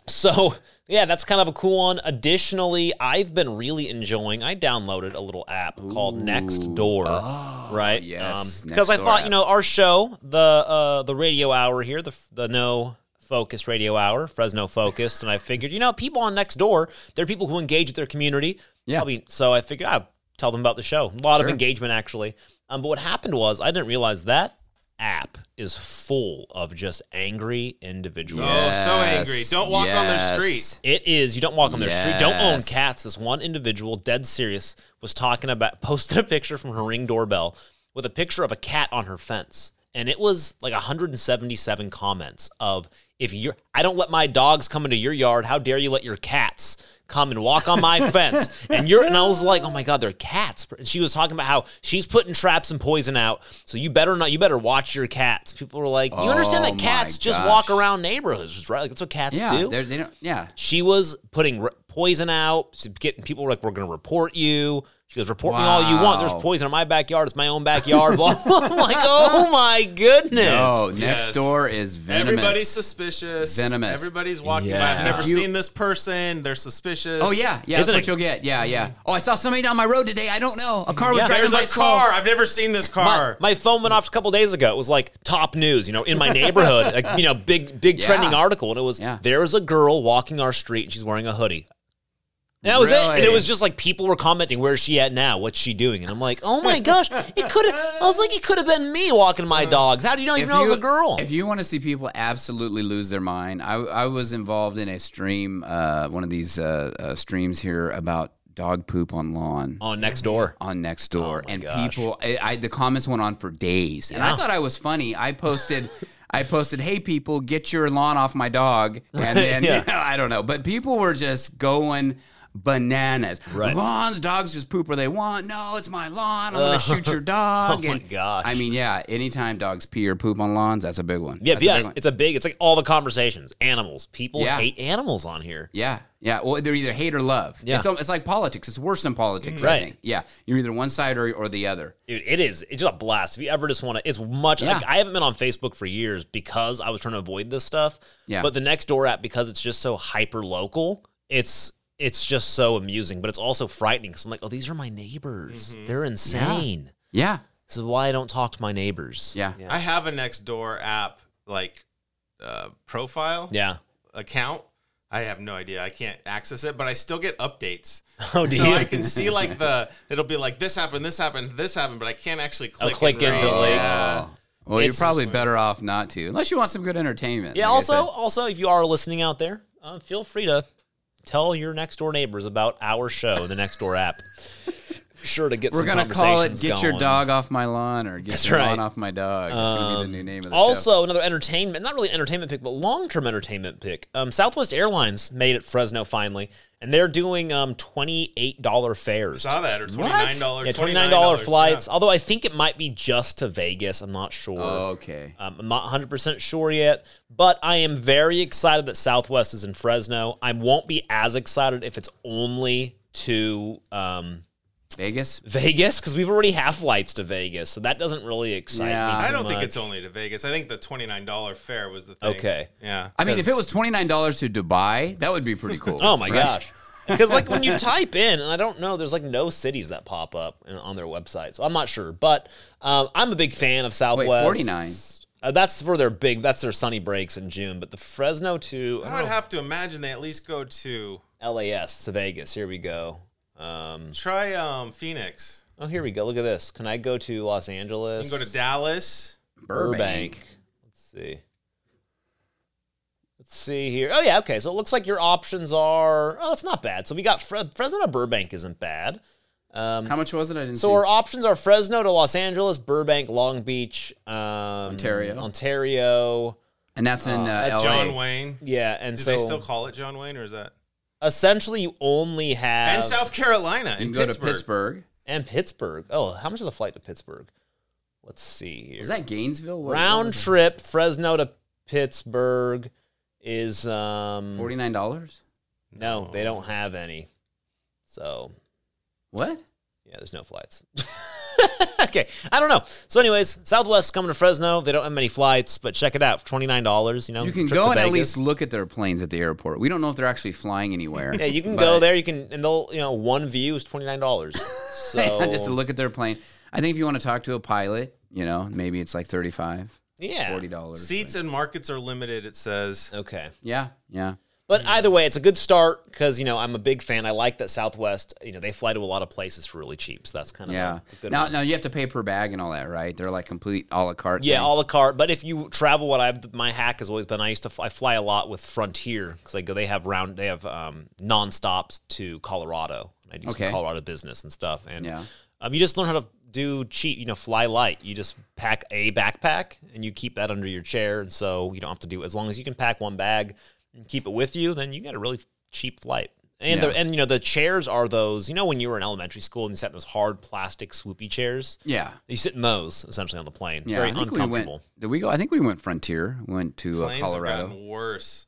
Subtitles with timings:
[0.06, 0.54] so
[0.90, 2.02] yeah, that's kind of a cool one.
[2.04, 4.42] Additionally, I've been really enjoying.
[4.42, 8.02] I downloaded a little app called Nextdoor, right?
[8.02, 9.26] Oh, yes, because I thought app.
[9.26, 13.96] you know our show, the uh, the radio hour here, the the no focus radio
[13.96, 17.60] hour, Fresno focused, and I figured you know people on Next Door, they're people who
[17.60, 18.60] engage with their community.
[18.88, 18.98] Yeah.
[18.98, 21.14] Probably, so I figured I'd tell them about the show.
[21.16, 22.36] A lot of engagement actually.
[22.68, 24.59] Um, but what happened was I didn't realize that
[25.00, 28.47] app is full of just angry individuals.
[28.50, 29.43] Oh, so angry.
[29.50, 30.80] Don't walk on their street.
[30.84, 31.36] It is.
[31.36, 32.18] You don't walk on their street.
[32.20, 33.04] Don't own cats.
[33.04, 37.56] This one individual, dead serious, was talking about posted a picture from her ring doorbell
[37.93, 42.50] with a picture of a cat on her fence, and it was like 177 comments
[42.60, 43.56] of if you're.
[43.74, 45.45] I don't let my dogs come into your yard.
[45.45, 46.78] How dare you let your cats
[47.10, 48.66] come and walk on my fence?
[48.70, 49.03] And you're.
[49.03, 50.66] And I was like, oh my god, they're cats.
[50.78, 53.41] And she was talking about how she's putting traps and poison out.
[53.66, 54.32] So you better not.
[54.32, 55.51] You better watch your cats.
[55.51, 58.82] People were like, you understand Oh that cats just walk around neighborhoods, right?
[58.82, 59.70] Like that's what cats Yeah, do.
[59.70, 60.14] they're- they don't.
[60.22, 63.91] Yeah, She was putting r- poison out, so getting people were like, "We're going to
[63.91, 66.20] report you." She goes, "Report me all you want.
[66.20, 67.28] There's poison in my backyard.
[67.30, 68.36] It's my own backyard." Blah.
[68.45, 71.32] I'm like, "Oh my goodness!" no, next Yes.
[71.34, 72.34] door is venomous.
[72.34, 73.55] Everybody's suspicious.
[73.55, 73.91] Venomous.
[73.99, 74.80] Everybody's walking Yeah.
[74.93, 74.99] by.
[74.99, 76.43] I've never you- seen this person.
[76.43, 77.24] They're suspicious.
[77.26, 78.43] Oh yeah, yeah, Isn't that's what you'll get.
[78.43, 78.91] Yeah, yeah.
[79.03, 80.30] Oh, I saw somebody down my road today.
[80.30, 80.86] I don't know.
[80.88, 81.26] A car was Yeah.
[81.28, 81.86] driving There's by a slow.
[81.86, 82.12] car.
[82.12, 83.38] I've never seen this My, car.
[83.39, 84.70] my phone went off a couple days ago.
[84.72, 87.97] It was like top news, you know, in my neighborhood, like, you know, big big
[87.97, 88.05] Yeah.
[88.05, 89.18] trending article, and it was Yeah.
[89.24, 91.66] there was a girl walking our street and she's wearing a hoodie.
[92.62, 92.97] And that was it.
[92.99, 95.38] And it was just like people were commenting, "Where's she at now?
[95.38, 98.36] What's she doing?" And I'm like, "Oh my gosh, it could have." I was like,
[98.36, 100.03] "It could have been me walking my dogs.
[100.03, 101.80] How do you not even know it was a girl?" If you want to see
[101.80, 106.30] people absolutely lose their mind, I, I was involved in a stream, uh, one of
[106.30, 109.78] these uh, uh, streams here about dog poop on lawn.
[109.80, 110.57] on next door.
[110.60, 111.95] on next door, Oh and gosh.
[111.95, 115.16] people, I, I the comments went on for days, and I thought I was funny.
[115.16, 115.89] I posted,
[116.30, 119.80] I posted, "Hey people, get your lawn off my dog," and then Yeah.
[119.80, 122.18] you know, I don't know, but people were just going
[122.56, 123.39] bananas.
[123.54, 123.76] Right.
[123.76, 125.47] Lawns, dogs just poop where they want.
[125.47, 126.47] No, it's my lawn.
[126.47, 127.80] I'm gonna oh shoot your dog.
[127.84, 128.43] Oh my And, gosh.
[128.45, 131.39] I mean, yeah, anytime dogs pee or poop on lawns, that's a big one.
[131.41, 131.93] Yeah, That's a big yeah, one.
[131.95, 132.36] it's a big.
[132.36, 133.54] It's like all the conversations.
[133.62, 134.08] Animals.
[134.08, 134.58] People Yeah.
[134.60, 135.70] hate animals on here.
[135.74, 136.41] Yeah, yeah.
[136.43, 137.60] Well, they're either hate or love.
[137.64, 137.78] Yeah.
[137.78, 138.68] It's, it's like politics.
[138.68, 139.74] It's worse than politics, Right.
[139.74, 139.97] I think.
[140.02, 141.95] Yeah, you're either one side or, or the other.
[142.08, 142.64] Dude, it is.
[142.70, 143.38] It's just a blast.
[143.38, 144.62] If you ever just want to, it's much.
[144.62, 144.74] Yeah.
[144.74, 147.64] Like, I haven't been on Facebook for years because I was trying to avoid this
[147.64, 148.00] stuff.
[148.28, 148.41] Yeah.
[148.41, 152.76] But the next door app, because it's just so hyper local, it's it's just so
[152.78, 153.22] amusing.
[153.22, 155.74] But it's also frightening because I'm like, oh, these are my neighbors.
[155.74, 155.86] Mm-hmm.
[155.86, 156.91] They're insane.
[157.12, 159.34] Yeah, This is why I don't talk to my neighbors.
[159.36, 159.54] yeah.
[159.70, 161.84] I have a next door app like
[162.43, 163.78] uh, profile Yeah.
[164.14, 164.62] account.
[165.12, 165.84] I have no idea.
[165.84, 168.04] I can't access it, but I still get updates.
[168.36, 168.74] Oh, do so you?
[168.76, 172.08] I can see like the it'll be like this happened, this happened, this happened, but
[172.08, 172.93] I can't actually click.
[172.93, 173.56] click and into, read.
[173.60, 174.28] like- Yeah.
[174.66, 177.56] Well, you're probably better off not to, unless you want some good entertainment.
[177.56, 177.70] Yeah.
[177.70, 180.64] like Also, also, if you are listening out there, uh, feel free to
[181.30, 184.16] tell your next door neighbors about our show, the next door app.
[185.24, 186.94] sure to get we're some gonna call it conversations "Get Your.
[186.94, 188.70] Dog Off My Lawn" or "Get That's Your right.
[188.70, 190.62] Lawn Off My Dog." That's gonna be the new name of the show.
[190.62, 194.08] Also, another entertainment, not really entertainment pick, but long-term entertainment pick.
[194.14, 196.50] Um, Southwest Airlines made it Fresno finally,
[196.82, 199.42] and they're doing um twenty-eight dollar fares.
[199.42, 200.68] Saw that or twenty nine dollars.
[200.68, 201.88] Yeah, twenty-nine dollar flights.
[201.88, 204.02] Although I think it might be just to Vegas.
[204.02, 204.62] I'm not sure.
[204.62, 205.36] Okay.
[205.40, 209.74] Um, I'm not 100% sure yet, but I am very excited that Southwest is in
[209.74, 210.38] Fresno.
[210.42, 214.42] I won't be as excited if it's only to um,
[215.00, 215.40] Vegas.
[215.46, 219.16] Vegas because we've already have flights to Vegas, so that doesn't really excite Yeah.
[219.16, 219.22] me.
[219.22, 220.44] Too I don't think it's only to Vegas.
[220.44, 222.32] I think the twenty nine dollar fare was the thing.
[222.32, 222.68] Okay.
[222.82, 223.10] Yeah.
[223.18, 226.00] I mean, if it was twenty nine dollars to Dubai, that would be pretty cool.
[226.02, 226.34] Oh my right?
[226.44, 226.72] gosh.
[227.08, 230.06] Because like when you type in, and I don't know, there's like no cities that
[230.06, 232.12] pop up on their website, so I'm not sure.
[232.12, 232.50] But
[232.84, 234.44] um, I'm a big fan of Southwest.
[234.44, 234.92] 49.
[235.42, 236.44] Uh, that's for their big.
[236.44, 237.80] That's their sunny breaks in June.
[237.80, 242.04] But the Fresno to I would have to imagine they at least go to LAS
[242.04, 242.54] to Vegas.
[242.54, 243.18] Here we go.
[243.60, 245.66] Um, try um Phoenix.
[245.80, 246.26] oh, here we go.
[246.26, 246.72] Look at this.
[246.72, 248.30] Can I go to Los You Angeles?
[248.30, 249.38] can go to Dallas.
[249.68, 250.39] Burbank.
[250.84, 251.39] Let's see.
[253.38, 254.10] Let's see here.
[254.14, 254.60] Oh yeah, okay.
[254.60, 256.38] So it looks like your options are.
[256.41, 257.07] Oh, it's not bad.
[257.07, 259.20] So we got Fre- Fresno to Burbank isn't bad.
[259.74, 260.57] Um, How much was it?
[260.57, 260.93] I didn't So see.
[260.93, 265.38] our options are Fresno to Los Angeles, Burbank, Long Beach, um, Ontario.
[265.38, 266.57] Ontario.
[266.95, 267.84] and that's in uh, that's LA.
[267.84, 268.57] John Wayne.
[268.62, 270.74] Yeah, and Do so they still call it John Wayne or is that?
[271.22, 274.47] Essentially you only have and South Carolina You in go Pittsburgh.
[274.47, 275.03] to Pittsburgh.
[275.26, 276.05] and Pittsburgh.
[276.09, 277.47] Oh, how much is a flight to Pittsburgh?
[278.24, 279.01] Let's see here.
[279.01, 279.78] Is that Gainesville?
[279.82, 280.43] What- what round was it?
[280.43, 281.51] trip Fresno to
[281.88, 282.89] Pittsburgh
[283.41, 285.41] is um Forty nine dollars.
[285.91, 287.30] no, they don't have any.
[288.05, 288.51] So
[289.32, 289.59] What?
[290.10, 290.82] Yeah, there's no flights.
[292.01, 292.82] okay, I don't know.
[293.07, 294.82] So, anyways, Southwest coming to Fresno.
[294.82, 297.30] They don't have many flights, but check it out for twenty nine dollars.
[297.30, 299.39] You know, You can go to and at least look at their planes at the
[299.39, 299.80] airport.
[299.80, 301.36] We don't know if they're actually flying anywhere.
[301.38, 302.16] Yeah, you can but- go there.
[302.16, 304.55] You can, and they'll, you know, one view is twenty nine dollars.
[305.10, 306.38] So just to look at their plane.
[306.72, 309.26] I think if you want to talk to a pilot, you know, maybe it's like
[309.26, 313.12] 35 yeah, $40 Seats and markets are limited, it says.
[313.14, 314.36] Okay, Yeah, yeah.
[314.70, 317.26] But either way, it's a good start because you know I'm a big fan.
[317.26, 318.36] I like that Southwest.
[318.43, 320.70] You know they fly to a lot of places for really cheap, so that's kind
[320.70, 320.99] of Yeah.
[321.24, 321.30] a.
[321.32, 321.51] Now, one.
[321.51, 323.17] now you have to pay per bag and all that, right?
[323.17, 324.43] They're like complete a la carte.
[324.43, 324.65] Yeah, thing.
[324.65, 325.17] a la carte.
[325.17, 327.88] But if you travel, what I've my hack has always been I used to fly,
[327.88, 331.07] I fly a lot with Frontier because they go they have round they have um,
[331.20, 333.11] nonstops to Colorado.
[333.34, 333.65] I do Okay.
[333.65, 335.24] some Colorado business and stuff, and Yeah.
[335.61, 337.17] um, you just learn how to do cheap.
[337.17, 337.99] You know, fly light.
[338.03, 341.80] You just pack a backpack and you keep that under your chair, and so you
[341.82, 343.55] don't have to do as long as you can pack one bag
[343.94, 344.74] and keep it with you.
[344.74, 345.40] Then you got a really
[345.72, 346.32] cheap flight.
[346.62, 346.88] And Yeah.
[346.90, 349.40] the, and you know the chairs are those you know when you were in elementary
[349.42, 351.78] school and you sat in those hard plastic swoopy chairs.
[351.86, 352.12] Yeah.
[352.28, 353.84] You sit in those essentially on the plane.
[353.86, 353.98] Yeah.
[354.00, 354.74] Very I think we uncomfortable.
[354.74, 355.00] went.
[355.00, 355.30] Did we go?
[355.30, 356.38] I think we went Frontier.
[356.48, 357.56] Went to uh, Planes Colorado.
[357.58, 358.46] have gotten worse.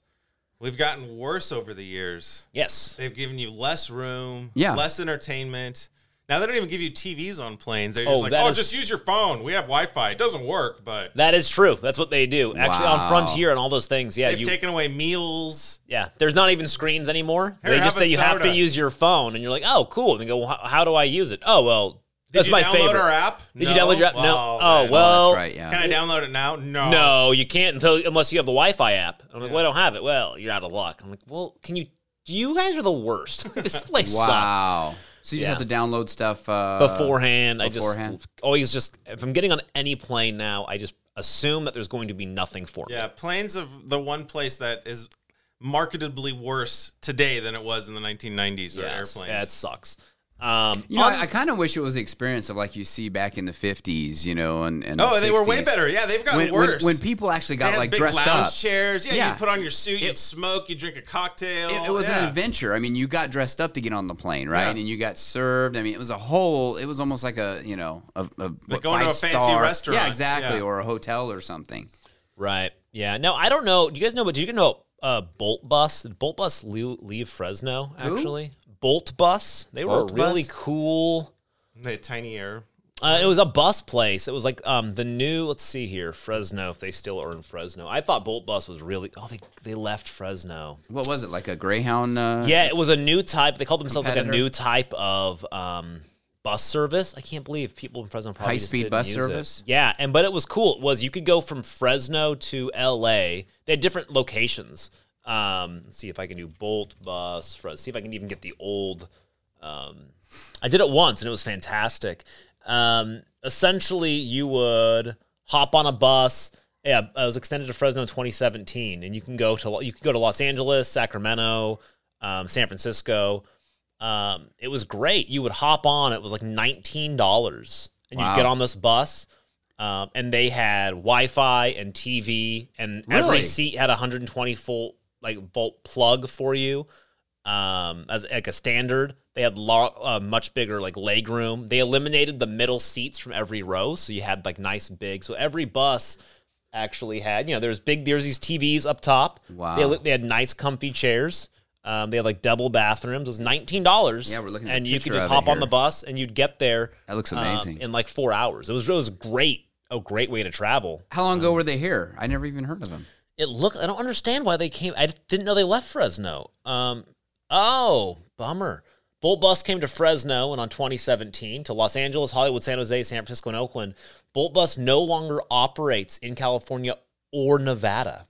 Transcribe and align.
We've 0.60 0.78
gotten 0.78 1.18
worse 1.18 1.52
over 1.52 1.74
the 1.74 1.84
years. 1.86 2.46
Yes. 2.54 2.96
They've 2.96 3.16
given 3.16 3.40
you 3.40 3.50
less 3.50 3.90
room, 3.90 4.52
Yeah. 4.56 4.76
less 4.76 5.00
entertainment. 5.00 5.90
Now 6.30 6.40
they 6.40 6.46
don't 6.46 6.56
even 6.56 6.70
give 6.70 6.80
you 6.80 6.92
TVs 6.92 7.40
on 7.46 7.58
planes. 7.58 7.96
They're 7.96 8.06
Oh, 8.08 8.12
just 8.12 8.24
like, 8.24 8.34
oh, 8.34 8.48
is- 8.48 8.56
just 8.56 8.72
use 8.74 8.88
your 8.90 9.00
phone. 9.00 9.44
We 9.44 9.52
have 9.54 9.66
Wi-Fi. 9.66 10.12
It 10.12 10.18
doesn't 10.18 10.46
work, 10.46 10.86
but 10.86 11.14
That 11.16 11.34
is 11.34 11.50
true. 11.50 11.78
That's 11.82 11.98
what 12.00 12.10
they 12.10 12.26
do. 12.26 12.56
Actually, 12.56 12.86
Wow. 12.86 12.94
on 13.00 13.10
Frontier 13.10 13.50
and 13.50 13.60
all 13.60 13.68
those 13.68 13.88
things, 13.88 14.18
yeah, 14.18 14.30
they've 14.30 14.40
you, 14.40 14.46
taken 14.46 14.70
away 14.70 14.88
meals. 14.88 15.80
yeah. 15.88 16.10
There's 16.20 16.36
not 16.36 16.52
even 16.52 16.68
screens 16.70 17.10
anymore. 17.10 17.58
Here, 17.64 17.72
they 17.72 17.80
just 17.80 17.98
say 17.98 18.08
you 18.08 18.18
have 18.18 18.42
to 18.44 18.50
use 18.50 18.78
your 18.78 18.90
phone, 18.90 19.34
and 19.36 19.44
you're 19.44 19.52
like, 19.52 19.64
oh, 19.66 19.86
cool. 19.92 20.14
And 20.14 20.22
they 20.22 20.26
go, 20.26 20.38
well, 20.38 20.48
how, 20.48 20.68
how 20.68 20.84
do 20.86 20.94
I 20.94 21.04
use 21.04 21.32
it? 21.32 21.44
Oh, 21.46 21.64
well, 21.64 21.90
Did 22.32 22.40
that's 22.40 22.48
you 22.48 22.52
my 22.54 22.62
download 22.64 22.72
favorite. 22.72 22.96
our 23.02 23.10
app? 23.10 23.42
Did 23.54 23.64
you 23.70 23.76
download 23.76 23.98
your 23.98 24.08
app? 24.08 24.16
No. 24.16 24.22
Oh, 24.24 24.58
then. 24.84 24.90
Oh, 24.90 24.92
well, 24.94 25.32
that's 25.32 25.36
right. 25.38 25.56
Yeah. 25.56 25.70
Can 25.70 25.80
I 25.80 25.94
download 25.94 26.24
it 26.24 26.32
now? 26.32 26.56
No. 26.56 26.90
no, 26.92 27.32
you 27.34 27.46
can't 27.46 27.74
until 27.76 27.96
unless 28.08 28.32
you 28.32 28.40
have 28.40 28.46
the 28.46 28.54
Wi-Fi 28.54 28.94
app. 28.94 29.22
I'm 29.34 29.42
like, 29.42 29.52
well, 29.52 29.60
I 29.60 29.64
don't 29.64 29.76
have 29.76 29.96
it. 29.98 30.04
Well, 30.04 30.38
you're 30.38 30.54
out 30.54 30.64
of 30.64 30.72
luck. 30.72 31.02
I'm 31.04 31.10
like, 31.10 31.20
well, 31.28 31.58
can 31.62 31.76
you? 31.76 31.88
You 32.28 32.56
guys 32.56 32.78
are 32.78 32.84
the 32.84 32.92
worst. 32.92 33.54
this 33.62 33.82
place 33.84 34.14
sucks. 34.14 34.30
wow. 34.30 34.96
So 35.24 35.36
you 35.36 35.42
Yeah. 35.42 35.50
just 35.50 35.60
have 35.60 35.68
to 35.68 35.74
download 35.74 36.10
stuff 36.10 36.48
uh, 36.50 36.80
Beforehand, 36.80 37.62
I 37.62 37.70
beforehand? 37.70 38.18
just 38.18 38.30
always 38.42 38.72
just 38.72 38.98
if 39.06 39.22
I'm 39.24 39.34
getting 39.34 39.52
on 39.52 39.62
any 39.76 39.96
plane 39.96 40.38
now, 40.38 40.66
I 40.68 40.78
just 40.78 40.96
assume 41.16 41.66
that 41.66 41.74
there's 41.74 41.88
going 41.88 42.08
to 42.08 42.14
be 42.14 42.26
nothing 42.26 42.66
for 42.66 42.86
me. 42.88 42.96
Yeah, 42.96 43.08
planes 43.08 43.56
of 43.56 43.90
the 43.90 44.00
one 44.00 44.26
place 44.26 44.58
that 44.58 44.88
is 44.88 45.10
marketably 45.64 46.34
worse 46.34 46.92
today 47.02 47.40
than 47.40 47.56
it 47.56 47.64
was 47.64 47.88
in 47.88 47.94
the 47.94 48.02
1990s 48.02 48.78
are 48.78 48.82
Yes, 48.82 49.16
airplanes. 49.16 49.28
That 49.32 49.48
sucks. 49.50 49.98
Um, 50.42 50.84
You 50.88 50.98
know, 50.98 51.04
on- 51.04 51.14
I, 51.14 51.22
I 51.22 51.26
kind 51.28 51.52
of 51.52 51.58
wish 51.60 51.78
it 51.78 51.82
was 51.82 51.94
the 51.94 52.02
experience 52.02 52.50
of 52.50 52.56
like 52.56 52.76
you 52.76 52.84
see 52.84 53.10
back 53.10 53.38
in 53.38 53.46
the 53.46 53.52
'50s, 53.52 54.26
you 54.26 54.34
know, 54.34 54.64
and, 54.64 54.84
and 54.84 55.00
oh, 55.00 55.14
the 55.16 55.22
they 55.22 55.32
were 55.32 55.46
way 55.46 55.64
better. 55.64 55.88
Yeah, 55.88 56.08
they've 56.08 56.26
gotten 56.26 56.40
When, 56.40 56.52
when, 56.52 56.70
worse. 56.70 56.84
when 56.84 56.98
people 56.98 57.30
actually 57.32 57.58
they 57.58 57.60
got 57.60 57.72
had 57.74 57.78
like 57.78 57.92
big 57.92 58.00
dressed 58.00 58.26
lounge 58.26 58.48
up. 58.48 58.54
chairs. 58.54 59.06
Yeah, 59.06 59.14
Yeah. 59.14 59.30
you 59.32 59.38
put 59.38 59.50
on 59.50 59.62
your 59.62 59.70
suit, 59.70 60.02
you'd 60.02 60.18
smoke, 60.18 60.68
you 60.68 60.76
drink 60.76 60.98
a 60.98 61.02
cocktail. 61.04 61.70
It, 61.70 61.88
it 61.90 61.92
was 61.92 62.10
yeah. 62.10 62.24
an 62.24 62.28
adventure. 62.28 62.74
I 62.74 62.80
mean, 62.80 62.96
you 62.96 63.08
got 63.08 63.30
dressed 63.30 63.62
up 63.62 63.76
to 63.76 63.82
get 63.82 63.94
on 63.94 64.08
the 64.08 64.16
plane, 64.16 64.50
right? 64.50 64.64
Yeah. 64.64 64.70
And 64.72 64.90
you 64.90 64.98
got 64.98 65.20
served. 65.20 65.78
I 65.78 65.84
mean, 65.84 65.94
it 65.94 66.00
was 66.00 66.10
a 66.10 66.18
whole. 66.18 66.78
It 66.78 66.86
was 66.86 67.00
almost 67.00 67.24
like 67.24 67.38
a 67.38 67.62
you 67.64 67.76
know 67.76 68.02
a, 68.16 68.22
a 68.40 68.50
what, 68.50 68.82
going 68.82 69.02
to 69.04 69.10
a 69.10 69.14
fancy 69.14 69.36
five-star- 69.38 69.62
restaurant. 69.62 70.02
Yeah, 70.02 70.08
exactly, 70.08 70.58
Yeah. 70.58 70.64
or 70.66 70.80
a 70.80 70.84
hotel 70.84 71.32
or 71.32 71.40
something. 71.42 71.90
Right. 72.36 72.72
Yeah. 72.92 73.18
No, 73.18 73.36
I 73.36 73.50
don't 73.50 73.66
know. 73.66 73.92
Do 73.92 74.00
you 74.00 74.06
guys 74.06 74.16
know? 74.16 74.26
But 74.26 74.34
do 74.34 74.42
you 74.44 74.52
know 74.54 74.82
uh, 75.04 75.22
Bolt 75.22 75.68
Bus? 75.70 76.02
Did 76.02 76.18
Bolt 76.18 76.38
Bus 76.38 76.64
leave, 76.64 76.98
leave 77.00 77.30
Fresno? 77.30 77.94
Who? 78.00 78.50
Actually, 78.82 78.90
Bolt 78.90 79.18
Bus. 79.18 79.68
They 79.74 79.86
were 79.86 79.98
Bolt 79.98 80.12
a 80.12 80.16
really 80.16 80.44
Bus? 80.44 80.52
cool. 80.52 81.34
They 81.82 81.92
had 81.92 82.04
tiny 82.04 82.38
air. 82.38 82.64
Uh, 83.04 83.20
it 83.20 83.26
was 83.26 83.40
a 83.40 83.46
bus 83.46 83.82
place. 83.82 84.28
It 84.28 84.34
was 84.34 84.46
like 84.46 84.62
um 84.68 84.94
the 84.94 85.04
new. 85.04 85.48
Let's 85.48 85.64
see 85.64 85.88
here, 85.88 86.14
Fresno. 86.14 86.70
If 86.70 86.80
they 86.80 86.92
still 86.92 87.20
are 87.20 87.32
in 87.32 87.42
Fresno, 87.42 87.88
I 87.88 88.02
thought 88.02 88.24
Bolt 88.24 88.46
Bus 88.46 88.68
was 88.68 88.82
really. 88.84 89.10
Oh, 89.18 89.28
they 89.28 89.40
they 89.64 89.74
left 89.74 90.08
Fresno. 90.08 90.78
What 90.88 91.08
was 91.08 91.24
it 91.24 91.32
like 91.32 91.48
a 91.48 91.56
Greyhound? 91.56 92.18
Uh, 92.20 92.44
Yeah, 92.48 92.66
it 92.66 92.76
was 92.76 92.90
a 92.90 92.96
new 92.96 93.24
type. 93.24 93.58
They 93.58 93.66
called 93.66 93.82
themselves 93.82 94.08
like 94.08 94.18
a 94.18 94.24
new 94.24 94.50
type 94.50 94.94
of 94.94 95.44
um, 95.52 96.02
bus 96.44 96.62
service. 96.62 97.16
I 97.18 97.22
can't 97.22 97.44
believe 97.44 97.76
people 97.76 98.04
in 98.04 98.08
Fresno 98.08 98.34
probably 98.34 98.56
just 98.58 98.66
High-speed 98.66 98.78
didn't 98.84 98.92
bus 98.92 99.08
use 99.08 99.16
it. 99.18 99.20
service? 99.22 99.64
Yeah, 99.66 99.94
and 99.98 100.14
but 100.14 100.24
it 100.24 100.32
was 100.32 100.46
cool. 100.46 100.76
It 100.76 100.82
was 100.82 101.04
you 101.04 101.10
could 101.10 101.26
go 101.26 101.42
from 101.42 101.64
Fresno 101.64 102.36
to 102.36 102.70
L.A. 102.76 103.48
They 103.66 103.74
had 103.74 103.80
different 103.80 104.12
locations. 104.12 104.92
Um, 105.26 105.84
see 105.92 106.10
if 106.10 106.20
I 106.20 106.28
can 106.28 106.38
do 106.38 106.48
Bolt 106.48 106.96
Bus. 107.04 107.54
Fres- 107.56 107.80
see 107.82 107.90
if 107.92 107.96
I 107.96 108.02
can 108.02 108.14
even 108.14 108.28
get 108.28 108.42
the 108.42 108.54
old. 108.60 109.08
Um, 109.62 109.98
I 110.62 110.68
did 110.68 110.82
it 110.82 110.90
once 110.90 111.22
and 111.22 111.28
it 111.28 111.32
was 111.32 111.44
fantastic. 111.44 112.24
Um, 112.66 113.22
essentially, 113.44 114.12
you 114.12 114.48
would 114.48 115.16
hop 115.46 115.76
on 115.76 115.86
a 115.86 115.92
bus. 115.92 116.52
Yeah, 116.84 117.02
it 117.02 117.26
was 117.26 117.38
extended 117.38 117.68
to 117.68 117.74
Fresno 117.74 118.02
in 118.02 118.08
2017, 118.08 119.04
and 119.04 119.14
you 119.14 119.22
can 119.22 119.38
go 119.38 119.56
to 119.58 119.80
you 119.82 119.94
could 119.94 120.02
go 120.04 120.12
to 120.12 120.18
Los 120.20 120.42
Angeles, 120.42 120.88
Sacramento, 120.88 121.80
um, 122.22 122.48
San 122.48 122.68
Francisco. 122.68 123.44
Um, 124.00 124.50
it 124.58 124.68
was 124.70 124.84
great. 124.84 125.30
You 125.30 125.44
would 125.44 125.52
hop 125.52 125.86
on. 125.86 126.12
It 126.14 126.24
was 126.24 126.32
like 126.32 126.42
nineteen 126.42 127.16
dollars, 127.18 127.92
and 128.10 128.20
Wow. 128.20 128.32
you'd 128.32 128.38
get 128.38 128.46
on 128.48 128.58
this 128.58 128.74
bus. 128.74 129.28
Um, 129.78 130.10
and 130.16 130.32
they 130.32 130.50
had 130.50 130.92
Wi-Fi 130.92 131.68
and 131.68 131.94
TV, 131.94 132.70
and 132.78 133.04
Really? 133.08 133.24
every 133.24 133.42
seat 133.42 133.76
had 133.78 133.90
120 133.90 134.54
volt 134.56 134.96
like 135.22 135.52
volt 135.54 135.84
plug 135.84 136.28
for 136.28 136.54
you 136.54 136.88
um, 137.46 138.06
as 138.10 138.26
like 138.32 138.48
a 138.48 138.52
standard. 138.52 139.16
They 139.34 139.42
had 139.42 139.58
lar- 139.58 139.94
uh, 140.02 140.20
much 140.20 140.54
bigger 140.54 140.82
like 140.82 140.98
leg 140.98 141.30
room. 141.30 141.68
They 141.68 141.80
eliminated 141.80 142.40
the 142.40 142.48
middle 142.48 142.80
seats 142.80 143.18
from 143.18 143.32
every 143.32 143.64
row, 143.64 143.96
so 143.96 144.14
you 144.14 144.22
had 144.22 144.46
like 144.46 144.60
nice 144.60 144.90
big. 144.90 145.24
So 145.24 145.34
every 145.34 145.66
bus 145.66 146.18
actually 146.74 147.20
had 147.20 147.50
you 147.50 147.56
know 147.56 147.60
there's 147.60 147.80
big 147.80 148.06
there's 148.06 148.24
these 148.24 148.40
TVs 148.40 148.86
up 148.86 149.02
top. 149.02 149.40
Wow. 149.50 149.76
They, 149.76 149.98
they 149.98 150.10
had 150.10 150.24
nice 150.24 150.54
comfy 150.54 150.92
chairs. 150.92 151.50
Um, 151.84 152.12
they 152.12 152.18
had 152.18 152.26
like 152.26 152.42
double 152.42 152.70
bathrooms. 152.70 153.28
It 153.28 153.30
was 153.30 153.40
nineteen 153.40 153.84
dollars. 153.84 154.32
Yeah, 154.32 154.40
we're 154.40 154.50
looking 154.50 154.70
at 154.70 154.78
and 154.78 154.88
you 154.88 155.00
could 155.00 155.14
just 155.14 155.28
hop 155.28 155.48
on 155.48 155.60
the 155.60 155.68
bus 155.68 156.04
and 156.04 156.20
you'd 156.20 156.36
get 156.36 156.60
there. 156.60 156.92
That 157.08 157.16
looks 157.16 157.32
um, 157.34 157.40
amazing. 157.40 157.82
in 157.82 157.92
like 157.92 158.08
four 158.08 158.34
hours. 158.34 158.70
It 158.70 158.74
was 158.74 158.88
it 158.88 158.94
was 158.94 159.10
great. 159.10 159.66
A 159.90 160.00
great 160.00 160.30
way 160.30 160.42
to 160.42 160.50
travel. 160.50 161.02
How 161.12 161.24
long 161.24 161.40
ago 161.40 161.52
were 161.52 161.64
they 161.64 161.78
here? 161.78 162.16
I 162.18 162.26
never 162.26 162.46
even 162.46 162.64
heard 162.64 162.82
of 162.82 162.90
them. 162.90 163.06
It 163.42 163.50
looked. 163.50 163.76
I 163.78 163.88
don't 163.88 163.98
understand 163.98 164.46
why 164.46 164.56
they 164.58 164.70
came. 164.70 164.94
I 164.96 165.08
didn't 165.28 165.46
know 165.46 165.56
they 165.56 165.64
left 165.64 165.88
Fresno. 165.88 166.52
Um. 166.64 167.06
Oh, 167.50 168.20
bummer. 168.38 168.84
Bolt 169.20 169.42
Bus 169.42 169.62
came 169.62 169.80
to 169.82 169.88
Fresno 169.88 170.52
and 170.52 170.60
on 170.62 170.70
2017 170.70 171.64
to 171.66 171.74
Los 171.74 171.96
Angeles, 171.96 172.32
Hollywood, 172.32 172.64
San 172.64 172.78
Jose, 172.78 173.04
San 173.04 173.18
Francisco, 173.18 173.50
and 173.50 173.58
Oakland. 173.58 173.94
Bolt 174.34 174.54
Bus 174.54 174.78
no 174.78 175.02
longer 175.02 175.40
operates 175.52 176.18
in 176.20 176.34
California 176.36 176.96
or 177.32 177.60
Nevada. 177.60 178.28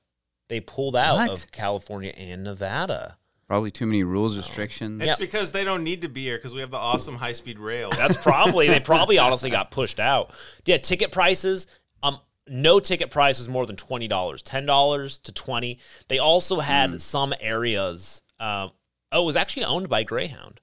They 0.49 0.59
pulled 0.59 0.95
out 0.97 1.15
What? 1.15 1.29
of 1.43 1.51
California 1.51 2.13
and 2.17 2.43
Nevada. 2.43 3.17
Probably 3.47 3.71
too 3.71 3.85
many 3.85 4.03
rules, 4.03 4.35
restrictions. 4.37 5.01
It's 5.01 5.07
Yeah. 5.07 5.15
because 5.17 5.51
they 5.53 5.63
don't 5.63 5.83
need 5.83 6.01
to 6.01 6.09
be 6.09 6.23
here 6.23 6.37
because 6.37 6.53
we 6.53 6.61
have 6.61 6.71
the 6.71 6.77
awesome 6.77 7.15
high 7.15 7.33
speed 7.33 7.59
rail. 7.59 7.89
That's 7.91 8.15
probably 8.21 8.67
they 8.67 8.79
probably 8.79 9.17
honestly 9.17 9.49
got 9.49 9.71
pushed 9.71 9.99
out. 9.99 10.31
Yeah, 10.65 10.77
ticket 10.77 11.11
prices. 11.11 11.67
Um, 12.03 12.19
no 12.51 12.79
ticket 12.79 13.09
price 13.09 13.37
was 13.39 13.49
more 13.49 13.65
than 13.65 13.75
twenty 13.75 14.07
dollars, 14.07 14.41
ten 14.41 14.65
dollars 14.65 15.17
to 15.19 15.31
twenty. 15.31 15.79
They 16.07 16.19
also 16.19 16.59
had 16.59 16.91
Hmm. 16.91 16.97
some 16.97 17.33
areas. 17.39 18.21
Um, 18.39 18.71
oh, 19.11 19.23
it 19.23 19.25
was 19.25 19.35
actually 19.35 19.65
owned 19.65 19.89
by 19.89 20.03
Greyhound. 20.03 20.59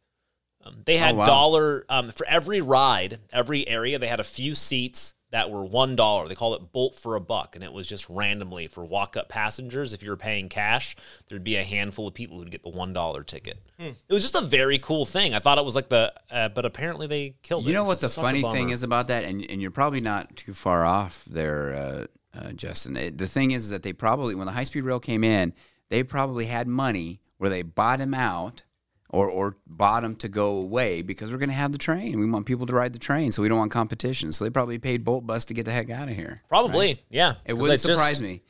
Um, 0.64 0.82
they 0.84 0.98
had 0.98 1.14
Oh, 1.14 1.18
wow. 1.18 1.24
dollar 1.24 1.84
um, 1.88 2.10
for 2.10 2.26
every 2.28 2.60
ride, 2.60 3.20
every 3.32 3.66
area. 3.66 3.98
They 3.98 4.08
had 4.08 4.20
a 4.20 4.24
few 4.24 4.54
seats 4.54 5.14
that 5.30 5.50
were 5.50 5.64
one 5.64 5.94
dollar. 5.96 6.26
They 6.28 6.34
called 6.34 6.60
it 6.60 6.72
Bolt 6.72 6.94
for 6.94 7.14
a 7.14 7.20
buck, 7.20 7.54
and 7.54 7.62
it 7.62 7.72
was 7.72 7.86
just 7.86 8.08
randomly 8.08 8.66
for 8.66 8.84
walk 8.84 9.16
up 9.16 9.28
passengers. 9.28 9.92
If 9.92 10.02
you 10.02 10.10
were 10.10 10.16
paying 10.16 10.48
cash, 10.48 10.96
there'd 11.28 11.44
be 11.44 11.56
a 11.56 11.64
handful 11.64 12.08
of 12.08 12.14
people 12.14 12.38
who'd 12.38 12.50
get 12.50 12.62
the 12.62 12.70
one 12.70 12.92
dollar 12.92 13.22
ticket. 13.22 13.58
Hmm. 13.78 13.88
It 14.08 14.12
was 14.12 14.22
just 14.22 14.34
a 14.34 14.46
very 14.46 14.78
cool 14.78 15.04
thing. 15.06 15.34
I 15.34 15.38
thought 15.38 15.58
it 15.58 15.64
was 15.64 15.74
like 15.74 15.88
the, 15.90 16.12
uh, 16.30 16.48
but 16.48 16.64
apparently 16.64 17.06
they 17.06 17.34
killed 17.42 17.64
it. 17.64 17.68
You 17.68 17.74
know 17.74 17.84
what 17.84 18.00
the 18.00 18.08
funny 18.08 18.42
thing 18.42 18.70
is 18.70 18.82
about 18.82 19.08
that, 19.08 19.24
and 19.24 19.44
and 19.50 19.60
you're 19.60 19.70
probably 19.70 20.00
not 20.00 20.34
too 20.36 20.54
far 20.54 20.84
off 20.86 21.24
there, 21.26 21.74
uh, 21.74 22.38
uh, 22.38 22.52
Justin. 22.52 22.96
It- 22.96 23.18
the 23.18 23.26
thing 23.26 23.50
is, 23.50 23.68
that 23.70 23.82
they 23.82 23.92
probably 23.92 24.34
when 24.34 24.46
the 24.46 24.52
high 24.52 24.64
speed 24.64 24.82
rail 24.82 25.00
came 25.00 25.24
in, 25.24 25.52
they 25.90 26.02
probably 26.02 26.46
had 26.46 26.66
money 26.68 27.20
where 27.36 27.50
they 27.50 27.62
bought 27.62 28.00
him 28.00 28.14
out. 28.14 28.64
Or, 29.10 29.26
or 29.30 29.56
bought 29.66 30.02
them 30.02 30.16
to 30.16 30.28
go 30.28 30.58
away 30.58 31.00
because 31.00 31.32
we're 31.32 31.38
going 31.38 31.48
to 31.48 31.54
have 31.54 31.72
the 31.72 31.78
train. 31.78 32.20
We 32.20 32.30
want 32.30 32.44
people 32.44 32.66
to 32.66 32.74
ride 32.74 32.92
the 32.92 32.98
train, 32.98 33.32
so 33.32 33.40
we 33.40 33.48
don't 33.48 33.56
want 33.56 33.70
competition. 33.70 34.32
So 34.32 34.44
they 34.44 34.50
probably 34.50 34.78
paid 34.78 35.02
Bolt 35.02 35.26
Bus 35.26 35.46
to 35.46 35.54
get 35.54 35.64
the 35.64 35.72
heck 35.72 35.88
out 35.88 36.10
of 36.10 36.14
here. 36.14 36.42
Probably, 36.50 37.02
yeah. 37.08 37.36
It 37.46 37.54
wouldn't 37.54 37.80
just- 37.80 37.86
surprise 37.86 38.20
me. 38.20 38.42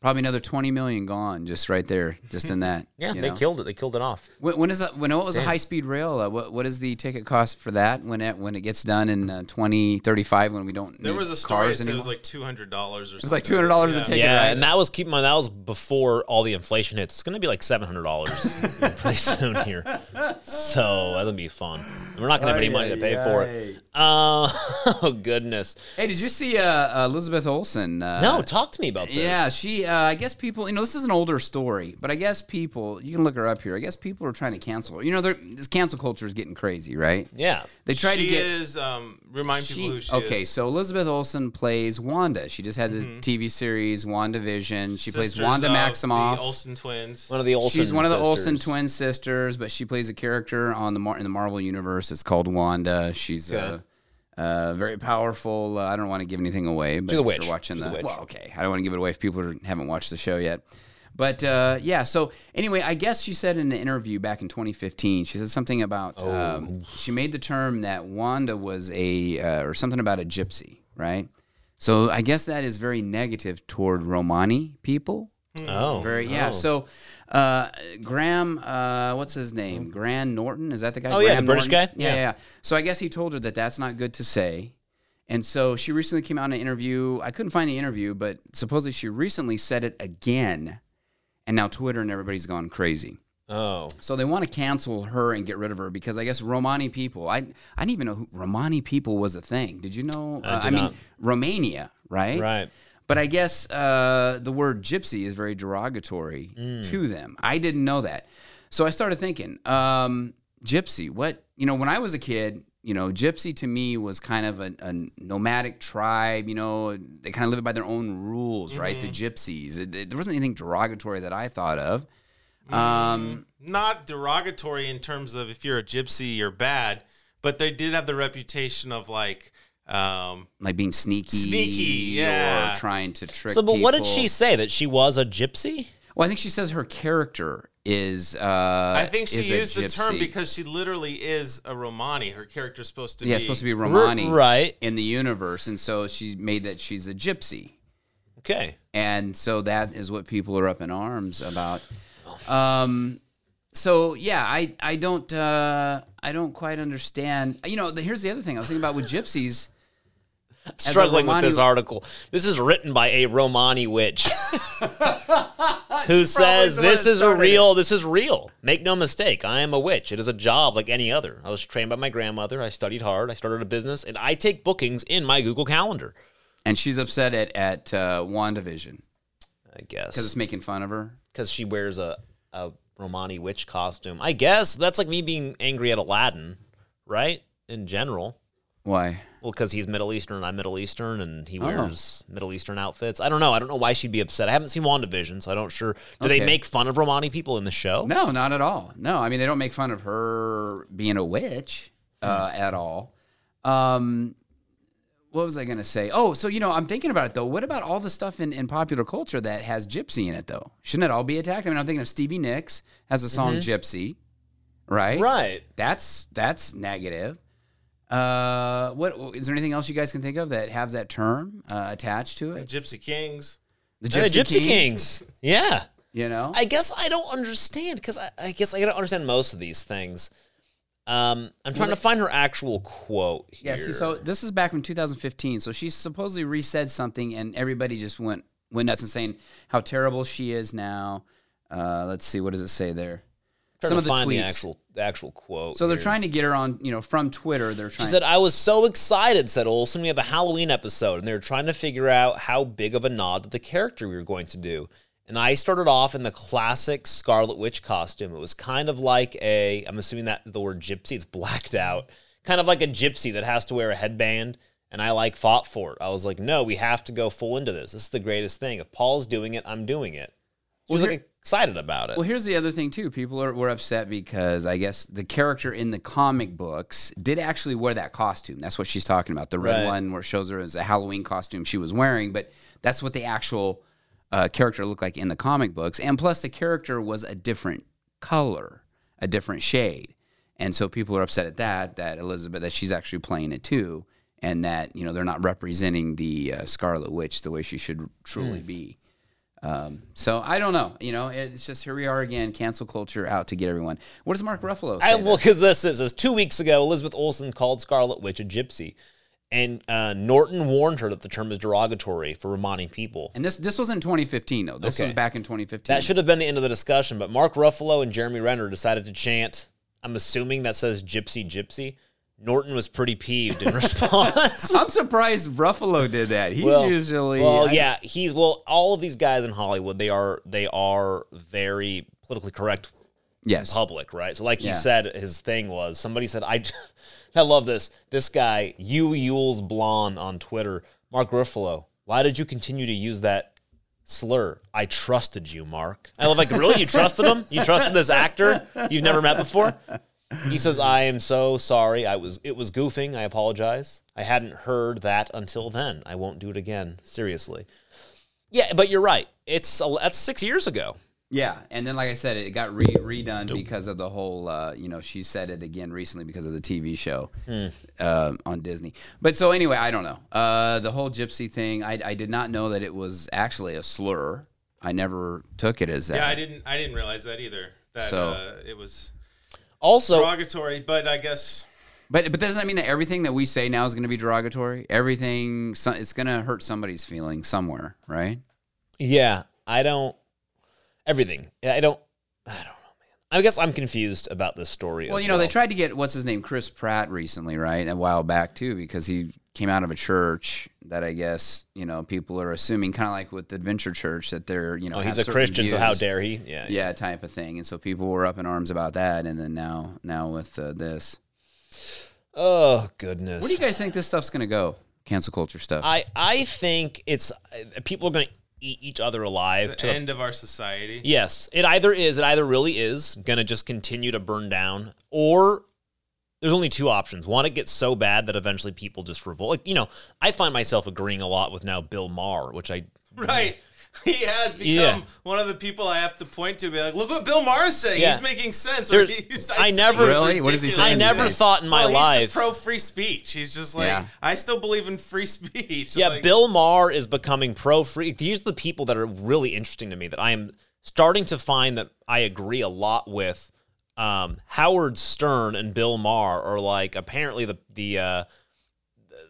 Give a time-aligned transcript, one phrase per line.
[0.00, 2.86] Probably another twenty million gone just right there, just in that.
[2.98, 3.34] Yeah, they know?
[3.34, 3.64] killed it.
[3.64, 4.28] They killed it off.
[4.40, 4.96] When, when is that?
[4.96, 6.20] When what was a high speed rail?
[6.20, 9.08] Uh, what what is the ticket cost for that when it when it gets done
[9.08, 12.08] in uh, twenty thirty five when we don't There was a story cars it was
[12.08, 13.38] like two hundred dollars or something.
[13.38, 14.18] It was like $200 a ticket.
[14.18, 14.46] Yeah, right?
[14.48, 17.14] and that was keep in mind that was before all the inflation hits.
[17.14, 19.84] It's going to be like seven hundred dollars pretty soon here,
[20.42, 21.80] so that'll be fun.
[22.12, 23.78] And we're not going to have any money to pay for it.
[23.98, 24.48] Uh,
[25.02, 25.74] oh goodness!
[25.96, 28.00] Hey, did you see uh, Elizabeth Olsen?
[28.00, 29.16] Uh, No, talk to me about this.
[29.16, 29.84] Yeah, she.
[29.86, 30.68] Uh, I guess people.
[30.68, 33.02] You know, this is an older story, but I guess people.
[33.02, 33.74] You can look her up here.
[33.74, 35.02] I guess people are trying to cancel.
[35.02, 37.26] You know, they're- this cancel culture is getting crazy, right?
[37.34, 37.64] yeah.
[37.86, 38.46] They try she to get.
[38.46, 38.76] is.
[38.76, 40.50] Um, remind people who she okay, is.
[40.50, 42.48] so Elizabeth Olsen plays Wanda.
[42.48, 44.98] She just had the TV series WandaVision.
[45.00, 46.36] She plays Wanda of Maximoff.
[46.36, 47.28] The Olsen twins.
[47.28, 47.80] One of the Olsen.
[47.80, 51.16] She's one of the Olsen twin sisters, but she plays a character on the Mar-
[51.16, 52.12] in the Marvel universe.
[52.12, 53.12] It's called Wanda.
[53.12, 53.80] She's uh,
[54.38, 55.78] uh, very powerful.
[55.78, 57.44] Uh, I don't want to give anything away, but She's a witch.
[57.44, 58.04] you're watching She's a the witch.
[58.04, 60.16] well, okay, I don't want to give it away if people are, haven't watched the
[60.16, 60.60] show yet.
[61.16, 65.24] But uh, yeah, so anyway, I guess she said in an interview back in 2015,
[65.24, 66.32] she said something about Oh.
[66.32, 70.78] um, she made the term that Wanda was a uh, or something about a gypsy,
[70.94, 71.28] right?
[71.78, 75.30] So I guess that is very negative toward Romani people.
[75.66, 76.48] Oh, Very yeah.
[76.50, 76.52] oh.
[76.52, 76.84] So
[77.30, 77.68] uh,
[78.02, 79.90] Graham, uh, what's his name?
[79.90, 80.72] Graham Norton.
[80.72, 81.10] Is that the guy?
[81.12, 81.94] Oh, yeah, the British Norton?
[81.96, 82.02] guy?
[82.02, 82.14] Yeah, Yeah.
[82.14, 82.32] yeah, yeah.
[82.62, 84.72] So I guess he told her that that's not good to say.
[85.28, 87.20] And so she recently came out in an interview.
[87.22, 90.80] I couldn't find the interview, but supposedly she recently said it again.
[91.46, 93.18] And now Twitter and everybody's gone crazy.
[93.50, 96.42] Oh, So they want to cancel her and get rid of her because I guess
[96.42, 97.28] Romani people.
[97.30, 97.40] I I
[97.80, 99.80] didn't even know who Romani people was a thing.
[99.80, 100.42] Did you know?
[100.44, 100.94] I Uh, did I mean.
[101.18, 102.38] Romania, right?
[102.40, 102.68] right.
[103.08, 106.86] But I guess uh, the word gypsy is very derogatory Mm.
[106.90, 107.36] to them.
[107.40, 108.26] I didn't know that.
[108.70, 110.34] So I started thinking, um,
[110.64, 114.20] gypsy, what, you know, when I was a kid, you know, gypsy to me was
[114.20, 118.14] kind of a, a nomadic tribe, you know, they kind of lived by their own
[118.18, 119.00] rules, right?
[119.00, 119.78] The gypsies.
[119.78, 122.06] It- it- there wasn't anything derogatory that I thought of.
[122.70, 127.04] Um, Not derogatory in terms of if you're a gypsy, you're bad,
[127.40, 129.50] but they did have the reputation of like.
[129.88, 132.72] Um, like being sneaky, Sneaky, yeah.
[132.72, 133.54] or trying to trick.
[133.54, 134.56] So, but what did she say?
[134.56, 135.88] That she was a gypsy?
[136.14, 138.34] Well, I think she says her character is.
[138.34, 142.30] Uh, I think she is used the term because she literally is a Romani.
[142.30, 143.40] Her character is supposed to be yeah, be.
[143.40, 144.76] supposed to be Romani R- right.
[144.80, 147.72] in the universe, and so she made that she's a gypsy,
[148.40, 148.76] Okay.
[148.92, 151.82] and so that is what people are up in arms about.
[152.46, 153.20] Um,
[153.72, 157.60] so yeah, I I don't uh, I don't quite understand.
[157.64, 159.68] You know, the, here's the other thing I was thinking about with gypsies.
[160.70, 162.04] A Struggling with this article.
[162.30, 164.26] This is written by a Romani witch
[166.06, 167.74] who says this is a started real.
[167.74, 168.50] This is real.
[168.62, 169.44] Make no mistake.
[169.44, 170.12] I am a witch.
[170.12, 171.40] It is a job like any other.
[171.44, 172.62] I was trained by my grandmother.
[172.62, 173.30] I studied hard.
[173.30, 176.14] I started a business, and I take bookings in my Google Calendar.
[176.64, 179.00] And she's upset at at uh, WandaVision
[179.78, 181.14] I guess because it's making fun of her.
[181.32, 182.16] because she wears a,
[182.52, 184.18] a Romani witch costume.
[184.20, 186.56] I guess that's like me being angry at Aladdin,
[187.06, 187.42] right?
[187.68, 188.40] In general.
[188.82, 189.20] Why?
[189.40, 191.66] Well, because he's Middle Eastern and I'm Middle Eastern, and he Oh.
[191.66, 193.20] wears Middle Eastern outfits.
[193.20, 193.52] I don't know.
[193.52, 194.48] I don't know why she'd be upset.
[194.48, 195.94] I haven't seen WandaVision, so I don't sure.
[196.20, 198.04] Do they make fun of Romani people in the show?
[198.06, 198.92] No, not at all.
[198.96, 203.14] No, I mean they don't make fun of her being a witch uh, at all.
[203.64, 204.34] Um,
[205.30, 206.10] what was I going to say?
[206.10, 207.44] Oh, so you know, I'm thinking about it though.
[207.46, 210.72] What about all the stuff in, in popular culture that has gypsy in it though?
[210.82, 211.66] Shouldn't it all be attacked?
[211.66, 214.16] I mean, I'm thinking of Stevie Nicks has a song "Gypsy,"
[214.86, 215.20] right?
[215.20, 215.62] Right.
[215.76, 217.38] That's that's negative.
[218.10, 221.62] Uh, what is there anything else you guys can think of that have that term
[221.70, 222.68] uh, attached to it?
[222.68, 223.58] Gypsy Kings.
[224.00, 225.22] The Yeah, the Gypsy Kings.
[225.42, 225.84] Yeah.
[226.12, 229.52] You know, I guess I don't understand because I, I guess I don't understand most
[229.52, 230.30] of these things.
[231.06, 233.72] Um, I'm trying to find her actual quote here.
[233.72, 235.60] Yeah, see, so this is back from 2015.
[235.60, 239.36] So she supposedly resaid something, and everybody just went went nuts and saying
[239.68, 241.24] how terrible she is now.
[241.70, 243.22] Uh, let's see, what does it say there?
[243.80, 244.48] Trying some to of the find the tweets.
[244.48, 245.76] actual the actual quote.
[245.76, 246.02] So they're here.
[246.02, 247.74] trying to get her on, you know, from Twitter.
[247.74, 248.06] They're trying.
[248.06, 250.02] She said, I was so excited, said Olsen.
[250.02, 253.04] We have a Halloween episode, and they were trying to figure out how big of
[253.04, 254.88] a nod to the character we were going to do.
[255.26, 258.34] And I started off in the classic Scarlet Witch costume.
[258.34, 262.08] It was kind of like a, I'm assuming that's the word gypsy, it's blacked out,
[262.44, 264.56] kind of like a gypsy that has to wear a headband.
[264.90, 265.98] And I like fought for it.
[266.00, 267.92] I was like, no, we have to go full into this.
[267.92, 268.78] This is the greatest thing.
[268.78, 270.32] If Paul's doing it, I'm doing it.
[270.86, 272.16] She was Well, like excited about it.
[272.16, 273.10] Well, here's the other thing too.
[273.10, 277.74] People are, were upset because I guess the character in the comic books did actually
[277.74, 278.60] wear that costume.
[278.60, 279.50] That's what she's talking about.
[279.50, 279.86] The red Right.
[279.86, 283.12] one where it shows her as a Halloween costume she was wearing, but that's what
[283.12, 283.82] the actual
[284.30, 285.98] uh, character looked like in the comic books.
[286.00, 287.84] And plus, the character was a different
[288.20, 288.82] color,
[289.20, 290.14] a different shade,
[290.56, 291.96] and so people are upset at that.
[291.96, 294.04] That Elizabeth that she's actually playing it too,
[294.40, 298.06] and that you know they're not representing the uh, Scarlet Witch the way she should
[298.24, 298.98] truly be.
[299.62, 300.96] Um, so I don't know.
[301.00, 303.98] You know, it's just here we are again, cancel culture out to get everyone.
[304.24, 305.12] What does Mark Ruffalo say?
[305.12, 308.44] I, well, because this is, is two weeks ago, Elizabeth Olsen called Scarlet Witch a
[308.44, 308.94] gypsy,
[309.50, 313.32] and uh, Norton warned her that the term is derogatory for Romani people.
[313.34, 314.78] and this this was in 2015 though.
[314.78, 315.92] This was back in 2015.
[315.92, 318.68] That should have been the end of the discussion, but Mark Ruffalo and Jeremy Renner
[318.68, 319.68] decided to chant.
[320.02, 321.96] I'm assuming that says "gypsy, gypsy."
[322.40, 324.74] Norton was pretty peeved in response.
[324.74, 326.52] I'm surprised Ruffalo did that.
[326.52, 328.62] He's well, usually well, I- yeah, he's well.
[328.66, 332.92] All of these guys in Hollywood, they are they are very politically correct
[333.44, 333.72] yes.
[333.72, 334.36] public, right?
[334.36, 334.72] So, like he Yeah.
[334.74, 336.62] said, his thing was somebody said, "I,
[337.34, 337.90] I love this.
[338.10, 341.86] This guy, you Yules Blonde on Twitter, Mark Ruffalo.
[342.04, 343.52] Why did you continue to use that
[344.04, 344.60] slur?
[344.72, 346.10] I trusted you, Mark.
[346.18, 347.44] I love like really, you trusted him?
[347.50, 349.74] You trusted this actor you've never met before?
[350.48, 352.06] He says, "I am so sorry.
[352.06, 353.16] I was it was goofing.
[353.16, 354.02] I apologize.
[354.14, 356.02] I hadn't heard that until then.
[356.04, 357.00] I won't do it again.
[357.02, 357.66] Seriously."
[358.50, 359.28] Yeah, but you're right.
[359.46, 360.96] It's that's six years ago.
[361.30, 364.48] Yeah, and then like I said, it got re- redone because of the whole.
[364.48, 367.30] Uh, you know, she said it again recently because of the TV show
[368.00, 368.94] uh, on Disney.
[369.20, 370.18] But so anyway, I don't know.
[370.32, 373.82] Uh, the whole gypsy thing, I, I did not know that it was actually a
[373.82, 374.46] slur.
[374.80, 376.16] I never took it as that.
[376.16, 376.62] Yeah, I didn't.
[376.66, 377.72] I didn't realize that either.
[377.94, 379.12] That So- uh, it was
[379.80, 381.66] Also, derogatory, but I guess
[382.10, 384.16] But but doesn't that mean that everything that we say now is going to be
[384.16, 384.86] derogatory?
[384.90, 388.38] Everything, so- it's going to hurt somebody's feelings somewhere, right?
[388.98, 390.16] Yeah, I don't.
[391.06, 391.48] Everything.
[391.62, 392.00] I don't.
[392.46, 392.77] I don't know, man.
[393.30, 395.10] I guess I'm confused about this story.
[395.10, 397.86] Well, you know, they tried to get what's his name, Chris Pratt, recently, right?
[397.86, 401.84] A while back too, because he came out of a church that I guess you
[401.84, 404.98] know people are assuming, kind of like with the Adventure Church, that they're you know
[404.98, 406.36] Oh, he's a Christian, so how dare he?
[406.46, 406.66] Yeah.
[406.70, 409.52] Yeah, type of thing, and so people were up in arms about that, and then
[409.52, 411.18] now now with uh, this,
[412.34, 413.42] Oh goodness.
[413.42, 414.76] where do you guys think this stuff's going to go?
[415.04, 415.82] Cancel culture stuff.
[415.84, 419.70] I I think it's uh, people are going to eat each other alive.
[419.70, 421.00] the to the- end of our society.
[421.04, 422.16] yes, it either is.
[422.18, 425.64] It either really is going to just continue to burn down, or
[426.40, 427.26] there's only two options.
[427.26, 429.50] One, it gets so bad that eventually people just revolt.
[429.50, 429.88] Like, you know,
[430.22, 432.84] I find myself agreeing a lot with now Bill Maher, which I
[433.16, 433.58] Right.
[434.04, 435.00] He has become Yeah.
[435.24, 436.70] one of the people I have to point to.
[436.70, 438.00] Be like, look what Bill Maher is saying.
[438.00, 438.12] Yeah.
[438.12, 438.88] He's making sense.
[438.90, 440.40] There- Or he's, I still never- Really?
[440.40, 442.14] What is he saying I never these thought in my Well, life.
[442.20, 443.32] He's just pro free speech.
[443.32, 444.06] He's just like, Yeah.
[444.22, 445.96] I still believe in free speech.
[445.96, 448.12] Yeah, Like, Bill Maher is becoming pro free.
[448.12, 451.38] These are the people that are really interesting to me that I am starting to
[451.38, 453.50] find that I agree a lot with.
[453.96, 458.24] Um, Howard Stern and Bill Maher are like apparently the the uh,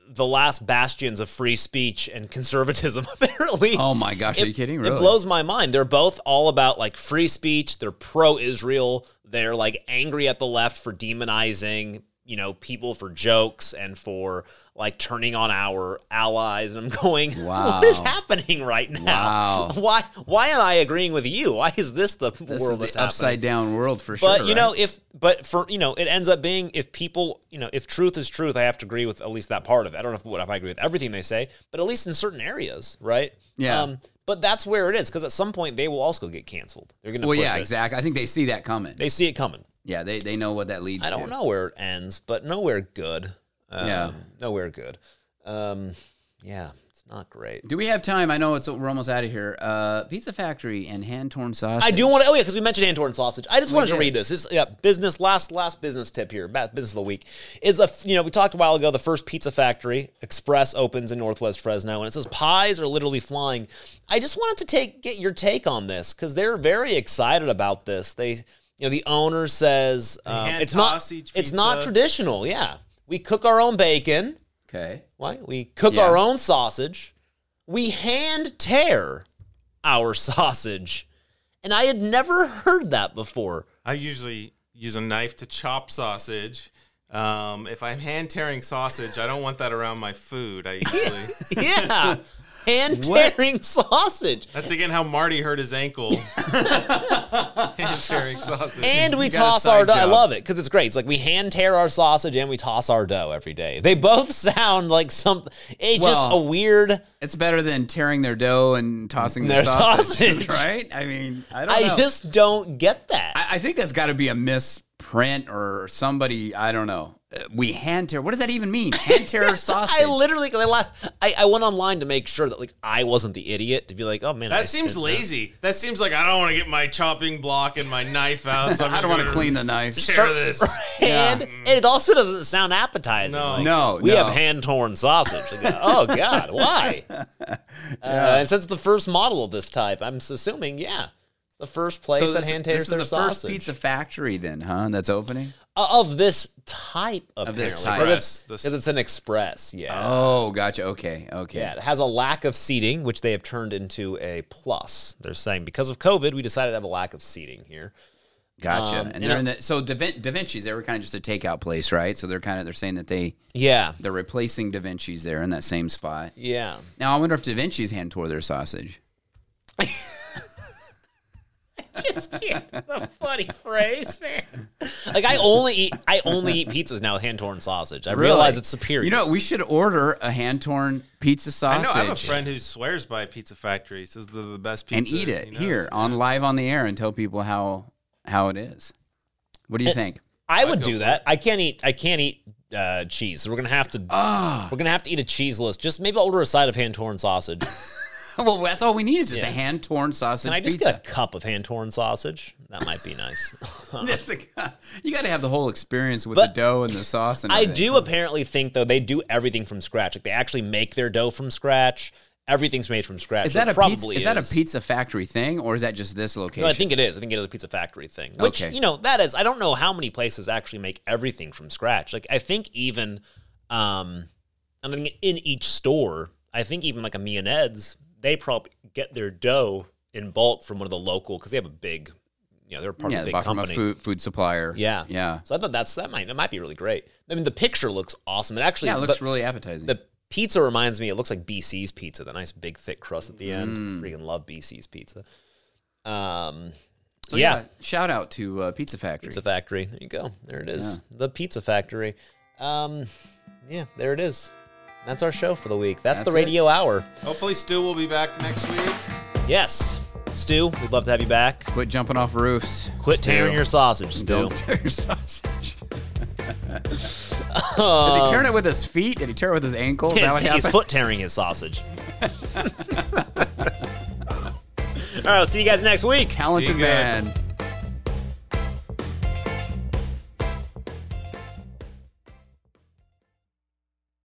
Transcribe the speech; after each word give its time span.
the 0.09 0.27
last 0.27 0.67
bastions 0.67 1.21
of 1.21 1.29
free 1.29 1.57
speech 1.57 2.09
and 2.13 2.31
conservatism. 2.31 3.07
Apparently, 3.21 3.77
oh 3.77 3.95
my 3.95 4.15
gosh, 4.15 4.41
are 4.41 4.45
you 4.45 4.51
it- 4.51 4.57
kidding? 4.57 4.85
It 4.85 4.97
blows 4.97 5.25
my 5.27 5.43
mind. 5.43 5.75
They're 5.75 5.85
both 5.85 6.19
all 6.25 6.49
about 6.49 6.79
like 6.79 6.97
free 6.97 7.29
speech. 7.29 7.79
They're 7.79 7.93
pro 7.93 8.39
Israel. 8.39 9.07
They're 9.25 9.55
like 9.55 9.85
angry 9.89 10.29
at 10.29 10.39
the 10.39 10.47
left 10.47 10.83
for 10.83 10.93
demonizing, 10.93 12.03
you 12.25 12.37
know, 12.37 12.55
people 12.55 12.95
for 12.95 13.11
jokes 13.11 13.73
and 13.75 13.97
for 13.99 14.45
like 14.79 14.97
turning 14.97 15.35
on 15.35 15.51
our 15.51 16.01
allies. 16.11 16.75
And 16.75 16.87
I'm 16.87 16.99
going, 17.03 17.33
Wow. 17.45 17.81
what 17.81 17.85
is 17.85 17.99
happening 17.99 18.63
right 18.63 18.91
now? 18.91 19.05
Wow. 19.05 19.71
Why 19.75 20.03
why 20.25 20.49
am 20.49 20.61
I 20.61 20.75
agreeing 20.75 21.13
with 21.13 21.27
you? 21.27 21.53
Why 21.55 21.73
is 21.77 21.93
this 21.93 22.15
the 22.15 22.31
This 22.31 22.61
world 22.63 22.73
is 22.75 22.79
that's 22.79 22.93
the 22.95 22.99
happening? 23.01 23.07
upside 23.09 23.41
down 23.41 23.75
world 23.75 24.01
for 24.01 24.17
sure. 24.17 24.39
But 24.39 24.47
you 24.47 24.55
know, 24.55 24.75
if 24.77 25.01
but 25.19 25.45
for 25.45 25.67
you 25.69 25.79
know, 25.79 25.95
it 25.95 26.05
ends 26.07 26.29
up 26.29 26.41
being 26.41 26.71
if 26.75 26.93
people, 26.93 27.41
you 27.51 27.59
know, 27.59 27.69
if 27.73 27.87
truth 27.87 28.17
is 28.17 28.29
truth, 28.29 28.57
I 28.57 28.63
have 28.63 28.79
to 28.79 28.87
agree 28.87 29.05
with 29.05 29.21
at 29.21 29.31
least 29.31 29.49
that 29.49 29.65
part 29.65 29.87
of 29.87 29.95
it. 29.95 29.99
I 29.99 30.03
don't 30.03 30.13
know 30.13 30.17
if, 30.19 30.25
what 30.25 30.41
if 30.41 30.49
I 30.49 30.57
agree 30.57 30.71
with 30.71 30.79
everything 30.79 31.11
they 31.11 31.23
say, 31.23 31.49
but 31.71 31.81
at 31.81 31.87
least 31.87 32.07
in 32.07 32.15
certain 32.15 32.41
areas, 32.41 32.97
right? 33.01 33.33
Yeah. 33.57 33.83
Um, 33.83 33.99
but 34.27 34.41
that's 34.43 34.67
where 34.67 34.91
it 34.91 34.95
is 34.97 35.09
because 35.09 35.25
at 35.25 35.33
some 35.33 35.53
point 35.53 35.77
they 35.77 35.89
will 35.89 36.01
also 36.01 36.29
get 36.29 36.47
canceled. 36.47 36.93
They're 37.03 37.13
going 37.13 37.23
to. 37.23 37.29
well, 37.29 37.37
yeah, 37.37 37.57
it. 37.57 37.61
exactly. 37.61 37.99
I 37.99 38.03
think 38.03 38.15
they 38.15 38.27
see 38.27 38.45
that 38.47 38.63
coming. 38.65 38.95
They 38.97 39.09
see 39.09 39.27
it 39.27 39.33
coming. 39.33 39.65
yeah, 39.85 40.03
they 40.05 40.19
they 40.21 40.37
know 40.37 40.53
what 40.53 40.69
that 40.69 40.83
leads. 40.83 41.03
To. 41.03 41.07
I 41.09 41.11
don't 41.11 41.31
know 41.31 41.45
where 41.45 41.69
it 41.69 41.75
ends, 41.79 42.21
but 42.27 42.45
nowhere 42.45 42.83
good. 42.83 43.33
Um, 43.71 43.87
Yeah. 43.87 44.11
nowhere 44.41 44.71
good. 44.71 44.99
Um, 45.45 45.93
yeah, 46.43 46.71
it's 46.91 47.05
not 47.11 47.29
great. 47.31 47.67
Do 47.67 47.77
we 47.77 47.87
have 47.87 48.03
time? 48.03 48.31
I 48.31 48.37
know 48.37 48.55
it's 48.55 48.69
we're 48.69 48.89
almost 48.89 49.09
out 49.09 49.25
of 49.25 49.31
here. 49.31 49.57
Uh, 49.61 50.05
Pizza 50.05 50.33
Factory 50.33 50.87
and 50.87 51.05
hand 51.05 51.31
torn 51.33 51.53
sausage. 51.55 51.83
I 51.85 51.91
do 51.91 52.07
want 52.07 52.23
to. 52.25 52.31
Oh 52.31 52.35
yeah, 52.35 52.43
because 52.43 52.55
we 52.55 52.61
mentioned 52.61 52.85
hand 52.85 52.97
torn 52.97 53.13
sausage. 53.15 53.47
I 53.51 53.61
just 53.61 53.73
wanted 53.73 53.89
to 53.89 53.97
read 53.97 54.15
this. 54.15 54.29
This 54.29 54.47
yeah, 54.51 54.67
business 54.83 55.19
last 55.19 55.51
last 55.51 55.81
business 55.81 56.11
tip 56.11 56.31
here. 56.31 56.47
ba- 56.49 56.71
Business 56.73 56.93
of 56.93 56.97
the 56.97 57.03
week 57.03 57.25
is 57.63 57.79
the 57.79 57.91
you 58.05 58.15
know 58.15 58.23
we 58.23 58.31
talked 58.31 58.55
a 58.55 58.57
while 58.59 58.75
ago. 58.75 58.91
The 58.91 58.99
first 58.99 59.27
pizza 59.27 59.51
factory 59.51 60.11
express 60.23 60.75
opens 60.75 61.11
in 61.11 61.19
Northwest 61.19 61.61
Fresno, 61.61 62.01
and 62.01 62.07
it 62.09 62.13
says 62.13 62.27
pies 62.27 62.79
are 62.79 62.87
literally 62.87 63.21
flying. 63.21 63.69
I 64.09 64.21
just 64.21 64.37
wanted 64.37 64.59
to 64.59 64.67
take 64.67 65.03
get 65.03 65.19
your 65.19 65.33
take 65.33 65.67
on 65.67 65.87
this 65.89 66.13
because 66.15 66.35
they're 66.35 66.57
very 66.59 66.95
excited 66.95 67.49
about 67.49 67.85
this. 67.87 68.13
They 68.13 68.33
you 68.33 68.83
know 68.83 68.91
the 68.91 69.03
owner 69.07 69.49
says 69.49 70.19
um, 70.27 70.51
it's 70.61 70.75
not 70.75 71.11
it's 71.35 71.53
not 71.53 71.83
traditional. 71.83 72.47
Yeah, 72.47 72.77
we 73.09 73.19
cook 73.19 73.45
our 73.45 73.61
own 73.61 73.77
bacon. 73.77 74.39
Okay. 74.69 75.03
Right? 75.19 75.47
We 75.47 75.65
cook 75.65 75.95
Yeah. 75.95 76.03
our 76.03 76.17
own 76.17 76.39
sausage. 76.39 77.15
We 77.67 77.91
hand 77.91 78.59
tear 78.59 79.25
our 79.83 80.15
sausage. 80.29 81.09
And 81.65 81.75
I 81.75 81.85
had 81.85 82.01
never 82.01 82.47
heard 82.47 82.91
that 82.93 83.15
before. 83.15 83.67
I 83.85 83.95
usually 83.95 84.53
use 84.73 84.95
a 84.95 85.01
knife 85.01 85.37
to 85.37 85.47
chop 85.47 85.91
sausage. 85.91 86.71
Um, 87.11 87.67
if 87.67 87.83
I'm 87.83 87.99
hand 87.99 88.31
tearing 88.31 88.61
sausage, 88.63 89.19
I 89.19 89.27
don't 89.27 89.43
want 89.43 89.59
that 89.59 89.73
around 89.73 89.99
my 89.99 90.13
food. 90.13 90.67
I 90.67 90.75
usually. 90.93 91.65
Yeah. 91.67 92.17
Hand 92.69 93.05
tearing 93.05 93.63
sausage. 93.63 94.47
That's 94.53 94.71
again 94.71 94.91
how 94.91 95.03
Marty 95.03 95.41
hurt 95.43 95.59
his 95.59 95.73
ankle. 95.73 96.17
hand 96.17 98.03
tearing 98.03 98.37
sausage. 98.39 98.85
And 98.85 99.19
we 99.19 99.27
You 99.27 99.31
got 99.31 99.39
a 99.39 99.39
toss 99.51 99.67
our 99.67 99.81
side 99.81 99.87
dough. 99.89 99.93
I 99.95 100.01
job. 100.03 100.11
love 100.11 100.33
it 100.33 100.45
because 100.45 100.59
it's 100.59 100.69
great. 100.69 100.87
It's 100.87 100.97
like 100.97 101.07
we 101.07 101.17
hand 101.19 101.53
tear 101.53 101.75
our 101.77 101.89
sausage 101.89 102.37
and 102.37 102.49
we 102.51 102.57
toss 102.57 102.91
our 102.91 103.07
dough 103.07 103.31
every 103.33 103.55
day. 103.55 103.81
They 103.81 103.95
both 103.95 104.31
sound 104.33 104.89
like 104.89 105.11
some, 105.11 105.47
it's 105.79 106.05
just 106.05 106.29
Well, 106.31 106.39
a 106.39 106.43
weird. 106.43 107.01
It's 107.21 107.35
better 107.35 107.63
than 107.63 107.87
tearing 107.87 108.23
their 108.23 108.37
dough 108.37 108.75
and 108.75 109.11
tossing 109.11 109.49
their, 109.49 109.63
Their 109.63 109.73
sausage, 109.73 110.47
sausage. 110.47 110.49
right? 110.49 110.89
I 110.95 111.05
mean, 111.07 111.45
I 111.53 111.65
don't 111.67 111.75
I 111.77 111.89
know. 111.89 111.97
just 111.97 112.31
don't 112.31 112.79
get 112.79 113.09
that. 113.09 113.33
I, 113.37 113.57
I 113.57 113.59
think 113.59 113.77
that's 113.77 113.93
got 113.93 114.07
to 114.07 114.15
be 114.15 114.29
a 114.29 114.35
misprint 114.35 115.49
or 115.51 115.89
somebody. 115.89 116.55
I 116.55 116.73
don't 116.73 116.87
know. 116.87 117.18
Uh, 117.31 117.41
We 117.55 117.73
hand 117.73 118.09
tear. 118.09 118.23
What 118.23 118.31
does 118.31 118.39
that 118.39 118.49
even 118.49 118.71
mean? 118.71 118.93
Hand 118.93 119.29
tear 119.29 119.55
sausage. 119.57 119.95
I 120.01 120.07
literally, 120.07 120.51
I, 120.55 120.65
laughed, 120.65 121.09
I, 121.21 121.35
I 121.39 121.45
went 121.45 121.63
online 121.63 122.01
to 122.01 122.07
make 122.07 122.27
sure 122.27 122.49
that 122.49 122.59
like 122.59 122.73
I 122.83 123.05
wasn't 123.05 123.35
the 123.35 123.53
idiot 123.53 123.89
to 123.89 123.95
be 123.95 124.03
like, 124.05 124.23
oh 124.23 124.33
man, 124.33 124.51
I 124.53 124.59
That 124.63 124.67
seems 124.69 124.95
did 124.95 125.01
lazy. 125.01 125.55
That 125.61 125.75
seems 125.75 126.01
like 126.01 126.13
I 126.15 126.27
don't 126.27 126.39
want 126.39 126.53
to 126.53 126.57
get 126.57 126.69
my 126.69 126.87
chopping 126.87 127.41
block 127.43 127.77
and 127.77 127.89
my 127.91 128.03
knife 128.05 128.47
out. 128.47 128.77
So 128.77 128.85
I'm 128.87 128.91
I 128.93 128.95
just 128.95 129.03
don't 129.03 129.11
want 129.17 129.27
to 129.29 129.33
clean 129.35 129.53
the 129.53 129.65
knife. 129.65 129.97
Tear 130.07 130.33
this. 130.33 130.63
and 131.03 131.47
it 131.67 131.85
also 131.85 132.15
doesn't 132.15 132.45
sound 132.45 132.73
appetizing. 132.73 133.33
No. 133.33 133.53
Like, 133.57 133.65
No, 133.65 133.99
we 134.03 134.11
no. 134.11 134.25
have 134.25 134.33
hand 134.35 134.63
torn 134.63 134.97
sausage. 134.97 135.63
Like, 135.63 135.75
oh 135.83 136.07
God, 136.07 136.51
why? 136.51 137.05
Uh, 137.11 137.57
and 138.03 138.49
since 138.49 138.63
it's 138.65 138.67
the 138.67 138.77
first 138.77 139.07
model 139.09 139.45
of 139.45 139.51
this 139.51 139.69
type, 139.69 140.01
I'm 140.01 140.17
assuming, 140.17 140.79
yeah, 140.79 141.05
it's 141.05 141.13
the 141.59 141.67
first 141.67 142.03
place 142.03 142.33
that 142.33 142.41
this, 142.41 142.49
hand 142.51 142.65
this 142.65 142.83
is 142.83 142.87
their 142.89 142.99
the 143.01 143.07
sausage 143.07 143.29
first 143.43 143.47
pizza 143.47 143.75
factory, 143.75 144.37
then, 144.37 144.61
huh? 144.61 144.89
That's 144.91 145.09
opening. 145.09 145.53
Uh, 145.77 145.87
of 145.91 146.17
this 146.17 146.49
type. 146.67 147.25
of 147.37 147.55
this 147.57 147.85
type. 147.85 147.99
because 147.99 148.11
it's, 148.17 148.27
Express, 148.27 148.43
this- 148.49 148.63
'cause 148.63 148.75
it's 148.75 148.87
an 148.89 148.99
express. 148.99 149.75
Yeah. 149.75 150.01
Oh, 150.05 150.51
gotcha. 150.51 150.83
Okay, 150.85 151.29
okay. 151.33 151.59
Yeah, 151.59 151.73
it 151.75 151.81
has 151.81 151.99
a 152.01 152.05
lack 152.05 152.45
of 152.45 152.55
seating, 152.57 153.03
which 153.05 153.21
they 153.21 153.33
have 153.33 153.43
turned 153.43 153.73
into 153.73 154.19
a 154.21 154.43
plus. 154.51 155.17
They're 155.21 155.35
saying 155.35 155.65
because 155.65 155.89
of 155.91 155.99
COVID, 155.99 156.33
we 156.35 156.43
decided 156.43 156.71
to 156.71 156.75
have 156.75 156.85
a 156.85 156.89
lack 156.89 157.15
of 157.15 157.23
seating 157.23 157.65
here. 157.67 157.93
Gotcha. 158.61 158.99
Um, 159.01 159.07
and 159.07 159.15
and 159.17 159.25
they're 159.25 159.39
in 159.39 159.45
the, 159.45 159.57
so 159.63 159.81
Da, 159.81 159.95
Vin- 159.95 160.21
da 160.21 160.33
Vinci's 160.33 160.65
they 160.65 160.73
were 160.73 160.83
kind 160.83 160.97
of 160.97 161.03
just 161.09 161.15
a 161.15 161.21
takeout 161.21 161.61
place, 161.61 161.93
right? 161.93 162.19
So 162.19 162.27
they're 162.27 162.41
kind 162.41 162.59
of 162.59 162.65
they're 162.67 162.73
saying 162.73 162.97
that 162.97 163.07
they 163.07 163.37
Yeah, 163.55 163.93
they're 164.01 164.11
replacing 164.11 164.73
Da 164.73 164.81
Vinci's 164.81 165.23
there 165.23 165.43
in 165.45 165.51
that 165.51 165.63
same 165.63 165.89
spot. 165.89 166.33
yeah. 166.35 166.79
Now 166.99 167.15
I 167.17 167.21
wonder 167.21 167.37
if 167.37 167.45
Da 167.45 167.55
Vinci's 167.55 167.93
hand 167.93 168.11
tore 168.11 168.27
their 168.27 168.41
sausage. 168.41 169.01
Just 172.13 172.41
can't. 172.41 172.69
That's 172.71 172.89
a 172.91 173.07
funny 173.07 173.49
phrase, 173.63 174.21
man. 174.21 174.69
Like 175.13 175.25
I 175.25 175.37
only 175.37 175.75
eat, 175.75 175.95
I 176.07 176.21
only 176.25 176.53
eat 176.55 176.69
pizzas 176.69 177.01
now 177.01 177.15
with 177.15 177.23
hand 177.23 177.39
torn 177.39 177.61
sausage. 177.61 178.07
I 178.07 178.13
realize 178.13 178.57
it's 178.57 178.69
superior. 178.69 179.05
You 179.05 179.11
know, 179.11 179.29
we 179.29 179.41
should 179.41 179.63
order 179.63 180.17
a 180.21 180.31
hand 180.31 180.63
torn 180.63 181.03
pizza 181.21 181.53
sausage. 181.53 181.81
I 181.81 181.83
sausage. 181.85 181.95
know 181.97 182.01
I 182.03 182.05
have 182.09 182.13
a 182.17 182.21
friend 182.27 182.47
who 182.47 182.59
swears 182.59 183.07
by 183.07 183.27
Pizza 183.27 183.55
Factory. 183.55 184.07
Says 184.07 184.27
they're 184.27 184.43
the 184.43 184.59
best 184.59 184.87
pizza. 184.87 184.99
and 184.99 185.09
eat 185.09 185.29
it 185.29 185.47
He 185.47 185.51
knows. 185.53 185.61
here 185.61 185.89
on 185.93 186.19
live 186.19 186.43
on 186.45 186.57
the 186.57 186.69
air 186.69 186.87
and 186.87 186.97
tell 186.97 187.13
people 187.13 187.43
how 187.43 187.93
how 188.27 188.49
it 188.49 188.57
is. 188.57 188.93
What 189.69 189.79
do 189.79 189.85
you 189.85 189.93
think? 189.95 190.21
I 190.49 190.65
would 190.65 190.83
do 190.83 190.99
that. 190.99 191.23
I 191.27 191.37
can't 191.37 191.61
eat. 191.61 191.81
I 191.85 191.93
can't 191.93 192.21
eat 192.23 192.43
uh, 192.75 193.05
cheese. 193.05 193.43
So 193.43 193.51
we're 193.51 193.57
gonna 193.57 193.69
have 193.69 193.89
to. 193.89 194.03
Ah, 194.11 194.69
We're 194.71 194.79
gonna 194.79 194.91
have 194.91 195.03
to 195.03 195.11
eat 195.11 195.21
a 195.21 195.25
cheeseless. 195.25 195.77
Just 195.77 196.01
maybe 196.01 196.17
I'll 196.17 196.25
order 196.25 196.41
a 196.41 196.47
side 196.47 196.69
of 196.71 196.75
hand 196.77 196.95
torn 196.95 197.19
sausage. 197.19 197.63
well, 198.45 198.59
that's 198.59 198.83
all 198.83 198.95
we 198.95 199.03
need 199.05 199.19
is 199.19 199.29
just 199.31 199.43
Yeah. 199.43 199.49
a 199.49 199.53
hand 199.53 199.83
torn 199.83 200.13
sausage 200.13 200.51
Can 200.51 200.57
I 200.57 200.61
just 200.61 200.79
pizza. 200.79 200.93
get 200.93 201.07
a 201.07 201.11
cup 201.11 201.35
of 201.35 201.43
hand 201.43 201.65
torn 201.65 201.91
sausage? 201.91 202.55
That 202.71 202.85
might 202.85 203.03
be 203.03 203.15
nice. 203.15 203.57
Just 204.07 204.31
a- 204.31 204.75
you 205.03 205.11
got 205.13 205.23
to 205.23 205.29
have 205.29 205.41
the 205.41 205.49
whole 205.49 205.71
experience 205.71 206.27
with 206.27 206.37
But 206.37 206.55
the 206.55 206.61
dough 206.61 206.83
and 206.83 206.93
the 206.93 207.03
sauce. 207.03 207.43
And 207.45 207.51
I 207.53 207.63
everything. 207.63 207.75
do 207.87 207.97
apparently 207.97 208.45
think 208.45 208.75
though 208.75 208.85
they 208.85 209.01
do 209.01 209.23
everything 209.31 209.65
from 209.65 209.81
scratch. 209.81 210.15
Like 210.17 210.25
they 210.25 210.31
actually 210.31 210.63
make 210.63 210.95
their 210.95 211.09
dough 211.09 211.31
from 211.31 211.51
scratch. 211.51 212.13
Everything's 212.47 212.89
made 212.91 213.05
from 213.07 213.19
scratch. 213.19 213.47
Is 213.47 213.53
that 213.55 213.69
it 213.69 213.73
a 213.73 213.75
probably 213.75 213.97
pizza? 213.97 214.11
Is, 214.11 214.25
that 214.25 214.37
a 214.39 214.43
pizza 214.43 214.81
factory 214.81 215.25
thing, 215.27 215.59
or 215.61 215.75
is 215.75 215.83
that 215.83 215.95
just 215.95 216.17
this 216.17 216.35
location? 216.37 216.63
No, 216.63 216.69
I 216.69 216.73
think 216.75 216.93
it 216.93 216.99
is. 217.01 217.17
I 217.17 217.21
think 217.21 217.33
it 217.33 217.39
is 217.39 217.45
a 217.45 217.49
pizza 217.49 217.69
factory 217.69 218.09
thing. 218.09 218.33
Which 218.39 218.63
Okay. 218.63 218.75
you 218.75 218.81
know 218.81 218.97
that 218.99 219.21
is. 219.21 219.35
I 219.35 219.43
don't 219.43 219.59
know 219.59 219.75
how 219.75 219.93
many 219.95 220.09
places 220.11 220.49
actually 220.49 220.79
make 220.81 221.01
everything 221.07 221.53
from 221.53 221.69
scratch. 221.71 222.13
Like 222.15 222.27
I 222.31 222.39
think 222.39 222.69
even, 222.75 223.21
um, 223.71 224.27
I 224.83 224.89
mean 224.89 225.09
in 225.23 225.39
each 225.39 225.65
store, 225.65 226.31
I 226.53 226.63
think 226.65 226.85
even 226.85 227.03
like 227.03 227.15
a 227.15 227.19
Me 227.19 227.37
and 227.39 227.47
Ed's, 227.49 227.97
they 228.21 228.37
probably 228.37 228.71
get 228.95 229.15
their 229.15 229.31
dough 229.31 229.87
in 230.13 230.31
bulk 230.31 230.65
from 230.65 230.79
one 230.79 230.87
of 230.87 230.91
the 230.91 230.99
local 230.99 231.39
because 231.39 231.51
they 231.51 231.57
have 231.57 231.67
a 231.67 231.71
big, 231.71 232.11
you 232.67 232.77
know, 232.77 232.83
they're 232.83 232.93
part 232.93 233.13
yeah, 233.13 233.21
of 233.23 233.29
a 233.29 233.33
big 233.33 233.43
from 233.45 233.59
a 233.59 233.63
company. 233.63 233.75
food 233.75 234.03
food 234.03 234.21
supplier. 234.21 234.75
Yeah, 234.77 235.05
yeah, 235.09 235.41
So 235.45 235.55
I 235.55 235.59
thought 235.59 235.73
that's 235.73 235.95
that 235.97 236.11
might 236.11 236.27
that 236.27 236.35
might 236.37 236.51
be 236.51 236.61
really 236.61 236.75
great. 236.75 237.07
I 237.31 237.35
mean, 237.35 237.45
the 237.45 237.51
picture 237.51 237.91
looks 237.91 238.15
awesome. 238.27 238.59
It 238.59 238.63
actually 238.63 238.89
yeah. 238.89 238.97
It 238.97 239.01
looks 239.01 239.23
really 239.23 239.43
appetizing. 239.43 239.87
the 239.87 240.01
pizza 240.31 240.61
reminds 240.63 241.01
me. 241.01 241.09
It 241.09 241.15
looks 241.15 241.31
like 241.31 241.47
BC's 241.47 241.93
pizza, 241.93 242.25
the 242.25 242.33
nice 242.33 242.53
big 242.53 242.79
thick 242.79 243.01
crust 243.01 243.31
at 243.31 243.39
the 243.39 243.53
end. 243.53 243.71
Mm. 243.71 244.01
Freaking 244.03 244.23
love 244.23 244.47
BC's 244.47 244.87
pizza. 244.87 245.25
Um, 246.05 246.73
So, 247.29 247.37
yeah. 247.37 247.65
shout 247.81 248.11
out 248.11 248.31
to 248.33 248.63
uh, 248.63 248.73
Pizza 248.73 248.97
Factory. 248.97 249.29
Pizza 249.29 249.43
Factory. 249.43 249.85
There 249.85 249.99
you 250.01 250.09
go. 250.09 250.33
There 250.45 250.61
it 250.61 250.69
is. 250.71 251.01
The 251.11 251.29
Pizza 251.29 251.61
Factory. 251.61 252.15
Um, 252.59 253.05
yeah, 253.69 253.85
there 253.99 254.15
it 254.15 254.21
is. 254.21 254.51
That's 255.09 255.23
our 255.23 255.33
show 255.33 255.55
for 255.55 255.71
the 255.71 255.77
week. 255.77 256.03
That's, 256.03 256.19
That's 256.21 256.31
the 256.31 256.37
it. 256.37 256.45
radio 256.45 256.69
hour. 256.69 257.01
Hopefully, 257.23 257.55
Stu 257.55 257.81
will 257.81 257.95
be 257.95 258.07
back 258.07 258.39
next 258.43 258.69
week. 258.69 258.93
Yes. 259.49 259.99
Stu, 260.35 260.69
we'd 260.69 260.93
love 260.93 261.07
to 261.07 261.11
have 261.13 261.23
you 261.23 261.27
back. 261.27 261.65
Quit 261.65 261.89
jumping 261.89 262.19
off 262.19 262.35
roofs. 262.35 262.91
Quit 262.99 263.17
Stu. 263.21 263.31
tearing 263.31 263.55
your 263.55 263.65
sausage, 263.65 264.15
Stu. 264.15 264.27
Don't 264.27 264.55
tear 264.55 264.77
your 264.77 264.91
sausage. 264.91 265.77
Does 267.79 268.29
he 268.29 268.31
turn 268.31 268.45
it 268.45 268.53
with 268.53 268.67
his 268.67 268.85
feet? 268.85 269.19
Did 269.19 269.29
he 269.29 269.35
tear 269.35 269.53
it 269.53 269.55
with 269.55 269.63
his 269.63 269.75
ankle? 269.75 270.11
Is 270.13 270.17
that 270.17 270.25
He's, 270.25 270.33
what 270.33 270.43
he's 270.43 270.51
happened? 270.65 270.73
foot 270.73 270.89
tearing 270.89 271.19
his 271.21 271.33
sausage. 271.33 271.81
All 272.21 272.65
right, 275.25 275.39
I'll 275.41 275.47
see 275.47 275.61
you 275.61 275.65
guys 275.65 275.83
next 275.83 276.05
week. 276.05 276.29
Talented 276.31 276.75
Be 276.75 276.81
good. 276.81 276.89
man. 277.25 277.33